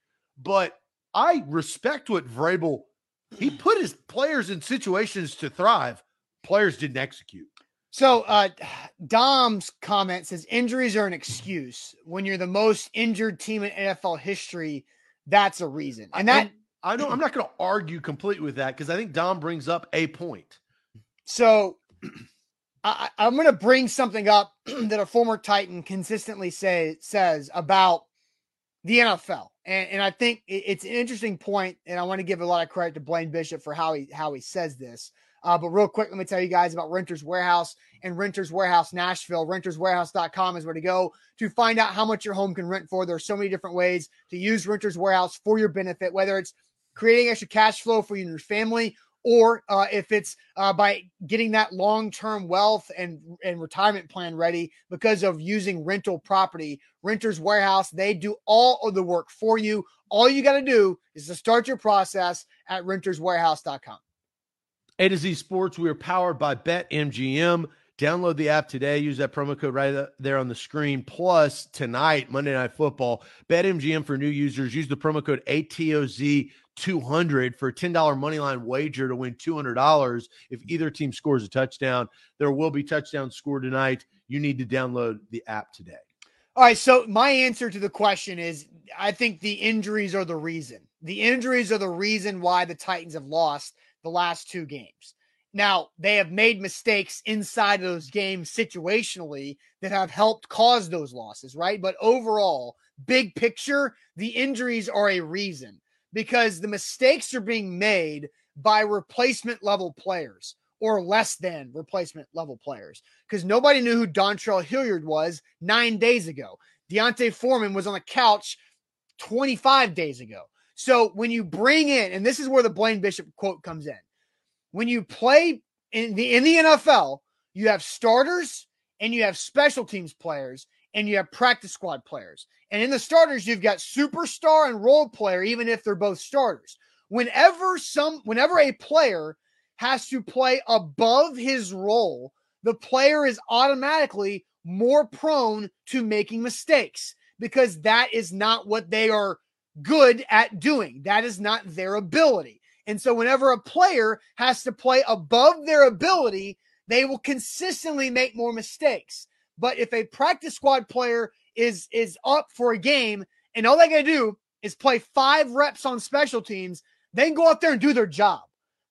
But 0.42 0.74
I 1.14 1.44
respect 1.46 2.10
what 2.10 2.28
Vrabel 2.28 2.80
he 3.38 3.50
put 3.50 3.78
his 3.78 3.94
players 4.08 4.50
in 4.50 4.62
situations 4.62 5.34
to 5.36 5.50
thrive. 5.50 6.02
Players 6.46 6.76
didn't 6.78 6.96
execute. 6.96 7.48
So 7.90 8.22
uh 8.22 8.48
Dom's 9.06 9.72
comment 9.82 10.26
says 10.26 10.46
injuries 10.50 10.96
are 10.96 11.06
an 11.06 11.12
excuse. 11.12 11.94
When 12.04 12.24
you're 12.24 12.36
the 12.38 12.46
most 12.46 12.90
injured 12.94 13.40
team 13.40 13.62
in 13.62 13.70
NFL 13.70 14.18
history, 14.18 14.86
that's 15.26 15.60
a 15.60 15.66
reason. 15.66 16.08
And 16.14 16.28
that 16.28 16.50
I 16.82 16.96
don't 16.96 17.10
I'm 17.10 17.18
not 17.18 17.32
going 17.32 17.46
to 17.46 17.52
argue 17.58 18.00
completely 18.00 18.44
with 18.44 18.56
that 18.56 18.76
because 18.76 18.90
I 18.90 18.96
think 18.96 19.12
Dom 19.12 19.40
brings 19.40 19.68
up 19.68 19.88
a 19.92 20.06
point. 20.08 20.58
So 21.24 21.78
I, 22.84 23.10
am 23.18 23.34
going 23.34 23.46
to 23.46 23.52
bring 23.52 23.88
something 23.88 24.28
up 24.28 24.54
that 24.66 25.00
a 25.00 25.06
former 25.06 25.36
Titan 25.36 25.82
consistently 25.82 26.50
say 26.50 26.96
says 27.00 27.50
about 27.52 28.04
the 28.84 29.00
NFL, 29.00 29.48
and, 29.64 29.88
and 29.88 30.02
I 30.02 30.12
think 30.12 30.42
it's 30.46 30.84
an 30.84 30.92
interesting 30.92 31.38
point, 31.38 31.78
and 31.86 31.98
I 31.98 32.04
want 32.04 32.20
to 32.20 32.24
give 32.24 32.40
a 32.40 32.46
lot 32.46 32.62
of 32.62 32.68
credit 32.68 32.94
to 32.94 33.00
Blaine 33.00 33.32
Bishop 33.32 33.62
for 33.62 33.74
how 33.74 33.94
he 33.94 34.08
how 34.12 34.32
he 34.32 34.40
says 34.40 34.76
this. 34.76 35.10
Uh, 35.46 35.56
but 35.56 35.68
real 35.68 35.86
quick, 35.86 36.08
let 36.10 36.18
me 36.18 36.24
tell 36.24 36.40
you 36.40 36.48
guys 36.48 36.74
about 36.74 36.90
Renters 36.90 37.22
Warehouse 37.22 37.76
and 38.02 38.18
Renters 38.18 38.50
Warehouse 38.50 38.92
Nashville. 38.92 39.46
RentersWarehouse.com 39.46 40.56
is 40.56 40.64
where 40.64 40.74
to 40.74 40.80
go 40.80 41.14
to 41.38 41.48
find 41.48 41.78
out 41.78 41.94
how 41.94 42.04
much 42.04 42.24
your 42.24 42.34
home 42.34 42.52
can 42.52 42.66
rent 42.66 42.88
for. 42.90 43.06
There 43.06 43.14
are 43.14 43.20
so 43.20 43.36
many 43.36 43.48
different 43.48 43.76
ways 43.76 44.08
to 44.30 44.36
use 44.36 44.66
Renters 44.66 44.98
Warehouse 44.98 45.38
for 45.44 45.56
your 45.60 45.68
benefit, 45.68 46.12
whether 46.12 46.36
it's 46.36 46.52
creating 46.96 47.28
extra 47.28 47.46
cash 47.46 47.82
flow 47.82 48.02
for 48.02 48.16
you 48.16 48.22
and 48.22 48.30
your 48.30 48.40
family, 48.40 48.96
or 49.22 49.62
uh, 49.68 49.86
if 49.92 50.10
it's 50.10 50.36
uh, 50.56 50.72
by 50.72 51.04
getting 51.28 51.52
that 51.52 51.72
long-term 51.72 52.48
wealth 52.48 52.90
and 52.98 53.20
and 53.44 53.60
retirement 53.60 54.08
plan 54.10 54.34
ready 54.34 54.72
because 54.90 55.22
of 55.22 55.40
using 55.40 55.84
rental 55.84 56.18
property 56.18 56.80
renters 57.02 57.40
warehouse 57.40 57.90
they 57.90 58.14
do 58.14 58.36
all 58.46 58.78
of 58.86 58.94
the 58.94 59.02
work 59.02 59.28
for 59.28 59.58
you 59.58 59.84
all 60.10 60.28
you 60.28 60.44
got 60.44 60.52
to 60.52 60.62
do 60.62 60.96
is 61.16 61.26
to 61.26 61.34
start 61.34 61.66
your 61.66 61.76
process 61.76 62.46
at 62.68 62.84
renterswarehouse.com 62.84 63.98
a 64.98 65.08
to 65.08 65.16
z 65.16 65.34
sports 65.34 65.78
we 65.78 65.88
are 65.88 65.94
powered 65.94 66.38
by 66.38 66.54
betmgm 66.54 67.64
download 67.98 68.36
the 68.36 68.48
app 68.48 68.68
today 68.68 68.98
use 68.98 69.16
that 69.16 69.32
promo 69.32 69.58
code 69.58 69.74
right 69.74 70.06
there 70.18 70.38
on 70.38 70.48
the 70.48 70.54
screen 70.54 71.02
plus 71.02 71.66
tonight 71.66 72.30
monday 72.30 72.52
night 72.52 72.74
football 72.74 73.22
betmgm 73.48 74.04
for 74.04 74.16
new 74.16 74.26
users 74.26 74.74
use 74.74 74.88
the 74.88 74.96
promo 74.96 75.24
code 75.24 75.42
atoz 75.46 76.50
200 76.76 77.58
for 77.58 77.68
a 77.68 77.72
$10 77.72 78.18
money 78.18 78.38
line 78.38 78.64
wager 78.64 79.08
to 79.08 79.16
win 79.16 79.34
$200 79.34 80.28
if 80.50 80.60
either 80.66 80.90
team 80.90 81.12
scores 81.12 81.42
a 81.42 81.48
touchdown. 81.48 82.06
There 82.38 82.52
will 82.52 82.70
be 82.70 82.82
touchdowns 82.82 83.34
scored 83.34 83.62
tonight. 83.62 84.04
You 84.28 84.40
need 84.40 84.58
to 84.58 84.66
download 84.66 85.20
the 85.30 85.42
app 85.46 85.72
today. 85.72 85.96
All 86.54 86.64
right. 86.64 86.78
So, 86.78 87.06
my 87.08 87.30
answer 87.30 87.70
to 87.70 87.78
the 87.78 87.88
question 87.88 88.38
is 88.38 88.66
I 88.98 89.12
think 89.12 89.40
the 89.40 89.52
injuries 89.52 90.14
are 90.14 90.24
the 90.24 90.36
reason. 90.36 90.80
The 91.02 91.22
injuries 91.22 91.70
are 91.70 91.78
the 91.78 91.88
reason 91.88 92.40
why 92.40 92.64
the 92.64 92.74
Titans 92.74 93.14
have 93.14 93.26
lost 93.26 93.74
the 94.06 94.10
last 94.10 94.48
two 94.48 94.64
games. 94.64 95.14
Now, 95.52 95.88
they 95.98 96.14
have 96.14 96.30
made 96.30 96.60
mistakes 96.60 97.22
inside 97.26 97.82
of 97.82 97.90
those 97.90 98.08
games 98.08 98.52
situationally 98.52 99.56
that 99.82 99.90
have 99.90 100.10
helped 100.12 100.48
cause 100.48 100.88
those 100.88 101.12
losses, 101.12 101.56
right? 101.56 101.82
But 101.82 101.96
overall, 102.00 102.76
big 103.04 103.34
picture, 103.34 103.96
the 104.14 104.28
injuries 104.28 104.88
are 104.88 105.10
a 105.10 105.20
reason 105.20 105.80
because 106.12 106.60
the 106.60 106.68
mistakes 106.68 107.34
are 107.34 107.40
being 107.40 107.78
made 107.78 108.28
by 108.56 108.80
replacement 108.80 109.60
level 109.60 109.92
players 109.98 110.54
or 110.78 111.02
less 111.02 111.34
than 111.34 111.72
replacement 111.74 112.28
level 112.32 112.60
players 112.62 113.02
because 113.28 113.44
nobody 113.44 113.80
knew 113.80 113.96
who 113.96 114.06
Dontrell 114.06 114.62
Hilliard 114.62 115.04
was 115.04 115.42
nine 115.60 115.98
days 115.98 116.28
ago. 116.28 116.58
D'Onta 116.90 117.32
Foreman 117.32 117.74
was 117.74 117.88
on 117.88 117.94
the 117.94 118.00
couch 118.00 118.56
25 119.18 119.94
days 119.94 120.20
ago. 120.20 120.42
So 120.76 121.08
when 121.14 121.30
you 121.30 121.42
bring 121.42 121.88
in, 121.88 122.12
and 122.12 122.24
this 122.24 122.38
is 122.38 122.48
where 122.48 122.62
the 122.62 122.70
Blaine 122.70 123.00
Bishop 123.00 123.26
quote 123.36 123.62
comes 123.62 123.86
in, 123.86 123.98
when 124.72 124.88
you 124.88 125.02
play 125.02 125.62
in 125.90 126.14
the 126.14 126.34
in 126.34 126.44
the 126.44 126.56
NFL, 126.56 127.18
you 127.54 127.68
have 127.68 127.82
starters 127.82 128.66
and 129.00 129.14
you 129.14 129.22
have 129.22 129.38
special 129.38 129.84
teams 129.84 130.12
players 130.12 130.66
and 130.94 131.08
you 131.08 131.16
have 131.16 131.32
practice 131.32 131.72
squad 131.72 132.04
players. 132.04 132.46
And 132.70 132.82
in 132.82 132.90
the 132.90 132.98
starters, 132.98 133.46
you've 133.46 133.62
got 133.62 133.78
superstar 133.78 134.68
and 134.68 134.82
role 134.82 135.08
player, 135.08 135.42
even 135.42 135.66
if 135.66 135.82
they're 135.82 135.94
both 135.94 136.18
starters. 136.18 136.76
Whenever 137.08 137.78
some 137.78 138.20
whenever 138.24 138.58
a 138.58 138.72
player 138.72 139.36
has 139.76 140.06
to 140.08 140.22
play 140.22 140.60
above 140.68 141.38
his 141.38 141.72
role, 141.72 142.32
the 142.64 142.74
player 142.74 143.24
is 143.24 143.40
automatically 143.48 144.44
more 144.64 145.06
prone 145.06 145.70
to 145.86 146.04
making 146.04 146.42
mistakes 146.42 147.14
because 147.38 147.80
that 147.80 148.12
is 148.12 148.30
not 148.30 148.66
what 148.66 148.90
they 148.90 149.08
are 149.08 149.38
good 149.82 150.24
at 150.30 150.60
doing. 150.60 151.02
That 151.04 151.24
is 151.24 151.40
not 151.40 151.62
their 151.64 151.94
ability. 151.94 152.60
And 152.86 153.00
so 153.00 153.14
whenever 153.14 153.50
a 153.50 153.60
player 153.60 154.20
has 154.36 154.62
to 154.62 154.72
play 154.72 155.02
above 155.08 155.66
their 155.66 155.86
ability, 155.86 156.58
they 156.88 157.04
will 157.04 157.18
consistently 157.18 158.10
make 158.10 158.36
more 158.36 158.52
mistakes. 158.52 159.26
But 159.58 159.78
if 159.78 159.92
a 159.92 160.04
practice 160.04 160.54
squad 160.54 160.88
player 160.88 161.32
is 161.56 161.88
is 161.90 162.18
up 162.24 162.48
for 162.54 162.72
a 162.72 162.78
game 162.78 163.24
and 163.54 163.66
all 163.66 163.78
they 163.78 163.88
got 163.88 163.96
to 163.96 164.02
do 164.02 164.38
is 164.62 164.74
play 164.74 164.98
five 164.98 165.50
reps 165.50 165.86
on 165.86 165.98
special 165.98 166.42
teams, 166.42 166.82
they 167.12 167.24
can 167.24 167.34
go 167.34 167.48
out 167.48 167.60
there 167.60 167.72
and 167.72 167.80
do 167.80 167.92
their 167.92 168.06
job. 168.06 168.42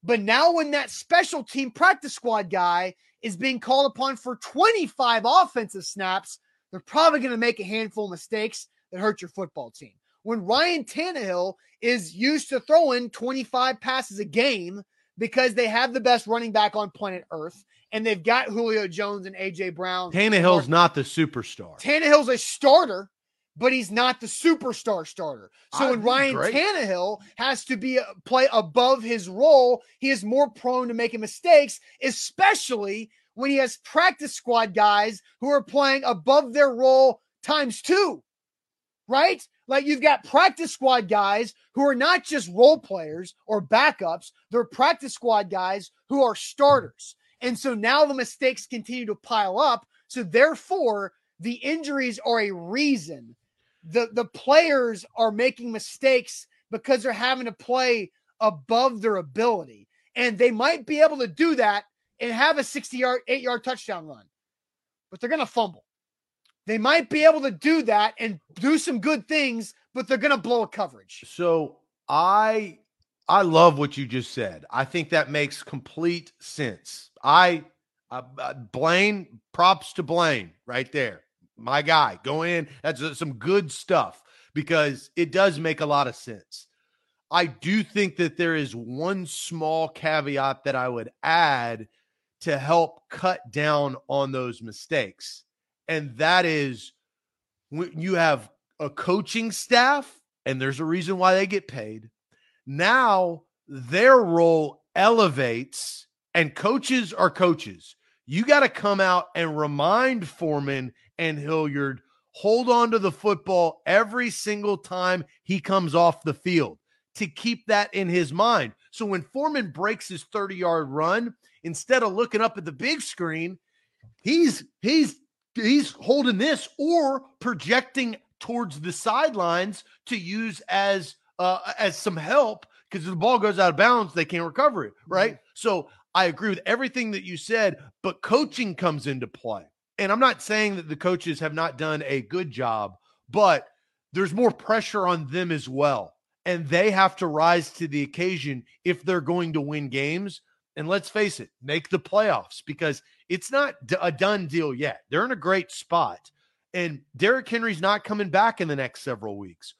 But 0.04 0.20
now 0.20 0.54
when 0.54 0.72
that 0.72 0.90
special 0.90 1.44
team 1.44 1.72
practice 1.72 2.14
squad 2.14 2.50
guy 2.50 2.96
is 3.22 3.38
being 3.38 3.60
called 3.60 3.92
upon 3.92 4.18
for 4.18 4.36
25 4.38 5.24
offensive 5.26 5.86
snaps, 5.86 6.40
they're 6.72 6.80
probably 6.80 7.20
going 7.20 7.32
to 7.32 7.38
make 7.38 7.60
a 7.60 7.64
handful 7.64 8.06
of 8.06 8.12
mistakes 8.12 8.68
that 8.92 9.00
hurt 9.00 9.22
your 9.22 9.30
football 9.30 9.72
team. 9.72 9.94
When 10.26 10.44
Ryan 10.44 10.84
Tannehill 10.84 11.54
is 11.82 12.16
used 12.16 12.50
to 12.50 12.60
throwing 12.60 13.12
25 13.12 13.80
passes 13.80 14.18
a 14.18 14.26
game 14.26 14.82
because 15.20 15.54
they 15.54 15.68
have 15.68 15.94
the 15.94 16.00
best 16.00 16.26
running 16.26 16.52
back 16.52 16.76
on 16.76 16.90
planet 16.90 17.26
Earth 17.30 17.64
and 17.92 18.04
they've 18.04 18.24
got 18.24 18.48
Julio 18.48 18.88
Jones 18.88 19.28
and 19.28 19.36
AJ 19.36 19.76
Brown. 19.76 20.12
Tannehill's 20.12 20.68
not 20.68 20.96
the 20.96 21.02
superstar. 21.04 21.80
Tannehill's 21.80 22.28
a 22.28 22.40
starter, 22.40 23.12
but 23.56 23.72
he's 23.72 23.92
not 23.92 24.20
the 24.20 24.26
superstar 24.26 25.06
starter. 25.06 25.52
So 25.76 25.92
when 25.92 26.02
Ryan 26.02 26.34
great. 26.34 26.56
Tannehill 26.56 27.20
has 27.38 27.64
to 27.66 27.78
be 27.78 27.98
a, 27.98 28.02
uh, 28.02 28.14
play 28.26 28.48
above 28.52 29.04
his 29.04 29.30
role, 29.30 29.84
he 30.00 30.10
is 30.10 30.26
more 30.26 30.50
prone 30.50 30.88
to 30.88 30.96
making 30.96 31.22
mistakes, 31.22 31.80
especially 32.02 33.12
when 33.36 33.52
he 33.52 33.58
has 33.58 33.78
practice 33.84 34.34
squad 34.34 34.74
guys 34.74 35.22
who 35.40 35.50
are 35.50 35.64
playing 35.64 36.04
above 36.04 36.52
their 36.52 36.74
role 36.74 37.22
times 37.44 37.84
two. 37.84 38.24
Right? 39.08 39.48
Like 39.68 39.86
you've 39.86 40.02
got 40.02 40.24
practice 40.24 40.72
squad 40.72 41.08
guys 41.08 41.54
who 41.74 41.86
are 41.88 41.96
not 41.96 42.24
just 42.24 42.52
role 42.54 42.78
players 42.78 43.36
or 43.48 43.62
backups, 43.62 44.32
they're 44.52 44.64
practice 44.64 45.14
squad 45.14 45.50
guys 45.50 45.92
who 46.10 46.24
are 46.24 46.36
starters. 46.36 47.16
And 47.42 47.58
so 47.58 47.74
now 47.74 48.06
the 48.06 48.14
mistakes 48.14 48.68
continue 48.68 49.06
to 49.08 49.16
pile 49.16 49.60
up. 49.60 49.86
So 50.08 50.24
therefore, 50.24 51.14
the 51.40 51.54
injuries 51.54 52.20
are 52.26 52.42
a 52.42 52.52
reason. 52.52 53.36
The 53.84 54.10
the 54.14 54.26
players 54.26 55.06
are 55.18 55.32
making 55.32 55.72
mistakes 55.72 56.48
because 56.72 57.04
they're 57.04 57.14
having 57.14 57.46
to 57.46 57.52
play 57.52 58.12
above 58.40 59.02
their 59.02 59.18
ability. 59.18 59.88
And 60.16 60.38
they 60.38 60.52
might 60.52 60.86
be 60.86 61.02
able 61.02 61.18
to 61.20 61.28
do 61.28 61.56
that 61.56 61.86
and 62.20 62.32
have 62.32 62.58
a 62.58 62.64
60 62.64 62.98
yard, 62.98 63.22
eight 63.28 63.42
yard 63.42 63.64
touchdown 63.64 64.06
run, 64.06 64.24
but 65.12 65.20
they're 65.20 65.30
going 65.30 65.40
to 65.40 65.46
fumble. 65.46 65.84
They 66.68 66.78
might 66.78 67.10
be 67.10 67.24
able 67.26 67.42
to 67.42 67.52
do 67.52 67.84
that 67.84 68.16
and 68.18 68.40
do 68.56 68.78
some 68.78 69.00
good 69.00 69.28
things, 69.28 69.74
but 69.94 70.08
they're 70.08 70.18
going 70.18 70.32
to 70.32 70.38
blow 70.38 70.64
a 70.64 70.68
coverage. 70.68 71.24
So 71.28 71.78
I 72.10 72.80
I 73.28 73.42
love 73.42 73.78
what 73.78 73.98
you 73.98 74.06
just 74.06 74.32
said. 74.32 74.66
I 74.70 74.86
think 74.86 75.10
that 75.10 75.32
makes 75.32 75.64
complete 75.64 76.32
sense. 76.40 77.10
I 77.24 77.64
uh, 78.12 78.22
uh, 78.38 78.54
Blaine 78.54 79.40
props 79.52 79.94
to 79.94 80.04
Blaine 80.04 80.52
right 80.66 80.92
there. 80.92 81.22
my 81.58 81.82
guy. 81.82 82.20
Go 82.24 82.44
in. 82.44 82.68
That's 82.84 83.18
some 83.18 83.34
good 83.34 83.72
stuff 83.72 84.22
because 84.54 85.10
it 85.16 85.32
does 85.32 85.60
make 85.60 85.82
a 85.82 85.86
lot 85.86 86.08
of 86.08 86.16
sense. 86.16 86.68
I 87.32 87.48
do 87.48 87.84
think 87.84 88.18
that 88.18 88.38
there 88.38 88.56
is 88.56 88.76
one 88.76 89.26
small 89.26 89.90
caveat 89.90 90.64
that 90.64 90.76
I 90.76 90.88
would 90.88 91.10
add 91.24 91.88
to 92.42 92.58
help 92.58 93.10
cut 93.10 93.52
down 93.52 93.96
on 94.08 94.32
those 94.32 94.62
mistakes. 94.62 95.44
And 95.88 96.18
that 96.18 96.46
is 96.46 96.94
when 97.70 98.00
you 98.00 98.16
have 98.16 98.50
a 98.80 98.90
coaching 98.90 99.52
staff, 99.52 100.20
and 100.46 100.62
there's 100.62 100.80
a 100.80 100.86
reason 100.86 101.18
why 101.18 101.36
they 101.36 101.48
get 101.48 101.68
paid. 101.68 102.10
Now 102.66 103.44
their 103.68 104.18
role 104.18 104.84
elevates, 104.96 106.08
and 106.34 106.56
coaches 106.56 107.14
are 107.14 107.30
coaches. 107.30 107.96
You 108.26 108.44
got 108.46 108.62
to 108.62 108.70
come 108.70 109.00
out 109.00 109.28
and 109.36 109.58
remind 109.58 110.28
Foreman 110.28 110.94
and 111.18 111.38
Hilliard 111.38 112.02
hold 112.32 112.70
on 112.70 112.92
to 112.92 113.00
the 113.00 113.12
football 113.12 113.82
every 113.86 114.30
single 114.30 114.78
time 114.78 115.24
he 115.44 115.60
comes 115.60 115.96
off 115.96 116.24
the 116.24 116.34
field 116.34 116.78
to 117.16 117.28
keep 117.28 117.66
that 117.68 117.94
in 117.94 118.10
his 118.10 118.34
mind. 118.34 118.74
So 118.92 119.06
when 119.06 119.22
Foreman 119.22 119.72
breaks 119.72 120.10
his 120.10 120.24
30 120.26 120.56
yard 120.56 120.90
run, 120.90 121.34
instead 121.64 122.04
of 122.04 122.14
looking 122.14 122.42
up 122.42 122.58
at 122.58 122.66
the 122.66 122.72
big 122.72 123.02
screen, 123.02 123.58
he's 124.22 124.66
he's 124.82 125.16
he's 125.56 125.92
holding 125.92 126.38
this 126.38 126.70
or 126.78 127.24
projecting 127.40 128.18
towards 128.40 128.80
the 128.82 128.92
sidelines 128.92 129.84
to 130.08 130.18
use 130.18 130.62
as 130.70 131.16
uh, 131.40 131.60
as 131.80 131.98
some 131.98 132.18
help 132.18 132.66
because 132.90 133.06
if 133.06 133.12
the 133.12 133.18
ball 133.18 133.40
goes 133.40 133.60
out 133.60 133.72
of 133.72 133.78
bounds, 133.78 134.14
they 134.14 134.26
can't 134.26 134.46
recover 134.46 134.86
it, 134.86 134.94
right? 135.08 135.34
Mm-hmm. 135.34 135.52
So 135.54 135.90
I 136.14 136.26
agree 136.26 136.50
with 136.50 136.62
everything 136.66 137.12
that 137.12 137.26
you 137.26 137.36
said, 137.36 137.78
but 138.04 138.22
coaching 138.22 138.74
comes 138.74 139.08
into 139.08 139.28
play. 139.28 139.64
And 139.98 140.12
I'm 140.12 140.20
not 140.20 140.42
saying 140.42 140.78
that 140.78 140.88
the 140.88 140.96
coaches 140.96 141.40
have 141.40 141.54
not 141.54 141.78
done 141.78 142.04
a 142.06 142.22
good 142.22 142.52
job, 142.52 142.96
but 143.30 143.68
there's 144.14 144.34
more 144.34 144.52
pressure 144.52 145.08
on 145.08 145.28
them 145.28 145.52
as 145.52 145.68
well. 145.68 146.14
And 146.46 146.68
they 146.68 146.92
have 146.92 147.16
to 147.18 147.28
rise 147.28 147.70
to 147.72 147.88
the 147.88 148.04
occasion 148.04 148.64
if 148.84 149.04
they're 149.04 149.20
going 149.20 149.54
to 149.54 149.62
win 149.62 149.90
games. 149.90 150.42
And 150.76 150.88
let's 150.88 151.10
face 151.10 151.40
it, 151.40 151.50
make 151.62 151.90
the 151.90 152.00
playoffs 152.00 152.62
because 152.66 153.02
it's 153.30 153.52
not 153.52 153.76
a 154.02 154.12
done 154.12 154.48
deal 154.48 154.74
yet. 154.74 155.02
They're 155.10 155.26
in 155.26 155.32
a 155.32 155.38
great 155.38 155.72
spot. 155.72 156.32
And 156.74 157.02
Derrick 157.16 157.48
Henry's 157.48 157.82
not 157.82 158.04
coming 158.04 158.30
back 158.30 158.60
in 158.60 158.68
the 158.68 158.76
next 158.76 159.02
several 159.02 159.38
weeks. 159.38 159.76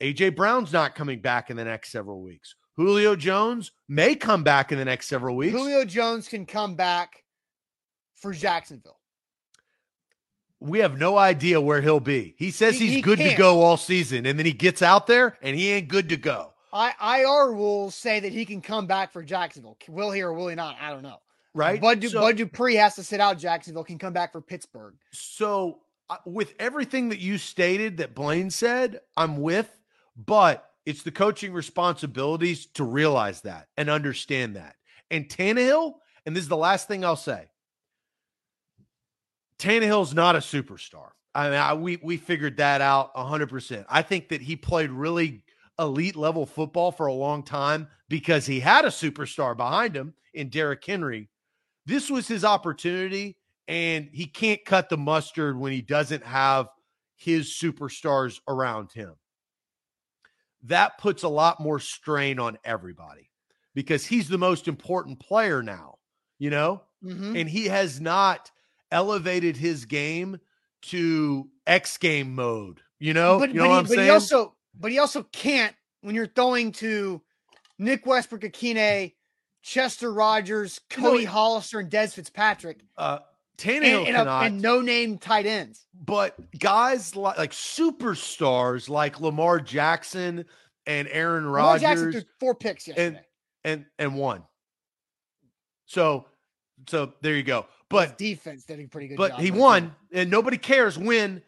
AJ 0.00 0.34
Brown's 0.34 0.72
not 0.72 0.94
coming 0.94 1.20
back 1.20 1.50
in 1.50 1.56
the 1.56 1.64
next 1.64 1.92
several 1.92 2.20
weeks. 2.22 2.56
Julio 2.76 3.14
Jones 3.14 3.72
may 3.88 4.14
come 4.14 4.42
back 4.42 4.72
in 4.72 4.78
the 4.78 4.84
next 4.84 5.06
several 5.06 5.36
weeks. 5.36 5.52
Julio 5.52 5.84
Jones 5.84 6.28
can 6.28 6.46
come 6.46 6.74
back 6.74 7.24
for 8.16 8.32
Jacksonville. 8.32 8.98
We 10.60 10.80
have 10.80 10.98
no 10.98 11.16
idea 11.16 11.60
where 11.60 11.80
he'll 11.80 12.00
be. 12.00 12.34
He 12.38 12.50
says 12.50 12.78
he, 12.78 12.86
he's 12.86 12.96
he 12.96 13.02
good 13.02 13.18
can't. 13.18 13.30
to 13.30 13.36
go 13.36 13.62
all 13.62 13.76
season, 13.76 14.26
and 14.26 14.38
then 14.38 14.46
he 14.46 14.52
gets 14.52 14.82
out 14.82 15.06
there 15.06 15.36
and 15.42 15.56
he 15.56 15.70
ain't 15.70 15.88
good 15.88 16.08
to 16.10 16.16
go. 16.16 16.49
I, 16.72 17.20
IR 17.20 17.52
rules 17.52 17.94
say 17.94 18.20
that 18.20 18.32
he 18.32 18.44
can 18.44 18.60
come 18.60 18.86
back 18.86 19.12
for 19.12 19.22
Jacksonville. 19.22 19.76
Will 19.88 20.10
he 20.10 20.22
or 20.22 20.32
will 20.32 20.48
he 20.48 20.54
not? 20.54 20.76
I 20.80 20.90
don't 20.90 21.02
know. 21.02 21.20
Right. 21.52 21.80
Bud, 21.80 22.02
so, 22.04 22.20
Bud 22.20 22.36
Dupree 22.36 22.76
has 22.76 22.94
to 22.94 23.02
sit 23.02 23.20
out 23.20 23.38
Jacksonville, 23.38 23.84
can 23.84 23.98
come 23.98 24.12
back 24.12 24.32
for 24.32 24.40
Pittsburgh. 24.40 24.94
So, 25.12 25.80
uh, 26.08 26.16
with 26.24 26.54
everything 26.58 27.08
that 27.08 27.18
you 27.18 27.38
stated 27.38 27.96
that 27.98 28.14
Blaine 28.14 28.50
said, 28.50 29.00
I'm 29.16 29.38
with, 29.38 29.68
but 30.16 30.70
it's 30.86 31.02
the 31.02 31.10
coaching 31.10 31.52
responsibilities 31.52 32.66
to 32.74 32.84
realize 32.84 33.42
that 33.42 33.68
and 33.76 33.90
understand 33.90 34.56
that. 34.56 34.76
And 35.10 35.28
Tannehill, 35.28 35.94
and 36.24 36.36
this 36.36 36.42
is 36.42 36.48
the 36.48 36.56
last 36.56 36.86
thing 36.86 37.04
I'll 37.04 37.16
say 37.16 37.48
Tannehill's 39.58 40.14
not 40.14 40.36
a 40.36 40.40
superstar. 40.40 41.10
I 41.34 41.44
mean, 41.44 41.58
I, 41.58 41.74
we 41.74 41.98
we 42.02 42.16
figured 42.16 42.56
that 42.56 42.80
out 42.80 43.14
100%. 43.14 43.84
I 43.88 44.02
think 44.02 44.30
that 44.30 44.40
he 44.40 44.56
played 44.56 44.90
really 44.90 45.42
elite 45.80 46.16
level 46.16 46.46
football 46.46 46.92
for 46.92 47.06
a 47.06 47.12
long 47.12 47.42
time 47.42 47.88
because 48.08 48.46
he 48.46 48.60
had 48.60 48.84
a 48.84 48.88
superstar 48.88 49.56
behind 49.56 49.96
him 49.96 50.14
in 50.34 50.48
Derrick 50.48 50.84
Henry. 50.84 51.28
This 51.86 52.10
was 52.10 52.28
his 52.28 52.44
opportunity, 52.44 53.36
and 53.66 54.08
he 54.12 54.26
can't 54.26 54.64
cut 54.64 54.88
the 54.88 54.98
mustard 54.98 55.58
when 55.58 55.72
he 55.72 55.80
doesn't 55.80 56.24
have 56.24 56.68
his 57.16 57.48
superstars 57.48 58.38
around 58.46 58.92
him 58.92 59.14
that 60.64 60.98
puts 60.98 61.22
a 61.22 61.28
lot 61.28 61.60
more 61.60 61.78
strain 61.78 62.38
on 62.38 62.58
everybody 62.64 63.30
because 63.74 64.04
he's 64.04 64.28
the 64.28 64.38
most 64.38 64.68
important 64.68 65.18
player 65.18 65.62
now, 65.62 65.96
you 66.38 66.50
know? 66.50 66.82
Mm-hmm. 67.04 67.36
And 67.36 67.48
he 67.48 67.66
has 67.66 68.00
not 68.00 68.50
elevated 68.90 69.56
his 69.56 69.84
game 69.84 70.38
to 70.82 71.48
X 71.66 71.96
game 71.96 72.34
mode, 72.34 72.80
you 72.98 73.14
know? 73.14 73.38
But, 73.38 73.54
you 73.54 73.56
know 73.56 73.68
but, 73.68 73.76
he, 73.76 73.82
but 73.82 73.88
saying? 73.88 74.04
he, 74.04 74.10
also 74.10 74.54
but 74.78 74.90
he 74.90 74.98
also 74.98 75.22
can't 75.24 75.74
when 76.02 76.14
you're 76.14 76.26
throwing 76.26 76.72
to 76.72 77.20
Nick 77.78 78.06
Westbrook-Ikhine, 78.06 79.12
Chester 79.62 80.12
Rogers, 80.12 80.80
Cody 80.90 81.24
Hollister, 81.24 81.80
and 81.80 81.90
Dez 81.90 82.14
Fitzpatrick. 82.14 82.80
Uh, 82.96 83.18
Tannehill 83.60 83.98
and, 83.98 84.08
and, 84.08 84.16
cannot, 84.16 84.46
and 84.46 84.62
no 84.62 84.80
name 84.80 85.18
tight 85.18 85.44
ends. 85.44 85.86
But 85.94 86.34
guys 86.58 87.14
like, 87.14 87.36
like 87.36 87.52
superstars 87.52 88.88
like 88.88 89.20
Lamar 89.20 89.60
Jackson 89.60 90.46
and 90.86 91.08
Aaron 91.08 91.44
Rodgers. 91.44 91.82
Lamar 91.82 91.94
Jackson 91.94 92.12
threw 92.12 92.22
four 92.38 92.54
picks 92.54 92.88
yesterday. 92.88 93.06
And 93.06 93.20
and 93.62 93.86
and 93.98 94.14
one. 94.18 94.44
So 95.84 96.24
so 96.88 97.12
there 97.20 97.36
you 97.36 97.42
go. 97.42 97.66
But 97.90 98.18
His 98.18 98.34
defense 98.34 98.64
did 98.64 98.80
a 98.80 98.86
pretty 98.86 99.08
good 99.08 99.18
but 99.18 99.38
he 99.38 99.50
won, 99.50 99.94
and 100.12 100.30
nobody 100.30 100.56
cares 100.56 100.96
when 100.96 101.42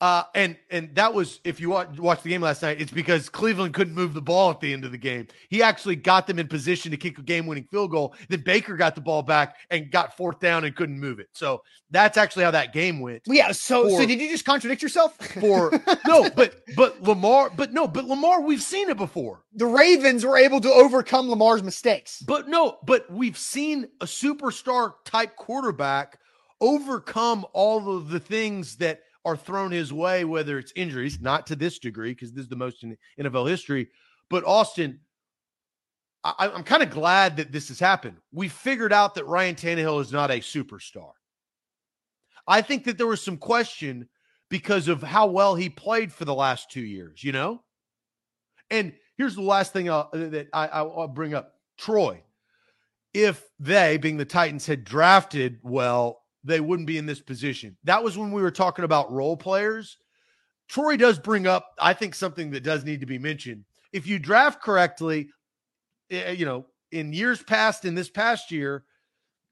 uh, 0.00 0.22
and 0.34 0.56
and 0.70 0.94
that 0.94 1.12
was 1.12 1.40
if 1.42 1.60
you 1.60 1.70
watch, 1.70 1.98
watch 1.98 2.22
the 2.22 2.28
game 2.28 2.40
last 2.40 2.62
night, 2.62 2.80
it's 2.80 2.92
because 2.92 3.28
Cleveland 3.28 3.74
couldn't 3.74 3.94
move 3.94 4.14
the 4.14 4.22
ball 4.22 4.50
at 4.50 4.60
the 4.60 4.72
end 4.72 4.84
of 4.84 4.92
the 4.92 4.98
game. 4.98 5.26
He 5.48 5.60
actually 5.60 5.96
got 5.96 6.28
them 6.28 6.38
in 6.38 6.46
position 6.46 6.92
to 6.92 6.96
kick 6.96 7.18
a 7.18 7.22
game-winning 7.22 7.64
field 7.64 7.90
goal. 7.90 8.14
Then 8.28 8.42
Baker 8.42 8.76
got 8.76 8.94
the 8.94 9.00
ball 9.00 9.22
back 9.22 9.56
and 9.70 9.90
got 9.90 10.16
fourth 10.16 10.38
down 10.38 10.64
and 10.64 10.76
couldn't 10.76 11.00
move 11.00 11.18
it. 11.18 11.28
So 11.32 11.62
that's 11.90 12.16
actually 12.16 12.44
how 12.44 12.52
that 12.52 12.72
game 12.72 13.00
went. 13.00 13.22
Yeah. 13.26 13.50
So 13.50 13.88
for, 13.88 14.02
so 14.02 14.06
did 14.06 14.20
you 14.20 14.28
just 14.28 14.44
contradict 14.44 14.82
yourself? 14.82 15.16
For 15.16 15.72
no, 16.06 16.30
but 16.36 16.62
but 16.76 17.02
Lamar, 17.02 17.50
but 17.50 17.72
no, 17.72 17.88
but 17.88 18.04
Lamar, 18.04 18.40
we've 18.40 18.62
seen 18.62 18.90
it 18.90 18.96
before. 18.96 19.42
The 19.54 19.66
Ravens 19.66 20.24
were 20.24 20.38
able 20.38 20.60
to 20.60 20.70
overcome 20.70 21.28
Lamar's 21.28 21.64
mistakes. 21.64 22.22
But 22.22 22.48
no, 22.48 22.78
but 22.84 23.10
we've 23.10 23.38
seen 23.38 23.88
a 24.00 24.06
superstar 24.06 24.92
type 25.04 25.34
quarterback 25.34 26.20
overcome 26.60 27.46
all 27.52 27.96
of 27.96 28.10
the 28.10 28.20
things 28.20 28.76
that 28.76 29.02
are 29.28 29.36
thrown 29.36 29.70
his 29.70 29.92
way, 29.92 30.24
whether 30.24 30.58
it's 30.58 30.72
injuries, 30.74 31.20
not 31.20 31.46
to 31.46 31.56
this 31.56 31.78
degree, 31.78 32.12
because 32.12 32.32
this 32.32 32.44
is 32.44 32.48
the 32.48 32.56
most 32.56 32.82
in 32.82 32.96
NFL 33.20 33.48
history. 33.48 33.88
But 34.30 34.42
Austin, 34.44 35.00
I, 36.24 36.48
am 36.48 36.64
kind 36.64 36.82
of 36.82 36.88
glad 36.88 37.36
that 37.36 37.52
this 37.52 37.68
has 37.68 37.78
happened. 37.78 38.16
We 38.32 38.48
figured 38.48 38.92
out 38.92 39.14
that 39.14 39.26
Ryan 39.26 39.54
Tannehill 39.54 40.00
is 40.00 40.12
not 40.12 40.30
a 40.30 40.40
superstar. 40.40 41.10
I 42.46 42.62
think 42.62 42.84
that 42.84 42.96
there 42.96 43.06
was 43.06 43.22
some 43.22 43.36
question 43.36 44.08
because 44.48 44.88
of 44.88 45.02
how 45.02 45.26
well 45.26 45.54
he 45.54 45.68
played 45.68 46.10
for 46.10 46.24
the 46.24 46.34
last 46.34 46.70
two 46.70 46.80
years, 46.80 47.22
you 47.22 47.32
know? 47.32 47.62
And 48.70 48.94
here's 49.18 49.34
the 49.34 49.42
last 49.42 49.74
thing 49.74 49.90
I'll, 49.90 50.08
uh, 50.14 50.28
that 50.28 50.48
I, 50.54 50.68
I'll 50.68 51.08
bring 51.08 51.34
up 51.34 51.52
Troy. 51.76 52.22
If 53.12 53.46
they, 53.60 53.98
being 53.98 54.16
the 54.16 54.24
Titans, 54.24 54.66
had 54.66 54.84
drafted 54.84 55.58
well 55.62 56.22
they 56.48 56.60
wouldn't 56.60 56.86
be 56.86 56.98
in 56.98 57.06
this 57.06 57.20
position. 57.20 57.76
That 57.84 58.02
was 58.02 58.16
when 58.16 58.32
we 58.32 58.42
were 58.42 58.50
talking 58.50 58.84
about 58.84 59.12
role 59.12 59.36
players. 59.36 59.98
Troy 60.68 60.96
does 60.96 61.18
bring 61.18 61.46
up, 61.46 61.74
I 61.78 61.94
think, 61.94 62.14
something 62.14 62.50
that 62.50 62.62
does 62.62 62.84
need 62.84 63.00
to 63.00 63.06
be 63.06 63.18
mentioned. 63.18 63.64
If 63.92 64.06
you 64.06 64.18
draft 64.18 64.62
correctly, 64.62 65.28
eh, 66.10 66.32
you 66.32 66.44
know, 66.44 66.66
in 66.92 67.12
years 67.12 67.42
past, 67.42 67.84
in 67.84 67.94
this 67.94 68.10
past 68.10 68.50
year, 68.50 68.84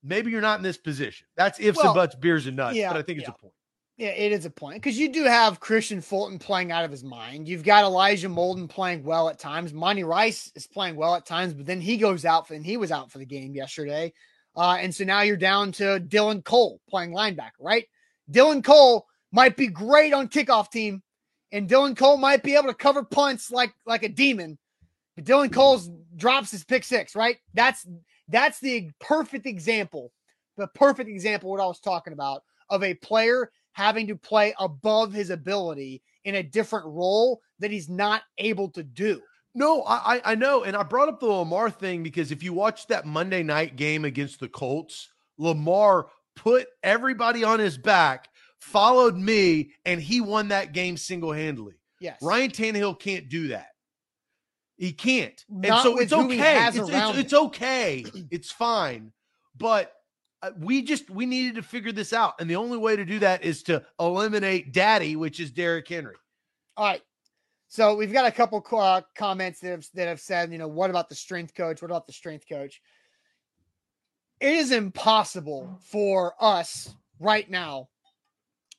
maybe 0.02 0.30
you're 0.30 0.40
not 0.40 0.58
in 0.58 0.62
this 0.62 0.76
position. 0.76 1.26
That's 1.36 1.60
ifs 1.60 1.78
well, 1.78 1.88
and 1.88 1.94
buts, 1.94 2.14
beers 2.14 2.46
and 2.46 2.56
nuts. 2.56 2.76
Yeah, 2.76 2.92
but 2.92 2.98
I 2.98 3.02
think 3.02 3.18
it's 3.18 3.28
yeah. 3.28 3.34
a 3.34 3.38
point. 3.38 3.52
Yeah, 3.98 4.08
it 4.08 4.30
is 4.30 4.44
a 4.44 4.50
point 4.50 4.76
because 4.76 4.98
you 4.98 5.10
do 5.10 5.24
have 5.24 5.58
Kristian 5.58 6.04
Fulton 6.04 6.38
playing 6.38 6.70
out 6.70 6.84
of 6.84 6.90
his 6.90 7.02
mind. 7.02 7.48
You've 7.48 7.64
got 7.64 7.82
Elijah 7.82 8.28
Molden 8.28 8.68
playing 8.68 9.04
well 9.04 9.30
at 9.30 9.38
times. 9.38 9.72
Monty 9.72 10.04
Rice 10.04 10.52
is 10.54 10.66
playing 10.66 10.96
well 10.96 11.14
at 11.14 11.24
times, 11.24 11.54
but 11.54 11.64
then 11.64 11.80
he 11.80 11.96
goes 11.96 12.26
out 12.26 12.46
for, 12.46 12.52
and 12.52 12.64
he 12.64 12.76
was 12.76 12.92
out 12.92 13.10
for 13.10 13.16
the 13.16 13.24
game 13.24 13.54
yesterday. 13.54 14.12
Uh, 14.56 14.78
and 14.80 14.94
so 14.94 15.04
now 15.04 15.20
you're 15.20 15.36
down 15.36 15.70
to 15.70 16.00
Dylan 16.00 16.42
Cole 16.42 16.80
playing 16.88 17.12
linebacker, 17.12 17.60
right? 17.60 17.86
Dylan 18.30 18.64
Cole 18.64 19.06
might 19.32 19.56
be 19.56 19.66
great 19.66 20.14
on 20.14 20.28
kickoff 20.28 20.70
team, 20.70 21.02
and 21.52 21.68
Dylan 21.68 21.96
Cole 21.96 22.16
might 22.16 22.42
be 22.42 22.54
able 22.54 22.68
to 22.68 22.74
cover 22.74 23.04
punts 23.04 23.50
like 23.50 23.74
like 23.84 24.02
a 24.02 24.08
demon. 24.08 24.58
But 25.14 25.24
Dylan 25.24 25.52
Cole 25.52 25.80
drops 26.16 26.50
his 26.50 26.64
pick 26.64 26.84
six, 26.84 27.14
right? 27.14 27.36
That's 27.54 27.86
that's 28.28 28.58
the 28.60 28.90
perfect 29.00 29.46
example, 29.46 30.12
the 30.56 30.68
perfect 30.68 31.08
example 31.08 31.50
what 31.50 31.60
I 31.60 31.66
was 31.66 31.80
talking 31.80 32.12
about 32.12 32.42
of 32.70 32.82
a 32.82 32.94
player 32.94 33.50
having 33.72 34.06
to 34.06 34.16
play 34.16 34.54
above 34.58 35.12
his 35.12 35.30
ability 35.30 36.02
in 36.24 36.36
a 36.36 36.42
different 36.42 36.86
role 36.86 37.40
that 37.58 37.70
he's 37.70 37.88
not 37.88 38.22
able 38.38 38.70
to 38.70 38.82
do. 38.82 39.20
No, 39.56 39.82
I 39.84 40.20
I 40.24 40.34
know, 40.34 40.62
and 40.62 40.76
I 40.76 40.82
brought 40.82 41.08
up 41.08 41.18
the 41.18 41.26
Lamar 41.26 41.70
thing 41.70 42.02
because 42.02 42.30
if 42.30 42.42
you 42.42 42.52
watch 42.52 42.86
that 42.88 43.06
Monday 43.06 43.42
night 43.42 43.76
game 43.76 44.04
against 44.04 44.38
the 44.38 44.48
Colts, 44.48 45.08
Lamar 45.38 46.08
put 46.36 46.68
everybody 46.82 47.42
on 47.42 47.58
his 47.58 47.78
back 47.78 48.28
followed 48.58 49.16
me, 49.16 49.72
and 49.84 50.00
he 50.00 50.20
won 50.20 50.48
that 50.48 50.72
game 50.72 50.96
single 50.96 51.32
handedly. 51.32 51.74
Yes. 52.00 52.18
Ryan 52.22 52.50
Tannehill 52.50 52.98
can't 52.98 53.28
do 53.28 53.48
that. 53.48 53.68
He 54.76 54.92
can't. 54.92 55.42
Not 55.48 55.70
and 55.70 55.82
so 55.82 55.98
it's 55.98 56.12
okay. 56.12 56.66
It's, 56.66 56.76
it's, 56.76 57.18
it's, 57.18 57.32
okay. 57.32 58.04
It's 58.30 58.50
fine. 58.50 59.12
But 59.56 59.92
uh, 60.42 60.50
we 60.58 60.82
just 60.82 61.08
we 61.08 61.24
needed 61.24 61.54
to 61.54 61.62
figure 61.62 61.92
this 61.92 62.12
out. 62.12 62.34
And 62.40 62.50
the 62.50 62.56
only 62.56 62.76
way 62.76 62.96
to 62.96 63.04
do 63.06 63.18
that 63.20 63.42
is 63.42 63.62
to 63.64 63.82
eliminate 63.98 64.74
daddy, 64.74 65.16
which 65.16 65.40
is 65.40 65.50
Derrick 65.50 65.88
Henry. 65.88 66.16
All 66.76 66.84
right. 66.84 67.02
So 67.68 67.96
we've 67.96 68.12
got 68.12 68.26
a 68.26 68.32
couple 68.32 68.64
uh, 68.72 69.02
comments 69.14 69.60
that 69.60 69.70
have, 69.70 69.86
that 69.94 70.08
have 70.08 70.20
said, 70.20 70.52
you 70.52 70.58
know, 70.58 70.68
what 70.68 70.90
about 70.90 71.08
the 71.08 71.14
strength 71.14 71.54
coach? 71.54 71.82
What 71.82 71.90
about 71.90 72.06
the 72.06 72.12
strength 72.12 72.48
coach? 72.48 72.80
It 74.40 74.54
is 74.54 74.70
impossible 74.70 75.78
for 75.82 76.34
us 76.40 76.94
right 77.18 77.48
now 77.50 77.88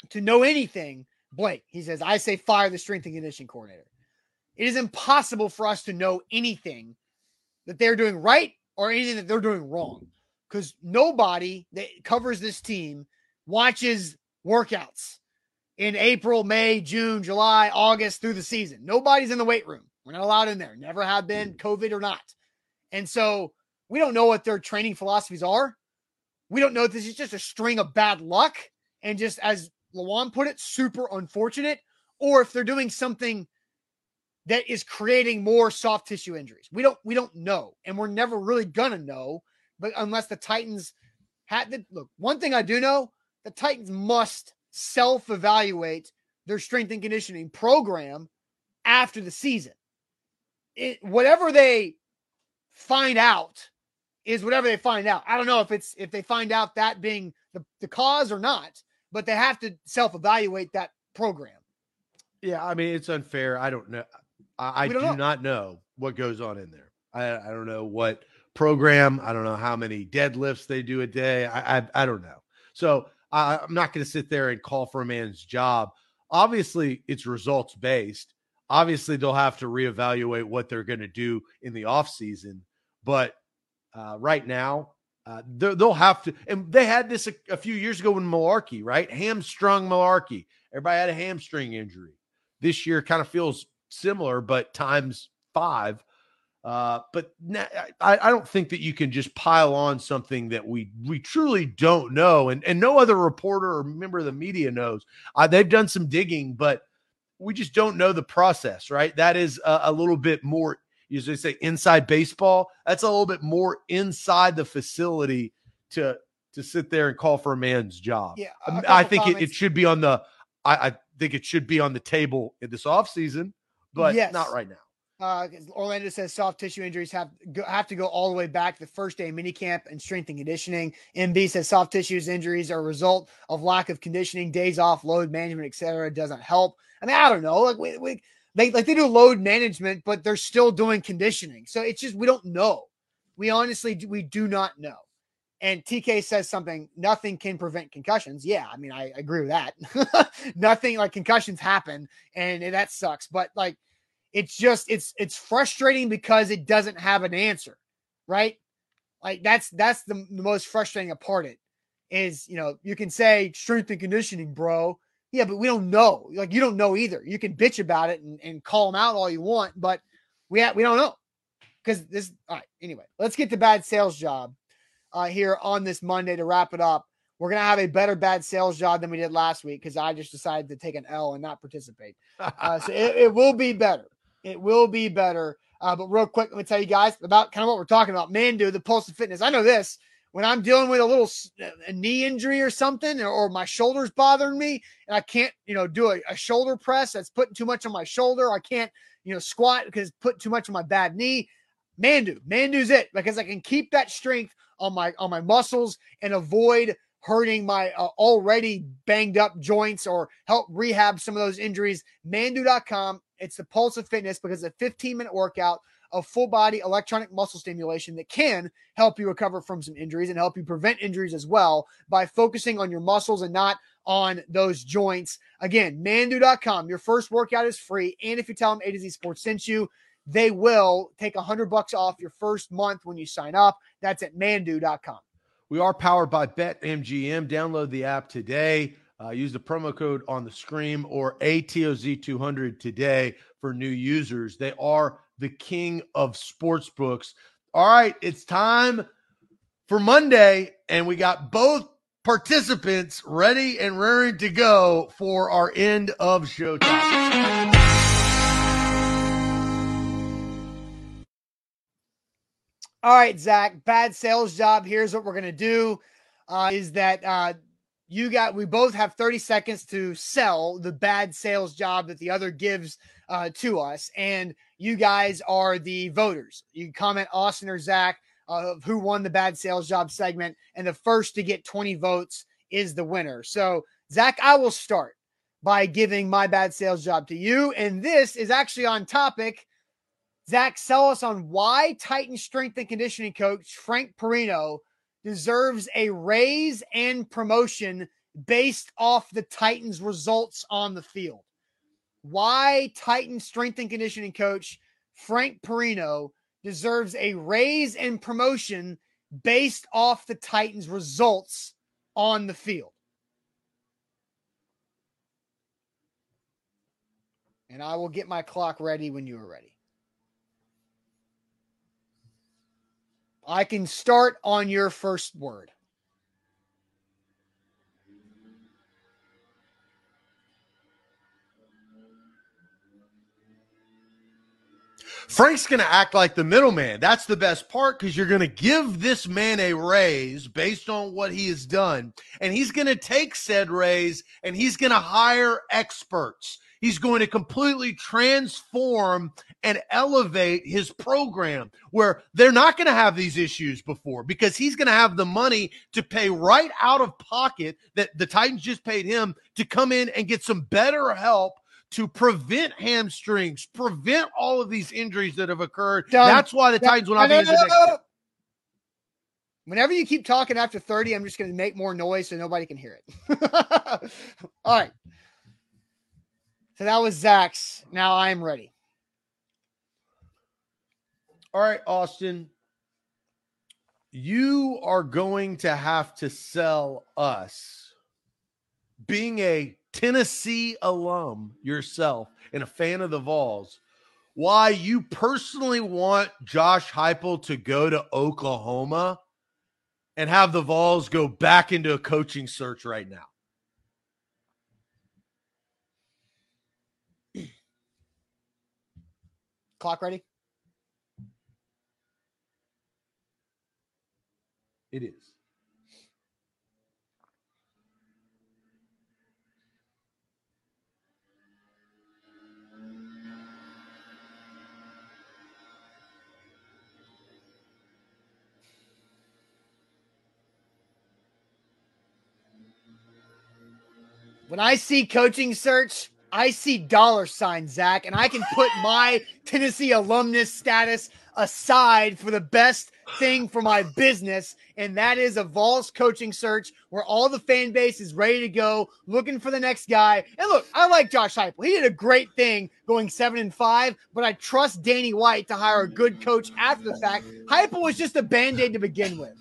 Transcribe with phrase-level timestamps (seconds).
[0.10, 1.06] to know anything.
[1.34, 3.86] Blake, he says, I say fire the strength and conditioning coordinator.
[4.56, 6.96] It is impossible for us to know anything
[7.66, 10.08] that they're doing right or anything that they're doing wrong
[10.50, 13.06] because nobody that covers this team
[13.46, 15.18] watches workouts
[15.78, 18.80] in April, May, June, July, August through the season.
[18.84, 19.84] Nobody's in the weight room.
[20.06, 20.76] We're not allowed in there.
[20.76, 21.58] Never have been, mm.
[21.58, 22.22] COVID or not.
[22.92, 23.54] And so
[23.90, 25.76] we don't know what their training philosophies are.
[26.50, 28.58] We don't know if this is just a string of bad luck
[29.04, 31.80] and just, as Lewan put it, super unfortunate,
[32.20, 33.48] or if they're doing something
[34.48, 36.70] that is creating more soft tissue injuries.
[36.72, 39.44] We don't we don't know, and we're never really gonna know,
[39.78, 40.94] but unless the Titans
[41.46, 42.10] had the look.
[42.18, 43.12] One thing I do know,
[43.44, 46.12] the Titans must self evaluate
[46.46, 48.30] their strength and conditioning program
[48.86, 49.74] after the season.
[50.76, 51.96] It, whatever they
[52.74, 53.70] find out
[54.24, 55.24] is whatever they find out.
[55.28, 58.40] I don't know if it's if they find out that being the, the cause or
[58.40, 61.58] not, but they have to self evaluate that program.
[62.44, 63.58] Yeah, I mean it's unfair.
[63.58, 64.04] I don't know.
[64.60, 65.16] I, I do know.
[65.16, 66.92] not know what goes on in there.
[67.14, 69.20] I, I don't know what program.
[69.24, 71.48] I don't know how many deadlifts they do a day.
[71.48, 72.44] I I, I don't know.
[72.74, 75.90] So I'm not going to sit there and call for a man's job.
[76.32, 78.34] Obviously, it's results based.
[78.70, 82.62] Obviously, they'll have to reevaluate what they're going to do in the off season.
[83.04, 83.34] But
[83.94, 84.92] uh, right now,
[85.26, 86.34] uh, they'll have to.
[86.48, 89.12] And they had this a, a few years ago in Mularkey, right?
[89.12, 90.46] Hamstrung Mularkey.
[90.74, 92.14] Everybody had a hamstring injury.
[92.62, 96.04] This year kind of feels similar, but times five.
[96.68, 97.34] Uh, but
[98.02, 101.66] I, I, don't think that you can just pile on something that we we truly
[101.66, 105.06] don't know, and and no other reporter or member of the media knows.
[105.34, 106.82] Uh, they've done some digging, but
[107.40, 108.92] we just don't know the process.
[108.92, 109.16] Right?
[109.16, 110.80] That is a, a little bit more.
[111.08, 112.70] Usually say inside baseball.
[112.86, 115.54] That's a little bit more inside the facility
[115.92, 116.18] to
[116.52, 118.38] to sit there and call for a man's job.
[118.38, 118.50] Yeah,
[118.90, 120.22] I think it, it, should be on the.
[120.66, 123.54] I, I think it should be on the table in this offseason,
[123.94, 124.34] but yes.
[124.34, 124.76] not right now.
[125.20, 128.76] Uh, Orlando says soft tissue injuries have go, have to go all the way back
[128.76, 130.94] to the first day of minicamp and strength and conditioning.
[131.16, 135.32] MB says soft tissues injuries are a result of lack of conditioning, days off, load
[135.32, 136.14] management, etc.
[136.14, 136.78] Doesn't help.
[137.02, 137.62] I mean, I don't know.
[137.62, 138.22] Like we, we
[138.54, 141.66] they like they do load management, but they're still doing conditioning.
[141.66, 142.84] So it's just we don't know.
[143.38, 144.98] We honestly we do not know.
[145.62, 148.46] And TK says something, nothing can prevent concussions.
[148.46, 150.32] Yeah, I mean, I agree with that.
[150.56, 153.26] nothing like concussions happen and, and that sucks.
[153.26, 153.76] But like
[154.34, 157.78] it's just it's it's frustrating because it doesn't have an answer,
[158.28, 158.58] right?
[159.24, 161.46] Like that's that's the, the most frustrating part.
[161.46, 161.60] It
[162.10, 165.00] is you know you can say strength and conditioning, bro.
[165.32, 166.30] Yeah, but we don't know.
[166.34, 167.22] Like you don't know either.
[167.26, 170.02] You can bitch about it and, and call them out all you want, but
[170.50, 171.16] we ha- we don't know
[171.84, 172.32] because this.
[172.48, 172.66] All right.
[172.82, 174.54] Anyway, let's get to bad sales job
[175.14, 177.06] uh, here on this Monday to wrap it up.
[177.40, 180.14] We're gonna have a better bad sales job than we did last week because I
[180.14, 182.16] just decided to take an L and not participate.
[182.40, 184.06] Uh, so it, it will be better.
[184.44, 185.58] It will be better.
[185.80, 188.14] Uh, but real quick, let me tell you guys about kind of what we're talking
[188.14, 188.34] about.
[188.34, 189.42] Manduu, the pulse of fitness.
[189.42, 190.00] I know this
[190.32, 191.30] when I'm dealing with a little
[191.88, 195.74] a knee injury or something, or, or, my shoulders bothering me, and I can't, you
[195.74, 198.52] know, do a, a, shoulder press that's putting too much on my shoulder.
[198.52, 198.92] I can't,
[199.24, 201.50] you know, squat because putting too much on my bad knee.
[202.00, 206.34] Manduu, Manduu's it because I can keep that strength on my on my muscles and
[206.34, 212.04] avoid hurting my uh, already banged up joints or help rehab some of those injuries.
[212.30, 215.80] Manduu.com it's the pulse of fitness because a 15 minute workout
[216.12, 220.38] of full body electronic muscle stimulation that can help you recover from some injuries and
[220.38, 224.84] help you prevent injuries as well by focusing on your muscles and not on those
[224.84, 225.38] joints.
[225.60, 226.88] Again, manduu.com.
[226.88, 228.16] Your first workout is free.
[228.24, 229.90] And if you tell them A to Z Sports sent you,
[230.26, 233.78] they will take a hundred bucks off your first month when you sign up.
[234.02, 235.20] That's at manduu.com.
[235.70, 237.50] We are powered by BetMGM.
[237.50, 238.96] Download the app today.
[239.20, 244.58] Uh, use the promo code on the screen or ATOZ200 today for new users.
[244.58, 247.34] They are the king of sports books.
[247.74, 249.08] All right, it's time
[249.88, 251.90] for Monday, and we got both
[252.24, 257.74] participants ready and raring to go for our end of show time.
[263.02, 264.86] All right, Zach, bad sales job.
[264.86, 266.00] Here's what we're going to do
[266.48, 267.54] uh, is that uh,
[268.08, 272.30] you got we both have 30 seconds to sell the bad sales job that the
[272.30, 272.98] other gives
[273.30, 276.64] uh, to us and you guys are the voters.
[276.72, 280.94] You comment austin or zach of who won the bad sales job segment and the
[280.94, 283.44] first to get 20 votes is the winner.
[283.44, 285.16] So zach i will start
[285.62, 289.66] by giving my bad sales job to you and this is actually on topic.
[290.50, 294.78] Zach sell us on why titan strength and conditioning coach frank piraino
[295.28, 298.08] deserves a raise and promotion
[298.46, 301.42] based off the Titans' results on the field.
[302.22, 304.80] Why Titan strength and conditioning coach
[305.16, 306.30] Frank Piraino
[306.64, 308.98] deserves a raise and promotion
[309.44, 311.74] based off the Titans' results
[312.16, 312.94] on the field.
[317.70, 319.77] And I will get my clock ready when you are ready.
[323.48, 325.72] I can start on your first word.
[335.28, 337.02] Frank's going to act like the middleman.
[337.02, 341.14] That's the best part because you're going to give this man a raise based on
[341.14, 342.14] what he has done.
[342.40, 346.60] And he's going to take said raise and he's going to hire experts.
[346.80, 353.16] He's going to completely transform and elevate his program where they're not going to have
[353.16, 357.18] these issues before because he's going to have the money to pay right out of
[357.18, 361.54] pocket that the Titans just paid him to come in and get some better help
[361.92, 366.10] to prevent hamstrings, prevent all of these injuries that have occurred.
[366.10, 366.28] Done.
[366.28, 367.36] That's why the Titans will not be.
[369.66, 372.66] Whenever you keep talking after 30, I'm just going to make more noise so nobody
[372.66, 373.52] can hear it.
[374.66, 374.92] all right.
[376.78, 377.84] So that was Zach's.
[377.92, 378.72] Now I'm ready.
[381.54, 382.50] All right, Austin.
[384.12, 387.94] You are going to have to sell us
[389.06, 393.80] being a Tennessee alum yourself and a fan of the Vols,
[394.34, 399.20] why you personally want Josh Heupel to go to Oklahoma
[400.16, 403.26] and have the Vols go back into a coaching search right now.
[409.80, 410.24] Clock ready?
[414.92, 415.27] It is.
[434.48, 439.22] When I see coaching search, I see dollar signs, Zach, and I can put my
[439.46, 445.44] Tennessee alumnus status aside for the best thing for my business, and that is a
[445.44, 449.60] Vols coaching search where all the fan base is ready to go, looking for the
[449.60, 450.24] next guy.
[450.38, 453.96] And look, I like Josh Heupel; he did a great thing going seven and five.
[454.14, 457.26] But I trust Danny White to hire a good coach after the fact.
[457.50, 459.34] Heupel was just a band aid to begin with.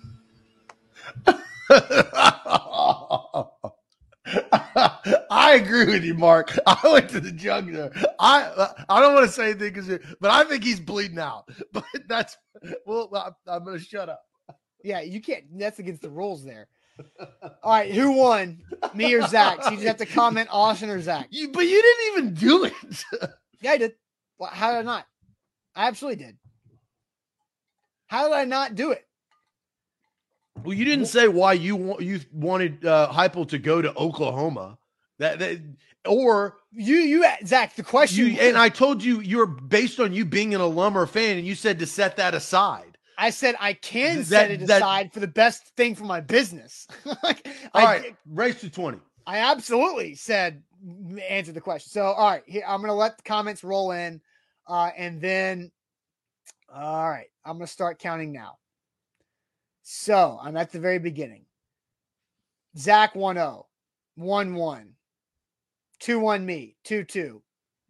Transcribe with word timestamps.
I 5.31 5.55
agree 5.55 5.85
with 5.85 6.03
you, 6.03 6.13
Mark. 6.13 6.57
I 6.67 6.79
went 6.83 7.09
to 7.09 7.19
the 7.19 7.31
jugular. 7.31 7.91
I 8.19 8.69
I 8.87 9.01
don't 9.01 9.15
want 9.15 9.25
to 9.25 9.31
say 9.31 9.51
anything 9.51 9.73
because, 9.73 9.87
but 10.19 10.29
I 10.29 10.43
think 10.43 10.63
he's 10.63 10.79
bleeding 10.79 11.19
out. 11.19 11.49
But 11.73 11.85
that's 12.07 12.37
well, 12.85 13.35
I'm 13.47 13.63
going 13.63 13.77
to 13.77 13.83
shut 13.83 14.09
up. 14.09 14.21
Yeah, 14.83 15.01
you 15.01 15.21
can't. 15.21 15.45
That's 15.57 15.79
against 15.79 16.01
the 16.01 16.09
rules 16.09 16.43
there. 16.43 16.67
All 17.63 17.71
right, 17.71 17.91
who 17.91 18.13
won? 18.13 18.63
Me 18.93 19.13
or 19.13 19.21
Zach? 19.27 19.63
So 19.63 19.69
you 19.71 19.77
just 19.77 19.87
have 19.87 19.97
to 19.97 20.05
comment 20.05 20.49
Austin 20.51 20.89
or 20.89 20.99
Zach. 20.99 21.27
You, 21.29 21.51
but 21.51 21.65
you 21.65 21.81
didn't 21.81 22.13
even 22.13 22.33
do 22.33 22.63
it. 22.63 22.73
yeah, 23.61 23.71
I 23.71 23.77
did. 23.77 23.93
Well, 24.39 24.49
how 24.51 24.71
did 24.71 24.79
I 24.79 24.81
not? 24.83 25.05
I 25.75 25.87
absolutely 25.87 26.23
did. 26.25 26.37
How 28.07 28.27
did 28.27 28.35
I 28.35 28.45
not 28.45 28.75
do 28.75 28.91
it? 28.91 29.06
Well, 30.63 30.75
you 30.75 30.85
didn't 30.85 31.05
say 31.05 31.27
why 31.27 31.53
you 31.53 31.75
want 31.75 32.01
you 32.01 32.19
wanted 32.33 32.85
uh, 32.85 33.09
Heupel 33.11 33.47
to 33.49 33.57
go 33.57 33.81
to 33.81 33.95
Oklahoma. 33.95 34.77
That, 35.19 35.39
that 35.39 35.61
or 36.05 36.57
you 36.73 36.97
you 36.97 37.25
Zach 37.45 37.75
the 37.75 37.83
question 37.83 38.27
you, 38.27 38.39
and 38.39 38.57
I 38.57 38.69
told 38.69 39.03
you 39.03 39.19
you're 39.21 39.45
based 39.45 39.99
on 39.99 40.13
you 40.13 40.25
being 40.25 40.53
an 40.53 40.61
alum 40.61 40.97
or 40.97 41.05
fan, 41.05 41.37
and 41.37 41.47
you 41.47 41.55
said 41.55 41.79
to 41.79 41.85
set 41.85 42.17
that 42.17 42.33
aside. 42.33 42.97
I 43.17 43.31
said 43.31 43.55
I 43.59 43.73
can 43.73 44.17
that, 44.17 44.25
set 44.25 44.51
it 44.51 44.61
aside 44.61 45.11
for 45.11 45.19
the 45.19 45.27
best 45.27 45.63
thing 45.75 45.95
for 45.95 46.03
my 46.03 46.21
business. 46.21 46.87
like, 47.23 47.47
all 47.73 47.81
I, 47.81 47.83
right, 47.83 48.15
race 48.27 48.61
to 48.61 48.69
twenty. 48.69 48.99
I 49.25 49.39
absolutely 49.39 50.15
said 50.15 50.61
answer 51.27 51.51
the 51.51 51.61
question. 51.61 51.89
So 51.89 52.03
all 52.03 52.29
right, 52.29 52.43
here, 52.45 52.63
I'm 52.67 52.81
gonna 52.81 52.93
let 52.93 53.17
the 53.17 53.23
comments 53.23 53.63
roll 53.63 53.91
in, 53.91 54.21
uh, 54.67 54.91
and 54.95 55.19
then 55.19 55.71
all 56.73 57.09
right, 57.09 57.27
I'm 57.43 57.53
gonna 57.53 57.67
start 57.67 57.99
counting 57.99 58.31
now. 58.31 58.57
So 59.89 60.37
I'm 60.43 60.57
at 60.57 60.73
the 60.73 60.81
very 60.81 60.99
beginning. 60.99 61.45
Zach 62.77 63.15
1 63.15 63.37
0, 63.37 63.67
1 64.15 64.53
1, 64.53 64.93
2 66.01 66.19
1 66.19 66.45
me, 66.45 66.75
2 66.83 67.05
2. 67.05 67.41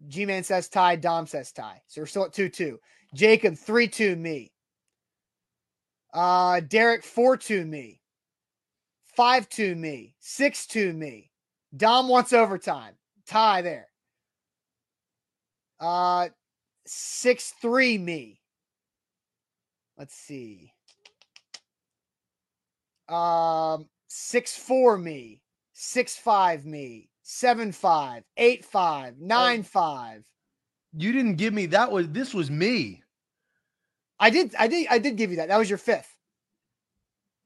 G 0.08 0.26
Man 0.28 0.44
says 0.44 0.70
tie, 0.70 0.96
Dom 0.96 1.26
says 1.26 1.52
tie. 1.52 1.82
So 1.88 2.02
we're 2.02 2.06
still 2.06 2.26
at 2.26 2.34
2 2.34 2.50
2. 2.50 2.80
Jacob 3.16 3.58
3 3.58 3.88
2 3.88 4.16
me. 4.16 4.52
Uh, 6.14 6.60
Derek 6.60 7.04
4 7.04 7.36
2 7.36 7.66
me. 7.66 8.00
5 9.16 9.50
2 9.50 9.74
me. 9.74 10.14
6 10.20 10.68
2 10.68 10.94
me. 10.94 11.32
Dom 11.76 12.10
wants 12.10 12.32
overtime. 12.32 12.94
Tie 13.26 13.64
there. 13.64 13.88
Uh, 15.80 16.30
6 16.86 17.54
3 17.60 17.98
me. 17.98 18.40
Let's 19.98 20.14
see. 20.14 20.74
Um, 23.10 23.88
six 24.08 24.56
four 24.56 24.98
me, 24.98 25.42
six 25.74 26.16
five 26.16 26.66
me, 26.66 27.10
seven 27.24 27.72
five, 27.72 28.24
eight 28.38 28.66
five, 28.66 29.20
nine 29.20 29.64
five. 29.64 30.24
You 30.98 31.12
didn't 31.12 31.36
give 31.36 31.54
me 31.54 31.68
that 31.68 31.92
was 31.92 32.10
this 32.10 32.34
was 32.34 32.50
me. 32.50 33.04
I 34.20 34.30
did 34.30 34.56
I 34.58 34.68
did 34.68 34.88
I 34.90 34.98
did 35.00 35.16
give 35.16 35.32
you 35.32 35.38
that. 35.38 35.50
That 35.50 35.58
was 35.58 35.70
your 35.70 35.78
fifth. 35.78 36.16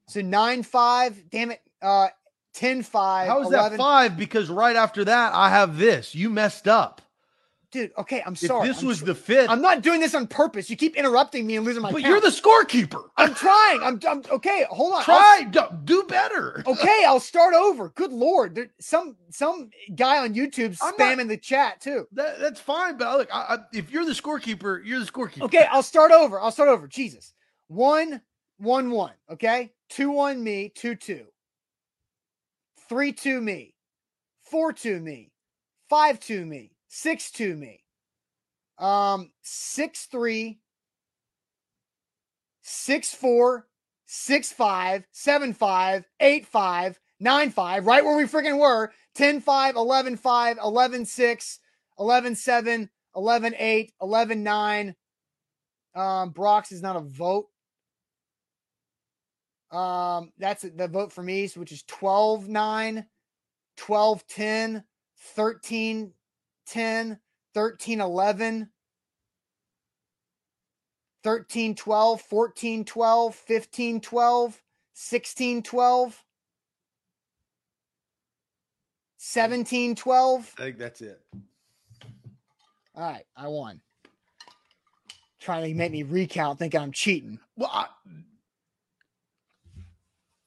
So 0.08 0.22
nine 0.22 0.64
five, 0.64 1.30
damn 1.30 1.52
it. 1.52 1.62
Uh 1.82 2.08
10 2.54 2.84
5. 2.84 3.28
How 3.28 3.42
is 3.42 3.48
11. 3.48 3.72
that 3.72 3.78
five? 3.78 4.18
Because 4.18 4.50
right 4.50 4.76
after 4.76 5.06
that, 5.06 5.34
I 5.34 5.50
have 5.50 5.78
this. 5.78 6.14
You 6.14 6.30
messed 6.30 6.68
up 6.68 7.02
dude. 7.72 7.92
Okay, 7.98 8.22
I'm 8.26 8.36
sorry. 8.36 8.68
If 8.68 8.76
this 8.76 8.82
I'm 8.82 8.88
was 8.88 9.02
the 9.02 9.16
fifth. 9.16 9.50
I'm 9.50 9.62
not 9.62 9.82
doing 9.82 10.00
this 10.00 10.14
on 10.14 10.28
purpose. 10.28 10.70
You 10.70 10.76
keep 10.76 10.96
interrupting 10.96 11.48
me 11.48 11.56
and 11.56 11.66
losing 11.66 11.82
my. 11.82 11.92
But 11.92 12.02
count. 12.02 12.12
you're 12.12 12.22
the 12.22 12.28
scorekeeper. 12.28 13.04
I'm 13.18 13.34
trying. 13.36 13.82
I'm, 13.82 14.00
I'm 14.08 14.24
okay. 14.30 14.66
Hold 14.70 14.94
on. 14.94 15.04
Try. 15.04 15.48
I'll, 15.58 15.82
do 15.84 16.04
better. 16.04 16.64
Okay, 16.72 17.04
I'll 17.06 17.20
start 17.20 17.54
over. 17.54 17.90
Good 17.90 18.14
lord, 18.14 18.56
there, 18.56 18.68
some 18.80 19.18
some 19.30 19.70
guy 19.96 20.20
on 20.20 20.34
YouTube 20.34 20.78
spamming 20.78 21.18
not, 21.18 21.28
the 21.28 21.38
chat 21.38 21.82
too. 21.82 22.08
That, 22.14 22.40
that's 22.40 22.60
fine, 22.60 22.98
but 22.98 23.18
look, 23.18 23.30
I, 23.34 23.56
I, 23.56 23.58
if 23.74 23.92
you're 23.92 24.06
the 24.06 24.12
scorekeeper, 24.12 24.82
you're 24.86 25.00
the 25.00 25.06
scorekeeper. 25.06 25.44
Okay, 25.44 25.66
I'll 25.70 25.84
start 25.84 26.12
over. 26.12 26.40
I'll 26.40 26.52
start 26.52 26.70
over. 26.70 26.88
Jesus, 26.88 27.34
one 27.68 28.22
one 28.58 28.92
one. 28.92 29.14
Okay, 29.30 29.72
two 29.90 30.12
one 30.12 30.44
me, 30.44 30.72
two 30.74 30.96
two. 30.96 31.26
Three 32.88 33.12
two 33.12 33.42
me, 33.42 33.76
four 34.44 34.72
two 34.72 35.00
me, 35.00 35.32
five 35.90 36.20
two 36.20 36.46
me, 36.46 36.72
six 36.92 37.32
two 37.32 37.56
me. 37.56 37.84
Um, 38.78 39.32
six 39.42 40.06
three, 40.06 40.60
six 42.62 43.16
four, 43.16 43.68
six 44.06 44.52
five, 44.52 45.06
seven 45.12 45.54
five, 45.54 46.06
eight 46.20 46.46
five, 46.46 47.00
nine 47.20 47.50
five, 47.50 47.88
right 47.88 48.04
where 48.04 48.18
we 48.18 48.26
freaking 48.26 48.60
were. 48.60 48.92
10 49.16 49.42
5, 49.42 49.76
11 49.76 50.18
5, 50.18 50.58
11 50.64 51.06
6, 51.06 51.60
11 52.00 52.36
7, 52.36 52.90
11 53.16 53.56
8, 53.58 53.94
11 54.02 54.44
9. 54.44 54.96
Um, 55.94 56.30
Brock's 56.30 56.72
is 56.72 56.82
not 56.82 56.96
a 56.96 57.02
vote. 57.02 57.48
Um, 59.70 60.32
that's 60.38 60.64
the 60.64 60.88
vote 60.88 61.12
for 61.12 61.24
me, 61.24 61.48
which 61.56 61.74
is 61.74 61.84
12 61.84 62.48
9, 62.48 63.06
12 63.78 64.28
10, 64.28 64.84
13 65.36 66.14
10, 66.72 67.20
13 67.54 68.00
11, 68.00 68.70
13 71.22 71.76
12, 71.76 72.22
14 72.22 72.86
12, 72.86 73.36
15 73.36 74.02
12, 74.02 74.62
16 74.94 75.64
12, 75.64 76.24
17 79.18 79.96
12. 79.96 80.54
I 80.58 80.62
think 80.62 80.78
that's 80.78 81.02
it. 81.02 81.22
All 82.96 83.04
right, 83.04 83.26
I 83.36 83.48
won. 83.50 83.82
Trying 85.42 85.70
to 85.70 85.78
make 85.78 85.92
me 85.92 86.04
recount, 86.04 86.60
thinking 86.60 86.80
I'm 86.80 86.94
cheating. 86.94 87.38
Well, 87.58 87.70
I, 87.74 87.88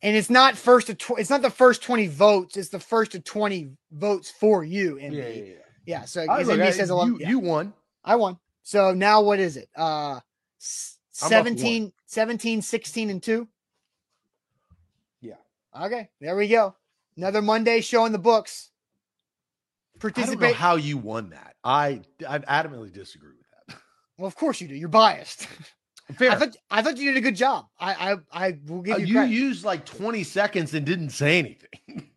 and 0.01 0.17
it's 0.17 0.31
not 0.31 0.57
first 0.57 0.87
to 0.87 0.95
tw- 0.95 1.19
it's 1.19 1.31
not 1.31 1.43
the 1.43 1.51
first 1.51 1.83
20 1.83 2.07
votes, 2.07 2.57
it's 2.57 2.71
the 2.71 2.81
first 2.81 3.13
to 3.13 3.21
20 3.21 3.73
votes 3.93 4.31
for 4.31 4.65
you 4.65 4.99
and 4.99 5.15
yeah, 5.15 5.29
yeah, 5.29 5.43
yeah. 5.45 5.64
Yeah, 5.87 6.05
so 6.05 6.25
look, 6.25 6.73
says 6.75 6.91
11. 6.91 7.15
You, 7.15 7.21
yeah. 7.21 7.29
you 7.29 7.39
won. 7.39 7.73
I 8.05 8.17
won. 8.17 8.39
So 8.63 8.95
now 8.95 9.23
what 9.23 9.39
is 9.39 9.57
it? 9.57 9.69
Uh 9.77 10.21
17, 10.59 11.93
17, 12.07 12.63
16, 12.63 13.11
and 13.11 13.23
2? 13.23 13.49
Yeah. 15.21 15.35
Okay, 15.81 16.09
there 16.21 16.37
we 16.37 16.49
go. 16.49 16.75
Another 17.17 17.43
Monday 17.43 17.81
show 17.81 18.05
in 18.07 18.13
the 18.13 18.19
books. 18.19 18.71
Participate. 20.01 20.39
I 20.39 20.41
don't 20.41 20.51
know 20.51 20.57
how 20.57 20.77
you 20.77 20.99
won 20.99 21.31
that. 21.31 21.55
I 21.63 22.01
I 22.29 22.39
adamantly 22.41 22.93
disagree 22.93 23.31
with 23.31 23.39
that. 23.39 23.77
Well, 24.17 24.29
of 24.29 24.37
course 24.37 24.61
you 24.61 24.69
do. 24.69 24.77
You're 24.77 24.89
biased. 24.89 25.49
Fair. 26.17 26.31
I 26.31 26.35
thought 26.37 26.57
I 26.71 26.83
thought 26.83 26.99
you 26.99 27.11
did 27.13 27.17
a 27.17 27.21
good 27.21 27.37
job. 27.37 27.67
I 27.81 28.13
I, 28.13 28.17
I 28.47 28.59
will 28.67 28.83
give 28.83 28.97
uh, 28.97 28.99
you. 28.99 29.19
Uh, 29.19 29.25
you 29.25 29.47
used 29.47 29.65
like 29.65 29.85
20 29.85 30.23
seconds 30.23 30.75
and 30.75 30.85
didn't 30.85 31.11
say 31.11 31.39
anything. 31.39 32.11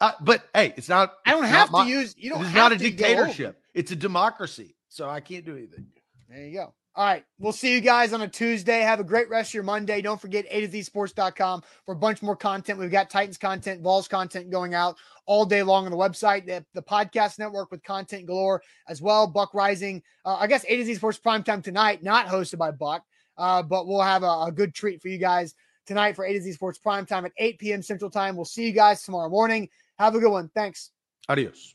Uh, 0.00 0.12
but 0.20 0.44
hey, 0.54 0.72
it's 0.76 0.88
not. 0.88 1.14
I 1.26 1.32
don't 1.32 1.44
have 1.44 1.70
to 1.70 1.86
use. 1.86 2.14
You 2.16 2.30
don't. 2.30 2.44
It's 2.44 2.54
not 2.54 2.72
a 2.72 2.76
dictatorship. 2.76 3.60
It's 3.74 3.92
a 3.92 3.96
democracy. 3.96 4.76
So 4.88 5.08
I 5.08 5.20
can't 5.20 5.44
do 5.44 5.56
anything. 5.56 5.86
There 6.28 6.46
you 6.46 6.54
go. 6.54 6.74
All 6.96 7.06
right. 7.06 7.24
We'll 7.38 7.52
see 7.52 7.72
you 7.72 7.80
guys 7.80 8.12
on 8.12 8.22
a 8.22 8.28
Tuesday. 8.28 8.80
Have 8.80 8.98
a 8.98 9.04
great 9.04 9.30
rest 9.30 9.50
of 9.50 9.54
your 9.54 9.62
Monday. 9.62 10.02
Don't 10.02 10.20
forget 10.20 10.44
A 10.50 10.62
to 10.62 10.68
Z 10.68 10.82
Sports.com 10.82 11.62
for 11.86 11.92
a 11.92 11.96
bunch 11.96 12.20
more 12.20 12.34
content. 12.34 12.78
We've 12.78 12.90
got 12.90 13.08
Titans 13.08 13.38
content, 13.38 13.80
Vols 13.80 14.08
content 14.08 14.50
going 14.50 14.74
out 14.74 14.96
all 15.26 15.44
day 15.44 15.62
long 15.62 15.84
on 15.84 15.92
the 15.92 15.96
website, 15.96 16.46
the, 16.46 16.64
the 16.74 16.82
podcast 16.82 17.38
network 17.38 17.70
with 17.70 17.84
content 17.84 18.26
galore 18.26 18.60
as 18.88 19.00
well. 19.00 19.28
Buck 19.28 19.52
Reising, 19.52 20.02
uh, 20.24 20.34
I 20.34 20.48
guess 20.48 20.64
A 20.66 20.76
to 20.76 20.84
Z 20.84 20.96
Sports 20.96 21.20
Primetime 21.24 21.62
tonight, 21.62 22.02
not 22.02 22.26
hosted 22.26 22.58
by 22.58 22.72
Buck, 22.72 23.04
uh, 23.38 23.62
but 23.62 23.86
we'll 23.86 24.02
have 24.02 24.24
a, 24.24 24.46
a 24.46 24.52
good 24.52 24.74
treat 24.74 25.00
for 25.00 25.08
you 25.08 25.18
guys 25.18 25.54
tonight 25.86 26.16
for 26.16 26.24
A 26.24 26.32
to 26.32 26.42
Z 26.42 26.52
Sports 26.52 26.80
Primetime 26.84 27.24
at 27.24 27.32
8 27.36 27.58
p.m. 27.60 27.82
Central 27.82 28.10
Time. 28.10 28.34
We'll 28.34 28.44
see 28.44 28.66
you 28.66 28.72
guys 28.72 29.04
tomorrow 29.04 29.28
morning. 29.28 29.68
Have 30.00 30.14
a 30.14 30.18
good 30.18 30.30
one. 30.30 30.50
Thanks. 30.54 30.92
Adios. 31.28 31.74